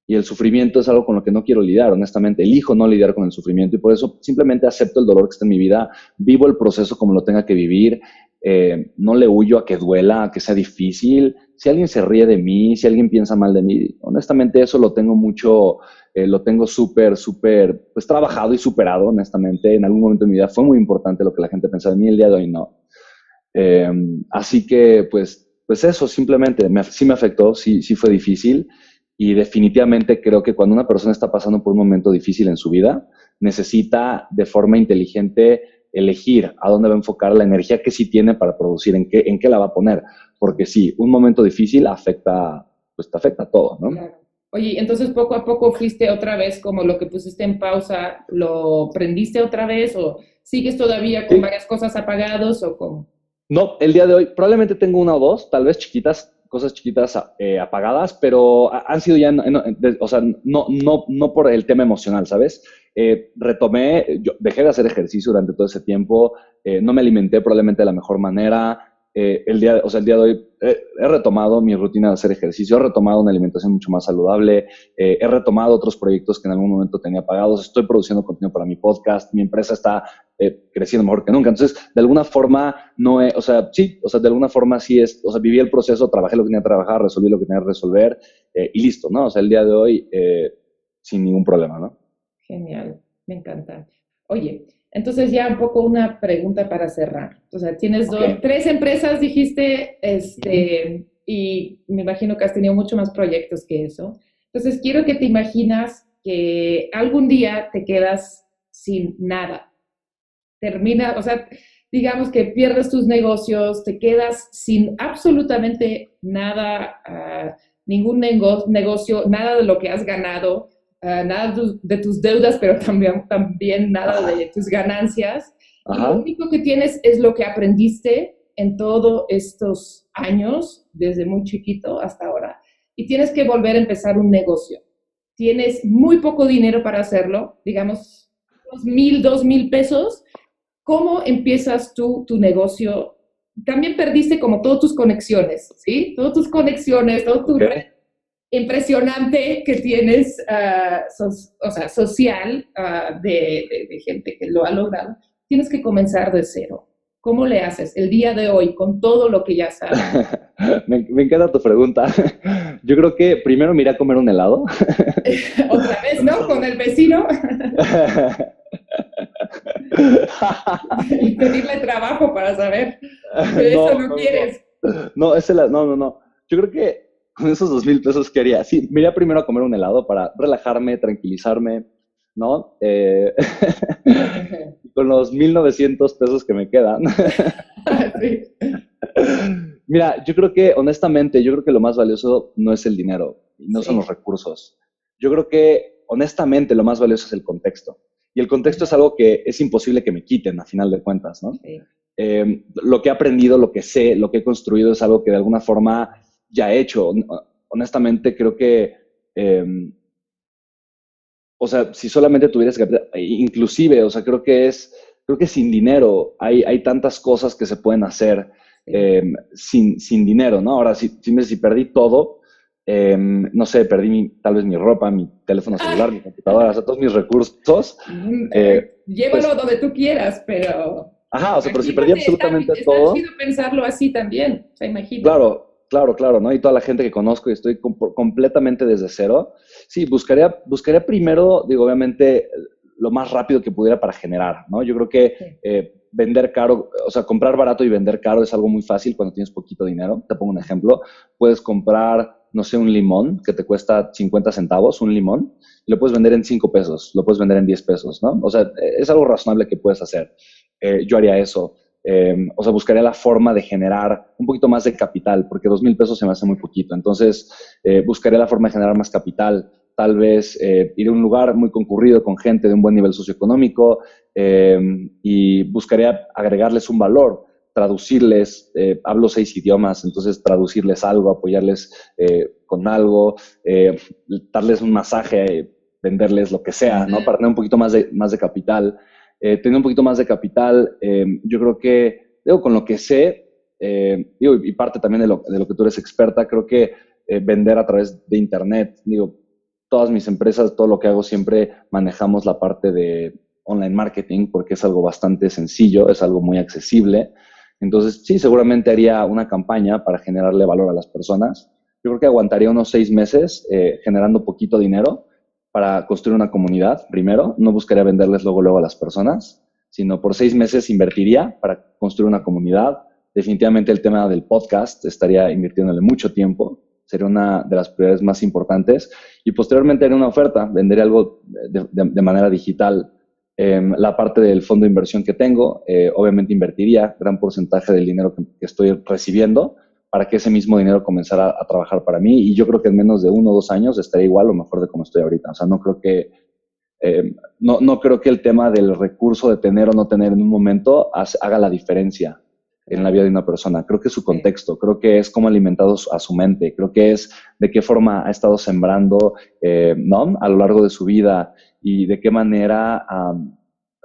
Y 0.07 0.13
el 0.15 0.23
sufrimiento 0.23 0.79
es 0.79 0.87
algo 0.87 1.03
con 1.05 1.15
lo 1.15 1.23
que 1.23 1.31
no 1.31 1.43
quiero 1.43 1.61
lidiar, 1.61 1.91
honestamente. 1.91 2.43
Elijo 2.43 2.75
no 2.75 2.87
lidiar 2.87 3.15
con 3.15 3.25
el 3.25 3.31
sufrimiento 3.31 3.75
y 3.75 3.79
por 3.79 3.91
eso 3.91 4.19
simplemente 4.21 4.67
acepto 4.67 4.99
el 4.99 5.05
dolor 5.07 5.27
que 5.27 5.33
está 5.33 5.45
en 5.45 5.49
mi 5.49 5.57
vida, 5.57 5.89
vivo 6.17 6.45
el 6.47 6.57
proceso 6.57 6.95
como 6.97 7.13
lo 7.13 7.23
tenga 7.23 7.43
que 7.45 7.55
vivir, 7.55 7.99
eh, 8.41 8.93
no 8.97 9.15
le 9.15 9.27
huyo 9.27 9.57
a 9.57 9.65
que 9.65 9.77
duela, 9.77 10.25
a 10.25 10.31
que 10.31 10.39
sea 10.39 10.53
difícil. 10.53 11.35
Si 11.55 11.69
alguien 11.69 11.87
se 11.87 12.03
ríe 12.03 12.27
de 12.27 12.37
mí, 12.37 12.75
si 12.77 12.85
alguien 12.85 13.09
piensa 13.09 13.35
mal 13.35 13.53
de 13.53 13.63
mí, 13.63 13.97
honestamente 14.01 14.61
eso 14.61 14.77
lo 14.77 14.93
tengo 14.93 15.15
mucho, 15.15 15.77
eh, 16.15 16.25
lo 16.25 16.41
tengo 16.43 16.65
súper, 16.65 17.17
súper, 17.17 17.89
pues 17.93 18.07
trabajado 18.07 18.53
y 18.53 18.57
superado, 18.57 19.07
honestamente. 19.07 19.75
En 19.75 19.83
algún 19.83 19.99
momento 19.99 20.23
de 20.23 20.31
mi 20.31 20.37
vida 20.37 20.47
fue 20.47 20.63
muy 20.63 20.77
importante 20.77 21.25
lo 21.25 21.33
que 21.33 21.41
la 21.41 21.49
gente 21.49 21.67
pensaba 21.67 21.93
de 21.93 22.01
mí, 22.01 22.07
el 22.07 22.15
día 22.15 22.29
de 22.29 22.35
hoy 22.35 22.47
no. 22.47 22.79
Eh, 23.53 23.91
así 24.31 24.65
que, 24.65 25.09
pues, 25.11 25.45
pues 25.67 25.83
eso, 25.83 26.07
simplemente, 26.07 26.69
me, 26.69 26.83
sí 26.85 27.03
me 27.03 27.13
afectó, 27.13 27.53
sí, 27.53 27.81
sí 27.81 27.95
fue 27.95 28.09
difícil 28.09 28.65
y 29.17 29.33
definitivamente 29.33 30.21
creo 30.21 30.41
que 30.41 30.55
cuando 30.55 30.73
una 30.73 30.87
persona 30.87 31.11
está 31.11 31.29
pasando 31.29 31.61
por 31.61 31.73
un 31.73 31.79
momento 31.79 32.11
difícil 32.11 32.47
en 32.47 32.55
su 32.55 32.69
vida, 32.69 33.09
necesita 33.41 34.29
de 34.31 34.45
forma 34.45 34.77
inteligente 34.77 35.63
elegir 35.91 36.53
a 36.61 36.69
dónde 36.69 36.87
va 36.87 36.95
a 36.95 36.97
enfocar 36.97 37.35
la 37.35 37.43
energía 37.43 37.81
que 37.81 37.91
sí 37.91 38.09
tiene 38.09 38.35
para 38.35 38.57
producir, 38.57 38.95
en 38.95 39.09
qué, 39.09 39.23
en 39.25 39.37
qué 39.37 39.49
la 39.49 39.57
va 39.57 39.65
a 39.65 39.73
poner. 39.73 40.01
Porque 40.39 40.65
sí, 40.65 40.95
un 40.97 41.09
momento 41.09 41.43
difícil 41.43 41.87
afecta, 41.87 42.65
pues 42.95 43.09
afecta 43.13 43.43
a 43.43 43.51
todo, 43.51 43.77
¿no? 43.81 44.24
Oye, 44.55 44.79
entonces 44.79 45.09
poco 45.09 45.35
a 45.35 45.43
poco 45.43 45.73
fuiste 45.73 46.09
otra 46.09 46.37
vez 46.37 46.61
como 46.61 46.81
lo 46.85 46.97
que 46.97 47.07
pusiste 47.07 47.43
en 47.43 47.59
pausa, 47.59 48.25
¿lo 48.29 48.89
prendiste 48.93 49.41
otra 49.41 49.65
vez 49.67 49.97
o 49.97 50.19
sigues 50.43 50.77
todavía 50.77 51.27
con 51.27 51.35
Sí. 51.37 51.41
varias 51.41 51.65
cosas 51.65 51.93
apagados 51.97 52.63
o 52.63 52.77
cómo? 52.77 53.05
No, 53.49 53.73
el 53.81 53.91
día 53.91 54.07
de 54.07 54.13
hoy 54.13 54.25
probablemente 54.33 54.73
tengo 54.75 54.99
una 54.99 55.13
o 55.13 55.19
dos, 55.19 55.49
tal 55.49 55.65
vez 55.65 55.77
chiquitas, 55.77 56.33
cosas 56.47 56.73
chiquitas 56.73 57.21
eh, 57.37 57.59
apagadas, 57.59 58.13
pero 58.13 58.73
ha- 58.73 58.85
han 58.87 59.01
sido 59.01 59.17
ya, 59.17 59.29
de- 59.33 59.97
o 59.99 60.07
sea, 60.07 60.21
no, 60.21 60.67
no, 60.69 61.03
no 61.09 61.33
por 61.33 61.51
el 61.51 61.65
tema 61.65 61.83
emocional, 61.83 62.25
¿sabes? 62.25 62.63
Eh, 62.95 63.33
retomé, 63.35 64.05
yo 64.21 64.31
dejé 64.39 64.63
de 64.63 64.69
hacer 64.69 64.85
ejercicio 64.85 65.33
durante 65.33 65.51
todo 65.51 65.67
ese 65.67 65.81
tiempo, 65.81 66.31
eh, 66.63 66.79
no 66.81 66.93
me 66.93 67.01
alimenté 67.01 67.41
probablemente 67.41 67.81
de 67.81 67.87
la 67.87 67.91
mejor 67.91 68.19
manera. 68.19 68.79
Eh, 69.17 69.43
el, 69.45 69.61
día, 69.61 69.79
o 69.81 69.89
sea, 69.89 70.01
el 70.01 70.05
día 70.05 70.15
de 70.15 70.21
hoy 70.21 70.45
eh, 70.59 70.77
he 70.99 71.07
retomado 71.07 71.61
mi 71.61 71.73
rutina 71.73 72.09
de 72.09 72.15
hacer 72.15 72.33
ejercicio, 72.33 72.75
he 72.75 72.81
retomado 72.81 73.21
una 73.21 73.31
alimentación 73.31 73.71
mucho 73.71 73.89
más 73.89 74.03
saludable, 74.03 74.67
eh, 74.97 75.17
he 75.21 75.27
retomado 75.27 75.73
otros 75.73 75.95
proyectos 75.95 76.41
que 76.41 76.49
en 76.49 76.51
algún 76.51 76.69
momento 76.69 76.99
tenía 76.99 77.21
apagados, 77.21 77.61
estoy 77.61 77.87
produciendo 77.87 78.25
contenido 78.25 78.51
para 78.51 78.65
mi 78.65 78.75
podcast, 78.75 79.33
mi 79.33 79.41
empresa 79.41 79.73
está 79.73 80.03
creciendo 80.73 81.05
mejor 81.05 81.23
que 81.23 81.31
nunca. 81.31 81.47
Entonces, 81.47 81.77
de 81.95 82.01
alguna 82.01 82.25
forma, 82.25 82.75
no 82.97 83.21
es, 83.21 83.33
o 83.37 83.41
sea, 83.41 83.69
sí, 83.71 84.01
o 84.03 84.09
sea, 84.09 84.19
de 84.19 84.27
alguna 84.27 84.49
forma 84.49 84.81
sí 84.81 84.99
es, 84.99 85.21
o 85.23 85.31
sea, 85.31 85.39
viví 85.39 85.59
el 85.59 85.69
proceso, 85.69 86.09
trabajé 86.09 86.35
lo 86.35 86.43
que 86.43 86.47
tenía 86.47 86.59
que 86.59 86.67
trabajar, 86.67 87.01
resolví 87.01 87.29
lo 87.29 87.39
que 87.39 87.45
tenía 87.45 87.61
que 87.61 87.67
resolver 87.67 88.19
y 88.53 88.81
listo, 88.81 89.07
¿no? 89.09 89.27
O 89.27 89.29
sea, 89.29 89.41
el 89.41 89.47
día 89.47 89.63
de 89.63 89.71
hoy, 89.71 90.09
sin 91.01 91.23
ningún 91.23 91.45
problema, 91.45 91.79
¿no? 91.79 91.97
Genial, 92.41 92.99
me 93.27 93.35
encanta. 93.35 93.87
Oye, 94.27 94.67
entonces 94.95 95.31
ya 95.31 95.47
un 95.47 95.57
poco 95.59 95.81
una 95.81 96.19
pregunta 96.19 96.67
para 96.67 96.87
cerrar. 96.89 97.37
O 97.51 97.59
sea, 97.59 97.77
tienes 97.77 98.07
dos- 98.09 98.41
tres 98.41 98.65
empresas, 98.65 99.19
dijiste, 99.19 99.97
este, 100.01 101.05
y 101.25 101.81
me 101.87 102.01
imagino 102.01 102.35
que 102.37 102.45
has 102.45 102.53
tenido 102.53 102.73
mucho 102.73 102.95
más 102.95 103.11
proyectos 103.11 103.65
que 103.67 103.83
eso. 103.85 104.17
Entonces, 104.51 104.79
quiero 104.81 105.05
que 105.05 105.15
te 105.15 105.25
imaginas 105.25 106.07
que 106.23 106.89
algún 106.93 107.27
día 107.27 107.69
te 107.73 107.83
quedas 107.85 108.45
sin 108.71 109.15
nada. 109.19 109.71
Termina, 110.59 111.15
o 111.17 111.21
sea, 111.21 111.47
digamos 111.91 112.31
que 112.31 112.45
pierdes 112.45 112.89
tus 112.89 113.05
negocios, 113.05 113.83
te 113.83 113.99
quedas 113.99 114.47
sin 114.51 114.95
absolutamente 114.97 116.11
nada, 116.21 117.01
ah, 117.05 117.55
ningún 117.85 118.19
nego- 118.19 118.65
negocio, 118.67 119.25
nada 119.27 119.57
de 119.57 119.63
lo 119.63 119.77
que 119.77 119.89
has 119.89 120.05
ganado 120.05 120.69
nada 121.01 121.49
de 121.49 121.55
tus, 121.55 121.81
de 121.81 121.97
tus 121.97 122.21
deudas, 122.21 122.57
pero 122.59 122.79
también, 122.79 123.27
también 123.27 123.91
nada 123.91 124.35
de 124.35 124.51
tus 124.53 124.65
ganancias. 124.67 125.53
Y 125.87 125.97
lo 125.99 126.13
único 126.15 126.49
que 126.49 126.59
tienes 126.59 126.99
es 127.03 127.19
lo 127.19 127.33
que 127.33 127.43
aprendiste 127.43 128.37
en 128.55 128.77
todos 128.77 129.25
estos 129.29 130.07
años, 130.13 130.87
desde 130.93 131.25
muy 131.25 131.43
chiquito 131.43 131.99
hasta 131.99 132.25
ahora. 132.25 132.59
Y 132.95 133.05
tienes 133.05 133.31
que 133.31 133.43
volver 133.43 133.75
a 133.75 133.79
empezar 133.79 134.17
un 134.17 134.31
negocio. 134.31 134.79
Tienes 135.35 135.83
muy 135.83 136.19
poco 136.19 136.47
dinero 136.47 136.81
para 136.81 137.01
hacerlo, 137.01 137.59
digamos, 137.65 138.31
dos 138.71 138.85
mil, 138.85 139.21
dos 139.21 139.43
mil 139.43 139.69
pesos. 139.69 140.23
¿Cómo 140.83 141.21
empiezas 141.23 141.93
tú 141.93 142.23
tu 142.25 142.37
negocio? 142.37 143.17
También 143.65 143.95
perdiste 143.97 144.39
como 144.39 144.61
todas 144.61 144.79
tus 144.79 144.95
conexiones, 144.95 145.73
¿sí? 145.77 146.13
Todas 146.15 146.33
tus 146.33 146.47
conexiones, 146.47 147.25
todo 147.25 147.45
tu 147.45 147.57
red 147.59 147.94
impresionante 148.55 149.63
que 149.65 149.75
tienes, 149.75 150.37
sos- 151.17 151.53
o 151.61 151.71
sea, 151.71 151.87
social 151.89 152.67
ah, 152.75 153.19
de, 153.21 153.67
de- 153.69 153.87
de 153.89 153.99
gente 154.05 154.37
que 154.39 154.47
lo 154.49 154.65
ha 154.65 154.71
logrado. 154.71 155.15
Tienes 155.47 155.69
que 155.69 155.81
comenzar 155.81 156.31
de 156.31 156.43
cero. 156.43 156.89
¿Cómo 157.21 157.45
le 157.47 157.61
haces 157.61 157.95
el 157.97 158.09
día 158.11 158.33
de 158.35 158.49
hoy 158.49 158.75
con 158.75 158.99
todo 159.01 159.29
lo 159.29 159.43
que 159.43 159.55
ya 159.55 159.71
sabes? 159.71 159.99
me, 160.87 161.05
me 161.09 161.23
encanta 161.23 161.51
tu 161.51 161.59
pregunta. 161.61 162.05
Yo 162.83 162.95
creo 162.95 163.15
que 163.15 163.37
primero 163.37 163.73
me 163.73 163.81
iré 163.81 163.89
a 163.91 163.97
comer 163.97 164.17
un 164.17 164.29
helado. 164.29 164.63
Otra 165.69 166.01
vez, 166.03 166.23
¿no? 166.23 166.45
Con 166.47 166.63
el 166.63 166.77
vecino 166.77 167.25
y 171.09 171.35
pedirle 171.35 171.77
trabajo 171.77 172.33
para 172.33 172.55
saber 172.55 172.99
que 173.55 173.69
eso 173.73 173.99
no, 173.99 174.15
quieres. 174.15 174.61
No, 175.15 175.35
ese 175.35 175.53
la- 175.53 175.67
no, 175.67 175.85
no, 175.85 175.95
no. 175.95 176.19
Yo 176.47 176.57
creo 176.59 176.69
que 176.71 177.04
con 177.35 177.49
esos 177.49 177.69
dos 177.69 177.85
mil 177.85 178.01
pesos 178.01 178.29
que 178.31 178.39
haría, 178.39 178.63
sí, 178.63 178.87
me 178.91 179.01
iría 179.01 179.13
primero 179.13 179.39
a 179.41 179.45
comer 179.45 179.63
un 179.63 179.73
helado 179.75 180.07
para 180.07 180.31
relajarme, 180.37 180.97
tranquilizarme, 180.97 181.85
¿no? 182.35 182.77
Eh, 182.81 183.33
con 184.93 185.07
los 185.09 185.33
1900 185.33 186.13
pesos 186.15 186.43
que 186.45 186.53
me 186.53 186.69
quedan. 186.69 187.01
Sí. 188.19 188.41
Mira, 189.87 190.23
yo 190.25 190.33
creo 190.33 190.51
que, 190.53 190.73
honestamente, 190.75 191.43
yo 191.43 191.51
creo 191.51 191.63
que 191.63 191.71
lo 191.71 191.79
más 191.79 191.95
valioso 191.97 192.51
no 192.55 192.73
es 192.73 192.85
el 192.87 192.97
dinero, 192.97 193.39
no 193.59 193.83
son 193.83 193.93
Sí. 193.93 193.97
los 193.99 194.07
recursos. 194.07 194.79
Yo 195.19 195.29
creo 195.29 195.47
que, 195.47 196.01
honestamente, 196.07 196.73
lo 196.73 196.83
más 196.83 196.99
valioso 196.99 197.27
es 197.27 197.33
el 197.33 197.43
contexto. 197.43 197.99
Y 198.33 198.41
el 198.41 198.47
contexto 198.47 198.85
es 198.85 198.93
algo 198.93 199.15
que 199.15 199.43
es 199.45 199.61
imposible 199.61 200.03
que 200.03 200.11
me 200.11 200.23
quiten, 200.23 200.59
a 200.59 200.65
final 200.65 200.89
de 200.89 201.03
cuentas, 201.03 201.43
¿no? 201.43 201.53
Sí. 201.63 201.79
eh, 202.17 202.63
lo 202.81 203.01
que 203.01 203.09
he 203.09 203.11
aprendido, 203.11 203.57
lo 203.59 203.71
que 203.71 203.81
sé, 203.83 204.15
lo 204.15 204.31
que 204.31 204.39
he 204.39 204.43
construido 204.43 204.93
es 204.93 205.01
algo 205.03 205.23
que 205.23 205.31
de 205.31 205.37
alguna 205.37 205.59
forma 205.59 206.09
ya 206.49 206.71
he 206.73 206.79
hecho. 206.79 207.09
Hon- 207.09 207.25
Honestamente, 207.67 208.35
creo 208.35 208.55
que, 208.55 208.95
eh, 209.35 209.65
o 211.57 211.67
sea, 211.67 211.93
si 211.93 212.09
solamente 212.09 212.49
tuvieras 212.49 212.77
que, 212.77 212.87
inclusive, 213.19 214.03
o 214.03 214.09
sea, 214.09 214.23
creo 214.23 214.43
que 214.43 214.67
es, 214.67 214.93
creo 215.25 215.37
que 215.37 215.47
sin 215.47 215.71
dinero 215.71 216.35
hay, 216.39 216.63
hay 216.63 216.83
tantas 216.83 217.19
cosas 217.19 217.55
que 217.55 217.65
se 217.65 217.77
pueden 217.77 218.03
hacer 218.03 218.49
eh, 218.85 219.23
sin, 219.53 219.99
sin 219.99 220.25
dinero, 220.25 220.61
¿no? 220.61 220.71
Ahora, 220.71 220.93
si, 220.95 221.09
si, 221.21 221.55
perdí 221.57 221.85
todo, 221.85 222.41
eh, 222.85 223.17
no 223.17 223.65
sé, 223.65 223.85
perdí 223.85 224.09
mi- 224.09 224.29
tal 224.41 224.55
vez 224.55 224.65
mi 224.65 224.75
ropa, 224.77 225.09
mi 225.09 225.27
teléfono 225.45 225.77
celular, 225.77 226.11
mi 226.11 226.21
computadora, 226.21 226.69
o 226.69 226.73
sea, 226.73 226.85
todos 226.85 226.99
mis 226.99 227.11
recursos. 227.13 227.97
Mm, 228.07 228.49
Eh, 228.53 228.91
Llévalo 229.07 229.41
pues- 229.43 229.57
donde 229.57 229.77
tú 229.77 229.91
quieras, 229.93 230.43
pero... 230.45 231.11
Ajá, 231.31 231.57
o 231.57 231.61
sea, 231.61 231.71
pero 231.71 231.83
si 231.83 231.91
perdí 231.93 232.11
absolutamente 232.13 232.73
está, 232.73 232.85
todo. 232.85 233.03
Está 233.07 233.13
chido 233.15 233.31
pensarlo 233.37 233.83
así 233.83 234.11
también, 234.11 234.67
o 234.73 234.77
sea, 234.77 234.87
imagínate. 234.87 235.23
Claro, 235.23 235.74
claro, 235.89 236.15
claro, 236.15 236.39
¿no? 236.39 236.51
Y 236.53 236.59
toda 236.59 236.73
la 236.73 236.81
gente 236.81 237.03
que 237.03 237.11
conozco 237.11 237.49
y 237.49 237.53
estoy 237.53 237.79
com- 237.79 237.97
completamente 238.13 238.85
desde 238.85 239.09
cero. 239.09 239.53
Sí, 239.87 240.05
buscaría, 240.05 240.55
buscaría 240.65 241.05
primero, 241.05 241.65
digo, 241.67 241.85
obviamente, 241.85 242.49
lo 242.97 243.11
más 243.11 243.31
rápido 243.31 243.61
que 243.61 243.71
pudiera 243.71 243.99
para 243.99 244.13
generar, 244.13 244.65
¿no? 244.69 244.81
Yo 244.83 244.95
creo 244.95 245.09
que 245.09 245.35
Sí. 245.37 245.45
eh, 245.63 245.93
vender 246.11 246.51
caro, 246.53 246.89
o 247.05 247.11
sea, 247.11 247.23
comprar 247.23 247.57
barato 247.57 247.83
y 247.83 247.89
vender 247.89 248.21
caro 248.21 248.41
es 248.41 248.53
algo 248.53 248.69
muy 248.69 248.81
fácil 248.81 249.15
cuando 249.17 249.33
tienes 249.33 249.51
poquito 249.51 249.83
dinero. 249.83 250.23
Te 250.29 250.35
pongo 250.35 250.51
un 250.53 250.57
ejemplo. 250.59 251.01
Puedes 251.37 251.59
comprar, 251.59 252.37
no 252.53 252.63
sé, 252.63 252.77
un 252.77 252.91
limón 252.91 253.41
que 253.45 253.51
te 253.51 253.65
cuesta 253.65 254.11
50 254.13 254.51
centavos, 254.53 255.01
un 255.01 255.13
limón, 255.13 255.53
y 255.85 255.91
lo 255.91 255.99
puedes 255.99 256.13
vender 256.13 256.31
en 256.31 256.45
5 256.45 256.71
pesos, 256.71 257.11
lo 257.15 257.25
puedes 257.25 257.37
vender 257.37 257.57
en 257.57 257.65
10 257.65 257.81
pesos, 257.83 258.23
¿no? 258.23 258.39
O 258.41 258.49
sea, 258.49 258.71
es 258.97 259.09
algo 259.09 259.25
razonable 259.25 259.67
que 259.67 259.75
puedes 259.77 260.01
hacer. 260.01 260.33
Eh, 260.79 261.05
yo 261.05 261.17
haría 261.17 261.37
eso. 261.37 261.75
Eh, 262.07 262.47
o 262.55 262.63
sea, 262.63 262.71
buscaría 262.71 263.01
la 263.01 263.13
forma 263.13 263.53
de 263.53 263.63
generar 263.63 264.33
un 264.37 264.45
poquito 264.45 264.67
más 264.67 264.83
de 264.83 264.95
capital, 264.95 265.47
porque 265.47 265.67
dos 265.67 265.81
mil 265.81 265.97
pesos 265.97 266.19
se 266.19 266.25
me 266.25 266.31
hace 266.31 266.45
muy 266.45 266.57
poquito. 266.57 266.93
Entonces, 266.93 267.51
eh, 267.83 268.03
buscaría 268.05 268.37
la 268.37 268.47
forma 268.47 268.67
de 268.67 268.73
generar 268.73 268.97
más 268.97 269.09
capital. 269.09 269.71
Tal 269.95 270.17
vez 270.17 270.57
eh, 270.61 270.93
ir 270.97 271.07
a 271.07 271.11
un 271.11 271.21
lugar 271.21 271.55
muy 271.55 271.71
concurrido 271.71 272.23
con 272.23 272.37
gente 272.37 272.67
de 272.67 272.73
un 272.73 272.81
buen 272.81 272.95
nivel 272.95 273.13
socioeconómico 273.13 273.99
eh, 274.35 274.77
y 275.23 275.63
buscaría 275.71 276.27
agregarles 276.35 276.89
un 276.89 276.99
valor, 276.99 277.45
traducirles, 277.73 278.71
eh, 278.75 279.01
hablo 279.03 279.27
seis 279.27 279.55
idiomas, 279.57 280.05
entonces 280.05 280.43
traducirles 280.43 281.03
algo, 281.03 281.29
apoyarles 281.29 281.91
eh, 282.17 282.49
con 282.65 282.87
algo, 282.87 283.35
eh, 283.63 283.97
darles 284.53 284.81
un 284.81 284.91
masaje, 284.91 285.71
venderles 286.01 286.51
lo 286.51 286.61
que 286.61 286.71
sea, 286.71 287.05
¿no? 287.05 287.23
Para 287.25 287.37
tener 287.37 287.49
un 287.49 287.55
poquito 287.55 287.77
más 287.77 287.91
de, 287.91 288.09
más 288.13 288.31
de 288.31 288.37
capital. 288.37 288.97
Eh, 289.47 289.61
un 289.65 289.83
poquito 289.83 290.01
más 290.01 290.17
de 290.17 290.25
capital, 290.25 290.97
eh, 290.99 291.23
yo 291.43 291.59
creo 291.59 291.77
que, 291.77 292.39
digo, 292.43 292.61
con 292.61 292.73
lo 292.73 292.83
que 292.83 292.97
sé, 292.97 293.47
eh, 293.79 294.35
digo, 294.39 294.55
y 294.55 294.71
parte 294.71 294.99
también 294.99 295.21
de 295.21 295.27
lo, 295.27 295.43
de 295.47 295.59
lo 295.59 295.67
que 295.67 295.75
tú 295.75 295.83
eres 295.83 295.99
experta, 295.99 296.47
creo 296.47 296.65
que 296.65 296.93
eh, 297.27 297.39
vender 297.41 297.77
a 297.77 297.85
través 297.85 298.27
de 298.27 298.39
Internet, 298.39 299.01
digo, 299.05 299.35
todas 299.87 300.09
mis 300.09 300.27
empresas, 300.27 300.75
todo 300.75 300.87
lo 300.87 300.97
que 300.97 301.09
hago 301.09 301.21
siempre 301.21 301.73
manejamos 301.91 302.43
la 302.43 302.59
parte 302.59 302.91
de 302.91 303.39
online 303.65 303.93
marketing 303.93 304.49
porque 304.49 304.73
es 304.73 304.83
algo 304.83 305.03
bastante 305.03 305.51
sencillo, 305.51 306.09
es 306.09 306.23
algo 306.23 306.41
muy 306.41 306.57
accesible. 306.57 307.31
Entonces, 307.79 308.25
sí, 308.25 308.39
seguramente 308.39 308.89
haría 308.89 309.23
una 309.25 309.47
campaña 309.47 310.03
para 310.03 310.17
generarle 310.17 310.65
valor 310.65 310.89
a 310.89 310.93
las 310.93 311.05
personas. 311.05 311.71
Yo 312.03 312.09
creo 312.09 312.19
que 312.19 312.25
aguantaría 312.25 312.71
unos 312.71 312.89
seis 312.89 313.11
meses 313.11 313.67
generando 314.03 314.43
poquito 314.43 314.79
dinero 314.79 315.24
para 315.75 316.05
construir 316.05 316.35
una 316.35 316.49
comunidad, 316.49 317.05
primero. 317.11 317.53
No 317.57 317.73
buscaría 317.73 318.01
venderles 318.01 318.45
luego, 318.45 318.61
luego 318.61 318.77
a 318.77 318.81
las 318.81 318.95
personas, 318.95 319.61
sino 319.89 320.21
por 320.21 320.33
seis 320.33 320.55
meses 320.55 320.89
invertiría 320.89 321.57
para 321.59 321.85
construir 321.99 322.29
una 322.29 322.45
comunidad. 322.45 322.99
Definitivamente 323.33 323.91
el 323.91 324.01
tema 324.01 324.29
del 324.29 324.45
podcast 324.45 325.03
estaría 325.03 325.51
invirtiéndole 325.51 325.99
mucho 325.99 326.31
tiempo. 326.31 326.79
Sería 327.03 327.27
una 327.27 327.61
de 327.63 327.75
las 327.75 327.89
prioridades 327.89 328.21
más 328.21 328.41
importantes. 328.41 329.11
Y 329.43 329.51
posteriormente 329.51 330.05
haría 330.05 330.15
una 330.15 330.29
oferta, 330.29 330.63
vendería 330.63 331.03
algo 331.03 331.41
de, 331.69 332.21
manera 332.21 332.49
digital. 332.49 333.11
Eh, 333.57 333.81
la 333.97 334.15
parte 334.15 334.39
del 334.39 334.61
fondo 334.61 334.85
de 334.85 334.91
inversión 334.91 335.25
que 335.25 335.33
tengo, 335.33 335.83
eh, 335.89 336.09
obviamente 336.15 336.53
invertiría 336.53 337.17
gran 337.19 337.37
porcentaje 337.37 337.91
del 337.91 338.05
dinero 338.05 338.33
que, 338.33 338.45
estoy 338.61 338.93
recibiendo 339.05 339.75
para 340.15 340.29
que 340.29 340.37
ese 340.37 340.49
mismo 340.49 340.77
dinero 340.77 341.03
comenzara 341.03 341.47
a, 341.47 341.57
a, 341.61 341.67
trabajar 341.67 342.01
para 342.05 342.21
mí. 342.21 342.39
Y 342.39 342.55
yo 342.55 342.65
creo 342.65 342.81
que 342.81 342.87
en 342.87 342.95
menos 342.95 343.21
de 343.21 343.29
uno 343.29 343.51
o 343.51 343.55
dos 343.55 343.69
años 343.69 343.99
estaría 343.99 344.27
igual 344.27 344.49
o 344.49 344.53
mejor 344.53 344.79
de 344.79 344.87
como 344.87 345.03
estoy 345.03 345.23
ahorita. 345.23 345.51
O 345.51 345.53
sea, 345.53 345.67
no 345.67 345.77
creo 345.77 345.99
que, 345.99 346.31
eh, 347.01 347.35
no, 347.59 347.81
no 347.81 347.99
creo 347.99 348.21
que 348.21 348.29
el 348.29 348.41
tema 348.41 348.71
del 348.71 348.95
recurso 348.95 349.49
de 349.49 349.57
tener 349.57 349.89
o 349.89 349.91
no 349.91 350.07
tener 350.07 350.31
en 350.31 350.41
un 350.41 350.47
momento 350.47 351.11
haga 351.13 351.59
la 351.59 351.69
diferencia 351.69 352.41
en 352.85 353.03
la 353.03 353.11
vida 353.11 353.23
de 353.23 353.29
una 353.29 353.45
persona. 353.45 353.85
Creo 353.85 353.99
que 353.99 354.07
es 354.07 354.13
su 354.13 354.23
contexto, 354.23 354.79
creo 354.79 355.01
que 355.01 355.19
es 355.19 355.29
cómo 355.29 355.47
ha 355.47 355.51
alimentado 355.51 355.97
a 356.09 356.19
su 356.19 356.33
mente, 356.33 356.73
creo 356.73 356.93
que 356.93 357.11
es 357.11 357.29
de 357.59 357.69
qué 357.69 357.81
forma 357.81 358.25
ha 358.25 358.31
estado 358.31 358.57
sembrando 358.57 359.33
eh, 359.59 359.95
¿no? 359.97 360.37
a 360.39 360.47
lo 360.47 360.55
largo 360.55 360.81
de 360.81 360.91
su 360.91 361.03
vida 361.03 361.53
y 361.81 362.05
de 362.05 362.21
qué 362.21 362.31
manera 362.31 363.05
um, 363.11 363.53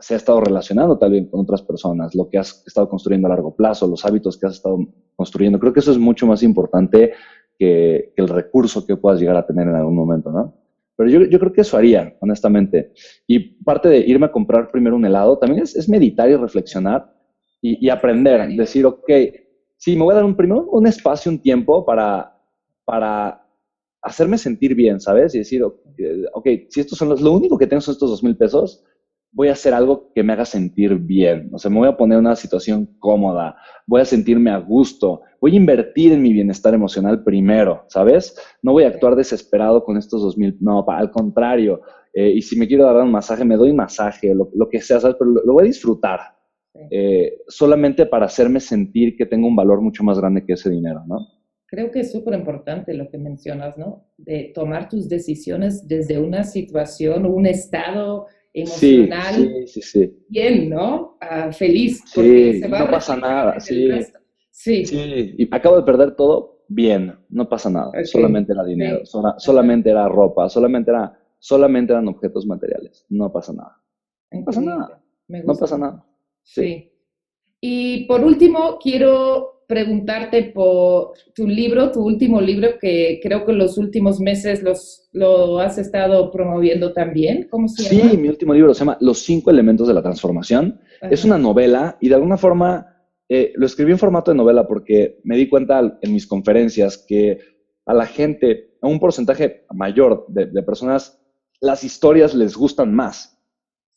se 0.01 0.15
ha 0.15 0.17
estado 0.17 0.41
relacionando 0.41 0.99
también 0.99 1.27
con 1.27 1.41
otras 1.41 1.63
personas, 1.63 2.15
lo 2.15 2.29
que 2.29 2.39
has 2.39 2.65
estado 2.67 2.89
construyendo 2.89 3.29
a 3.29 3.31
largo 3.31 3.55
plazo, 3.55 3.87
los 3.87 4.05
hábitos 4.05 4.39
que 4.39 4.47
has 4.47 4.55
estado 4.55 4.79
construyendo. 5.21 5.59
Creo 5.59 5.75
que 5.75 5.81
eso 5.81 5.93
es 5.93 5.99
mucho 5.99 6.27
más 6.27 6.43
importante 6.43 7.13
que, 7.59 8.13
que 8.17 8.23
el 8.23 8.29
recurso 8.29 8.87
que 8.87 8.97
puedas 8.97 9.21
llegar 9.21 9.37
a 9.37 9.47
tener 9.47 9.69
en 9.69 9.75
algún 9.75 9.95
momento, 9.95 10.33
¿no? 10.33 10.55
Pero 10.97 11.11
yo, 11.11 11.25
yo, 11.25 11.39
creo 11.39 11.53
que 11.53 11.61
eso 11.61 11.77
haría, 11.77 12.15
honestamente. 12.21 12.93
Y 13.27 13.39
parte 13.63 13.89
de 13.89 13.99
irme 13.99 14.27
a 14.27 14.33
comprar 14.33 14.71
primero 14.71 14.97
un 14.97 15.05
helado 15.05 15.39
también 15.39 15.63
es, 15.63 15.77
es 15.77 15.89
meditar 15.89 16.31
y 16.31 16.37
reflexionar 16.37 17.15
y, 17.61 17.87
y, 17.87 17.91
aprender, 17.91 18.49
decir, 18.57 18.87
ok, 18.87 19.11
sí, 19.77 19.97
me 19.97 20.05
voy 20.05 20.13
a 20.13 20.17
dar 20.17 20.25
un 20.25 20.37
primero 20.37 20.69
un 20.71 20.87
espacio, 20.87 21.31
un 21.31 21.41
tiempo 21.41 21.85
para, 21.85 22.35
para 22.85 23.47
hacerme 24.03 24.39
sentir 24.39 24.75
bien, 24.75 25.01
¿sabes? 25.01 25.35
Y 25.35 25.39
decir, 25.39 25.63
ok, 25.63 26.49
si 26.69 26.81
estos 26.81 26.99
son 26.99 27.11
los, 27.11 27.21
lo 27.21 27.33
único 27.33 27.59
que 27.59 27.67
tengo 27.67 27.81
son 27.81 27.93
estos 27.93 28.11
dos 28.11 28.23
mil 28.23 28.37
pesos, 28.37 28.85
voy 29.33 29.49
a 29.49 29.53
hacer 29.53 29.75
algo 29.75 30.13
que 30.15 30.23
me 30.23 30.33
haga 30.33 30.45
sentir 30.45 30.97
bien. 30.97 31.51
O 31.53 31.59
sea, 31.59 31.71
me 31.71 31.79
voy 31.79 31.89
a 31.89 31.97
poner 31.97 32.19
en 32.19 32.27
una 32.27 32.37
situación 32.37 32.97
cómoda, 32.99 33.57
voy 33.87 34.01
a 34.01 34.05
sentirme 34.05 34.51
a 34.51 34.59
gusto, 34.59 35.23
voy 35.41 35.53
a 35.53 35.57
invertir 35.57 36.13
en 36.13 36.23
mi 36.23 36.33
bienestar 36.33 36.75
emocional 36.75 37.23
primero, 37.23 37.85
¿sabes? 37.89 38.37
No 38.63 38.73
voy 38.73 38.85
a 38.85 38.89
actuar 38.89 39.17
desesperado 39.17 39.85
con 39.85 39.97
estos 39.97 40.23
dos 40.23 40.37
mil, 40.37 40.57
no, 40.61 40.85
al 40.89 41.11
contrario. 41.11 41.81
Eh, 42.13 42.31
y 42.31 42.43
si 42.43 42.59
me 42.59 42.67
quiero 42.67 42.85
dar 42.85 42.97
un 42.97 43.13
masaje, 43.13 43.45
me 43.45 43.57
doy 43.57 43.71
un 43.71 43.77
masaje, 43.77 44.35
lo, 44.35 44.51
lo 44.55 44.69
que 44.69 44.81
sea, 44.81 45.01
¿sabes? 45.01 45.17
Pero 45.19 45.31
lo, 45.31 45.43
lo 45.45 45.53
voy 45.53 45.65
a 45.65 45.67
disfrutar. 45.67 46.21
Eh, 46.91 47.39
solamente 47.49 48.07
para 48.07 48.27
hacerme 48.27 48.61
sentir 48.61 49.17
que 49.17 49.27
tengo 49.27 49.49
un 49.49 49.57
valor 49.57 49.83
mucho 49.83 50.05
más 50.05 50.19
grande 50.19 50.45
que 50.47 50.53
ese 50.53 50.71
dinero, 50.71 51.03
¿no? 51.07 51.19
creo 51.71 51.93
que 51.93 52.01
es 52.01 52.11
súper 52.11 52.35
importante 52.35 52.95
lo 52.95 53.09
que 53.09 53.17
mencionas, 53.17 53.79
¿no? 53.79 54.05
De 54.19 54.51
tomar 54.55 54.89
tus 54.89 55.09
decisiones 55.09 55.87
desde 55.87 56.19
una 56.19 56.43
situación, 56.43 57.27
un 57.27 57.47
estado 57.47 58.27
emocional 58.53 59.35
sí, 59.35 59.67
sí, 59.67 59.83
sí, 59.83 60.25
bien, 60.29 60.71
¿no? 60.71 61.17
Ah, 61.21 61.53
feliz. 61.53 62.03
Sí, 62.07 62.61
no 62.69 62.91
pasa 62.91 63.17
nada, 63.17 63.61
sí. 63.61 63.89
sí. 64.51 64.85
Sí, 64.85 65.35
y 65.39 65.55
acabo 65.55 65.77
de 65.77 65.83
perder 65.83 66.17
todo, 66.17 66.65
bien, 66.69 67.19
no 67.29 67.49
pasa 67.49 67.71
nada, 67.71 67.93
solamente 68.05 68.53
era 68.53 68.65
dinero, 68.65 69.01
solamente 69.39 69.91
era 69.91 70.09
ropa, 70.09 70.49
solamente, 70.49 70.91
era, 70.91 71.19
solamente 71.39 71.93
eran 71.93 72.09
objetos 72.09 72.47
materiales, 72.47 73.07
no 73.09 73.33
pasa 73.33 73.53
nada. 73.53 73.77
No 74.33 74.45
pasa 74.45 74.61
nada, 74.61 75.03
no 75.29 75.55
pasa 75.55 75.79
nada. 75.79 76.07
sí. 76.43 76.87
Y 77.63 78.07
por 78.07 78.25
último, 78.25 78.79
quiero 78.83 79.60
preguntarte 79.71 80.51
por 80.53 81.13
tu 81.33 81.47
libro, 81.47 81.93
tu 81.93 82.05
último 82.05 82.41
libro, 82.41 82.71
que 82.81 83.21
creo 83.23 83.47
que 83.47 83.53
en 83.53 83.59
los 83.59 83.79
últimos 83.79 84.19
meses 84.19 84.65
los, 84.65 85.09
lo 85.13 85.61
has 85.61 85.79
estado 85.79 86.33
promoviendo 86.33 86.93
también. 86.93 87.47
¿Cómo 87.49 87.69
se 87.69 87.85
llama? 87.85 88.11
Sí, 88.11 88.17
mi 88.17 88.29
último 88.29 88.53
libro 88.53 88.75
se 88.75 88.81
llama 88.81 88.99
Los 89.01 89.21
cinco 89.21 89.49
elementos 89.53 89.87
de 89.87 89.95
la 89.95 90.03
transformación. 90.03 90.81
Es 91.01 91.25
una 91.25 91.39
novela 91.39 91.97
y 92.01 92.09
de 92.09 92.17
alguna 92.17 92.37
forma 92.37 92.85
eh, 93.29 93.53
lo 93.55 93.65
escribí 93.65 93.93
en 93.93 93.99
formato 93.99 94.33
de 94.33 94.37
novela 94.37 94.67
porque 94.67 95.21
me 95.23 95.37
di 95.37 95.49
cuenta 95.49 95.99
en 96.03 96.13
mis 96.13 96.27
conferencias 96.27 96.99
que 97.07 97.39
a 97.87 97.95
la 97.95 98.07
gente, 98.07 98.75
a 98.83 98.89
un 98.89 98.99
porcentaje 98.99 99.67
mayor 99.73 100.27
de, 100.27 100.47
de 100.47 100.63
personas, 100.65 101.23
las 101.61 101.85
historias 101.85 102.35
les 102.35 102.57
gustan 102.57 102.93
más. 102.93 103.41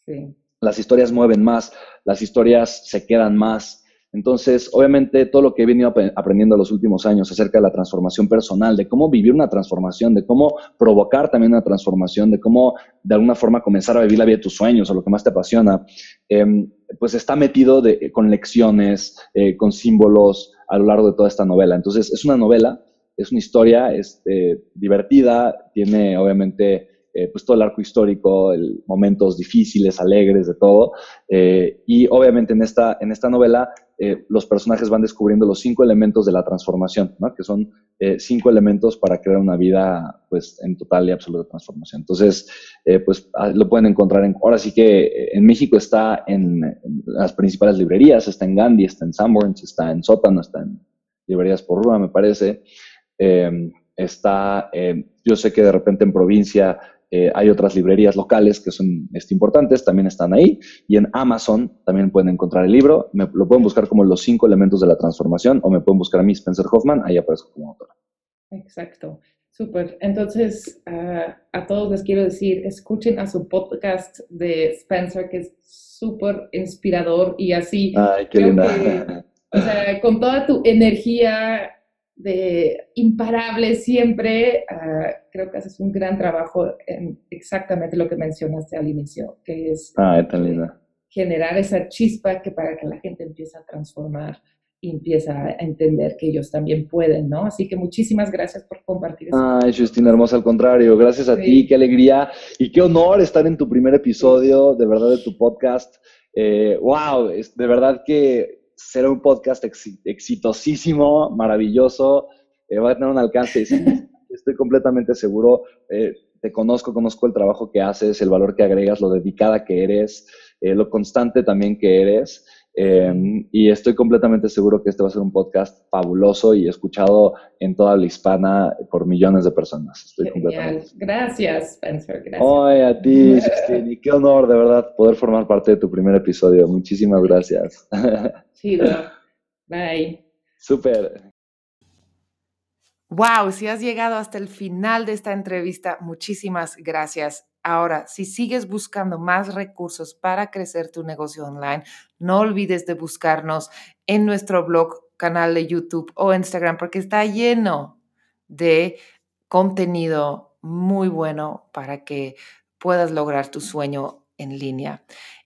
Sí. 0.06 0.36
Las 0.62 0.78
historias 0.78 1.12
mueven 1.12 1.44
más, 1.44 1.74
las 2.06 2.22
historias 2.22 2.88
se 2.88 3.08
quedan 3.08 3.36
más 3.36 3.83
entonces, 4.14 4.70
obviamente, 4.72 5.26
todo 5.26 5.42
lo 5.42 5.56
que 5.56 5.64
he 5.64 5.66
venido 5.66 5.92
aprendiendo 6.16 6.56
los 6.56 6.72
últimos 6.72 7.04
años 7.08 7.32
acerca 7.32 7.58
de 7.58 7.64
la 7.64 7.72
transformación 7.72 8.30
personal, 8.30 8.78
de 8.78 8.88
cómo 8.88 9.10
vivir 9.10 9.34
una 9.34 9.50
transformación, 9.50 10.14
de 10.14 10.24
cómo 10.24 10.56
provocar 10.78 11.32
también 11.32 11.52
una 11.52 11.64
transformación, 11.64 12.30
de 12.30 12.40
cómo 12.40 12.76
de 13.02 13.16
alguna 13.16 13.34
forma 13.34 13.64
comenzar 13.64 13.98
a 13.98 14.02
vivir 14.02 14.20
la 14.20 14.26
vida 14.26 14.38
de 14.38 14.44
tus 14.44 14.56
sueños 14.56 14.90
o 14.92 14.94
lo 14.94 15.04
que 15.04 15.10
más 15.10 15.24
te 15.24 15.32
apasiona, 15.32 15.84
em, 16.30 16.70
pues 17.00 17.16
está 17.16 17.36
metido 17.36 17.82
con 18.12 18.30
lecciones, 18.30 19.18
eh, 19.34 19.58
con 19.58 19.72
símbolos 19.72 20.54
a 20.68 20.78
lo 20.78 20.86
largo 20.86 21.10
de 21.10 21.18
toda 21.18 21.28
esta 21.28 21.44
novela. 21.44 21.76
Entonces, 21.76 22.14
es 22.14 22.24
una 22.24 22.38
novela, 22.38 22.84
es 23.18 23.32
una 23.32 23.40
historia 23.40 23.96
este, 23.96 24.64
divertida, 24.76 25.72
tiene 25.74 26.20
obviamente 26.20 26.88
eh, 27.16 27.30
pues 27.32 27.46
todo 27.46 27.56
el 27.56 27.62
arco 27.62 27.80
histórico, 27.80 28.54
momentos 28.88 29.38
difíciles, 29.38 30.00
alegres, 30.00 30.48
de 30.48 30.56
todo. 30.56 30.94
Eh, 31.30 31.84
y 31.86 32.08
obviamente 32.10 32.54
en 32.54 32.64
esta, 32.64 32.98
en 33.00 33.12
esta 33.12 33.30
novela 33.30 33.70
eh, 34.00 34.26
los 34.30 34.48
personajes 34.48 34.90
van 34.90 35.04
descubriendo 35.04 35.46
los 35.46 35.60
cinco 35.60 35.84
elementos 35.84 36.26
de 36.26 36.32
la 36.32 36.44
transformación, 36.44 37.16
¿no? 37.20 37.34
que 37.36 37.44
son 37.44 37.70
cinco 38.18 38.50
elementos 38.50 38.98
para 38.98 39.22
crear 39.22 39.38
una 39.38 39.56
vida 39.56 40.26
pues 40.28 40.60
en 40.62 40.76
total 40.76 41.08
y 41.08 41.12
absoluta 41.12 41.48
transformación. 41.48 42.02
Entonces, 42.02 42.50
pues 43.06 43.30
ah, 43.36 43.48
lo 43.48 43.70
pueden 43.70 43.86
encontrar 43.86 44.26
en, 44.26 44.36
ahora 44.44 44.58
sí 44.58 44.74
que 44.74 45.30
en 45.32 45.46
México 45.46 45.78
está 45.78 46.26
en, 46.28 46.60
las 47.06 47.32
principales 47.32 47.78
librerías, 47.78 48.28
está 48.28 48.44
en 48.44 48.56
Gandhi, 48.56 48.84
está 48.84 49.06
en 49.06 49.14
Sanborns, 49.14 49.64
está 49.64 49.90
en 49.90 50.04
Sótano, 50.04 50.42
está 50.42 50.64
en 50.64 50.82
librerías 51.28 51.62
por 51.62 51.82
Rúa, 51.82 51.98
me 51.98 52.10
parece. 52.10 52.64
está, 53.96 54.70
yo 55.24 55.36
sé 55.38 55.54
que 55.54 55.64
de 55.64 55.72
repente 55.72 56.04
en 56.04 56.12
provincia 56.12 56.78
eh, 57.16 57.32
hay 57.36 57.48
otras 57.48 57.76
librerías 57.76 58.16
locales 58.16 58.60
que 58.60 58.72
son 58.72 59.08
este, 59.14 59.36
importantes, 59.36 59.86
también 59.86 60.08
están 60.08 60.34
ahí. 60.34 60.60
Y 60.88 60.98
en 60.98 61.08
Amazon 61.14 61.72
también 61.86 62.10
pueden 62.10 62.30
encontrar 62.30 62.66
el 62.66 62.72
libro. 62.72 63.12
Me, 63.14 63.30
lo 63.32 63.48
pueden 63.48 63.62
buscar 63.62 63.88
como 63.88 64.04
Los 64.04 64.24
cinco 64.24 64.48
elementos 64.48 64.82
de 64.82 64.88
la 64.88 64.98
transformación 64.98 65.60
o 65.62 65.70
me 65.70 65.80
pueden 65.80 66.00
buscar 66.00 66.22
a 66.22 66.24
mí, 66.24 66.34
Spencer 66.34 66.66
Hoffman, 66.72 67.04
ahí 67.06 67.18
aparezco 67.18 67.52
como 67.52 67.70
autora. 67.70 67.94
Exacto. 68.50 69.20
Súper. 69.52 69.96
Entonces, 70.02 70.82
a 70.88 71.68
todos 71.68 71.92
les 71.92 72.02
quiero 72.02 72.24
decir, 72.24 72.66
escuchen 72.66 73.20
a 73.20 73.28
su 73.28 73.48
podcast 73.48 74.22
de 74.30 74.72
Spencer, 74.72 75.30
que 75.30 75.38
es 75.38 75.54
súper 75.62 76.50
inspirador 76.52 77.36
y 77.38 77.52
así. 77.52 77.94
Ay, 77.96 78.28
qué 78.32 78.40
linda. 78.40 79.24
o 79.52 79.58
sea, 79.60 80.02
con 80.02 80.20
toda 80.20 80.48
tu 80.48 80.64
energía 80.66 81.70
de 82.16 82.90
imparable 82.96 83.76
siempre, 83.76 84.66
ah, 84.70 85.10
creo 85.32 85.50
que 85.52 85.58
haces 85.58 85.80
un 85.80 85.92
gran 85.92 86.18
trabajo 86.18 86.76
en 86.86 87.20
exactamente 87.30 87.98
lo 87.98 88.08
que 88.08 88.16
mencionaste 88.16 88.78
al 88.78 88.88
inicio, 88.88 89.40
que 89.44 89.72
es 89.72 89.94
generar 91.10 91.58
esa 91.58 91.88
chispa 91.88 92.42
que 92.42 92.52
para 92.52 92.76
que 92.76 92.88
la 92.88 93.00
gente 93.00 93.24
empiece 93.24 93.58
a 93.58 93.66
transformar 93.66 94.42
y 94.82 94.90
empieza 94.90 95.32
a 95.32 95.52
entender 95.60 96.18
que 96.20 96.28
ellos 96.28 96.52
también 96.52 96.90
pueden, 96.90 97.30
¿no? 97.30 97.46
Así 97.46 97.70
que 97.70 97.78
muchísimas 97.78 98.30
gracias 98.30 98.66
por 98.66 98.84
compartir 98.84 99.30
eso. 99.30 99.38
Ay, 99.64 99.72
Justina, 99.74 100.10
hermosa, 100.10 100.36
al 100.36 100.44
contrario, 100.44 100.98
gracias 100.98 101.30
a 101.30 101.38
ti, 101.38 101.66
qué 101.66 101.76
alegría 101.76 102.30
y 102.60 102.70
qué 102.70 102.82
honor 102.82 103.22
estar 103.22 103.48
en 103.48 103.56
tu 103.56 103.70
primer 103.70 103.94
episodio, 103.94 104.76
de 104.76 104.86
verdad, 104.86 105.12
de 105.12 105.20
tu 105.20 105.38
podcast. 105.38 105.96
Eh, 106.36 106.78
wow, 106.82 107.30
de 107.30 107.68
verdad 107.68 108.02
que 108.06 108.63
será 108.90 109.10
un 109.10 109.22
podcast 109.22 109.64
exitosísimo, 110.06 111.30
maravilloso, 111.30 112.28
eh, 112.68 112.80
va 112.80 112.92
a 112.92 112.94
tener 112.96 113.10
un 113.10 113.18
alcance, 113.18 113.62
estoy 114.30 114.56
completamente 114.56 115.16
seguro, 115.16 115.64
eh, 115.90 116.14
te 116.42 116.52
conozco, 116.52 116.94
conozco 116.94 117.26
el 117.28 117.34
trabajo 117.34 117.72
que 117.72 117.82
haces, 117.82 118.22
el 118.22 118.30
valor 118.30 118.56
que 118.56 118.64
agregas, 118.64 119.00
lo 119.00 119.10
dedicada 119.10 119.64
que 119.64 119.84
eres, 119.84 120.28
eh, 120.60 120.76
lo 120.76 120.90
constante 120.90 121.44
también 121.44 121.80
que 121.80 122.02
eres. 122.02 122.46
Em, 122.76 123.48
y 123.52 123.70
estoy 123.70 123.94
completamente 123.94 124.50
seguro 124.50 124.82
que 124.82 124.90
este 124.90 125.04
va 125.04 125.10
a 125.10 125.12
ser 125.12 125.22
un 125.22 125.32
podcast 125.32 125.88
fabuloso 125.92 126.56
y 126.56 126.68
escuchado 126.68 127.36
en 127.60 127.76
toda 127.76 127.96
la 127.96 128.06
hispana 128.06 128.76
por 128.90 129.06
millones 129.06 129.46
de 129.46 129.52
personas. 129.52 130.04
Estoy 130.06 130.32
completamente 130.32 130.88
Gracias, 130.96 131.74
Spencer. 131.74 132.24
Gracias. 132.26 132.42
Ay, 132.42 132.82
a 132.82 133.00
ti, 133.00 133.38
y 133.92 134.02
qué 134.02 134.12
honor, 134.12 134.48
de 134.48 134.56
verdad, 134.56 134.96
poder 134.98 135.16
formar 135.16 135.46
parte 135.46 135.72
de 135.72 135.78
tu 135.78 135.90
primer 135.90 136.16
episodio. 136.16 136.68
Muchísimas 136.68 137.22
gracias. 137.22 137.88
Chido. 138.54 138.88
Bye. 139.68 140.26
Súper. 140.58 141.32
Wow, 143.10 143.52
si 143.52 143.68
has 143.68 143.82
llegado 143.82 144.16
hasta 144.16 144.40
el 144.40 144.48
final 144.48 145.06
de 145.06 145.14
esta 145.14 145.32
entrevista, 145.34 146.00
muchísimas 146.02 146.76
gracias. 146.78 147.46
Ahora, 147.64 148.08
si 148.08 148.26
sigues 148.26 148.68
buscando 148.68 149.18
más 149.18 149.56
recursos 149.56 150.14
para 150.14 150.52
crecer 150.52 150.92
tu 150.92 151.04
negocio 151.04 151.46
online, 151.46 151.84
no 152.20 152.40
olvides 152.40 152.86
de 152.86 152.94
buscarnos 152.94 153.70
en 154.06 154.26
nuestro 154.26 154.66
blog, 154.66 155.04
canal 155.16 155.54
de 155.54 155.68
YouTube 155.68 156.12
o 156.16 156.34
Instagram, 156.34 156.78
porque 156.78 157.00
está 157.00 157.24
lleno 157.24 158.02
de 158.50 159.00
contenido 159.48 160.58
muy 160.62 161.08
bueno 161.08 161.70
para 161.72 162.04
que 162.04 162.36
puedas 162.78 163.12
lograr 163.12 163.48
tu 163.48 163.62
sueño 163.62 164.26
en 164.38 164.58
línea. 164.60 165.06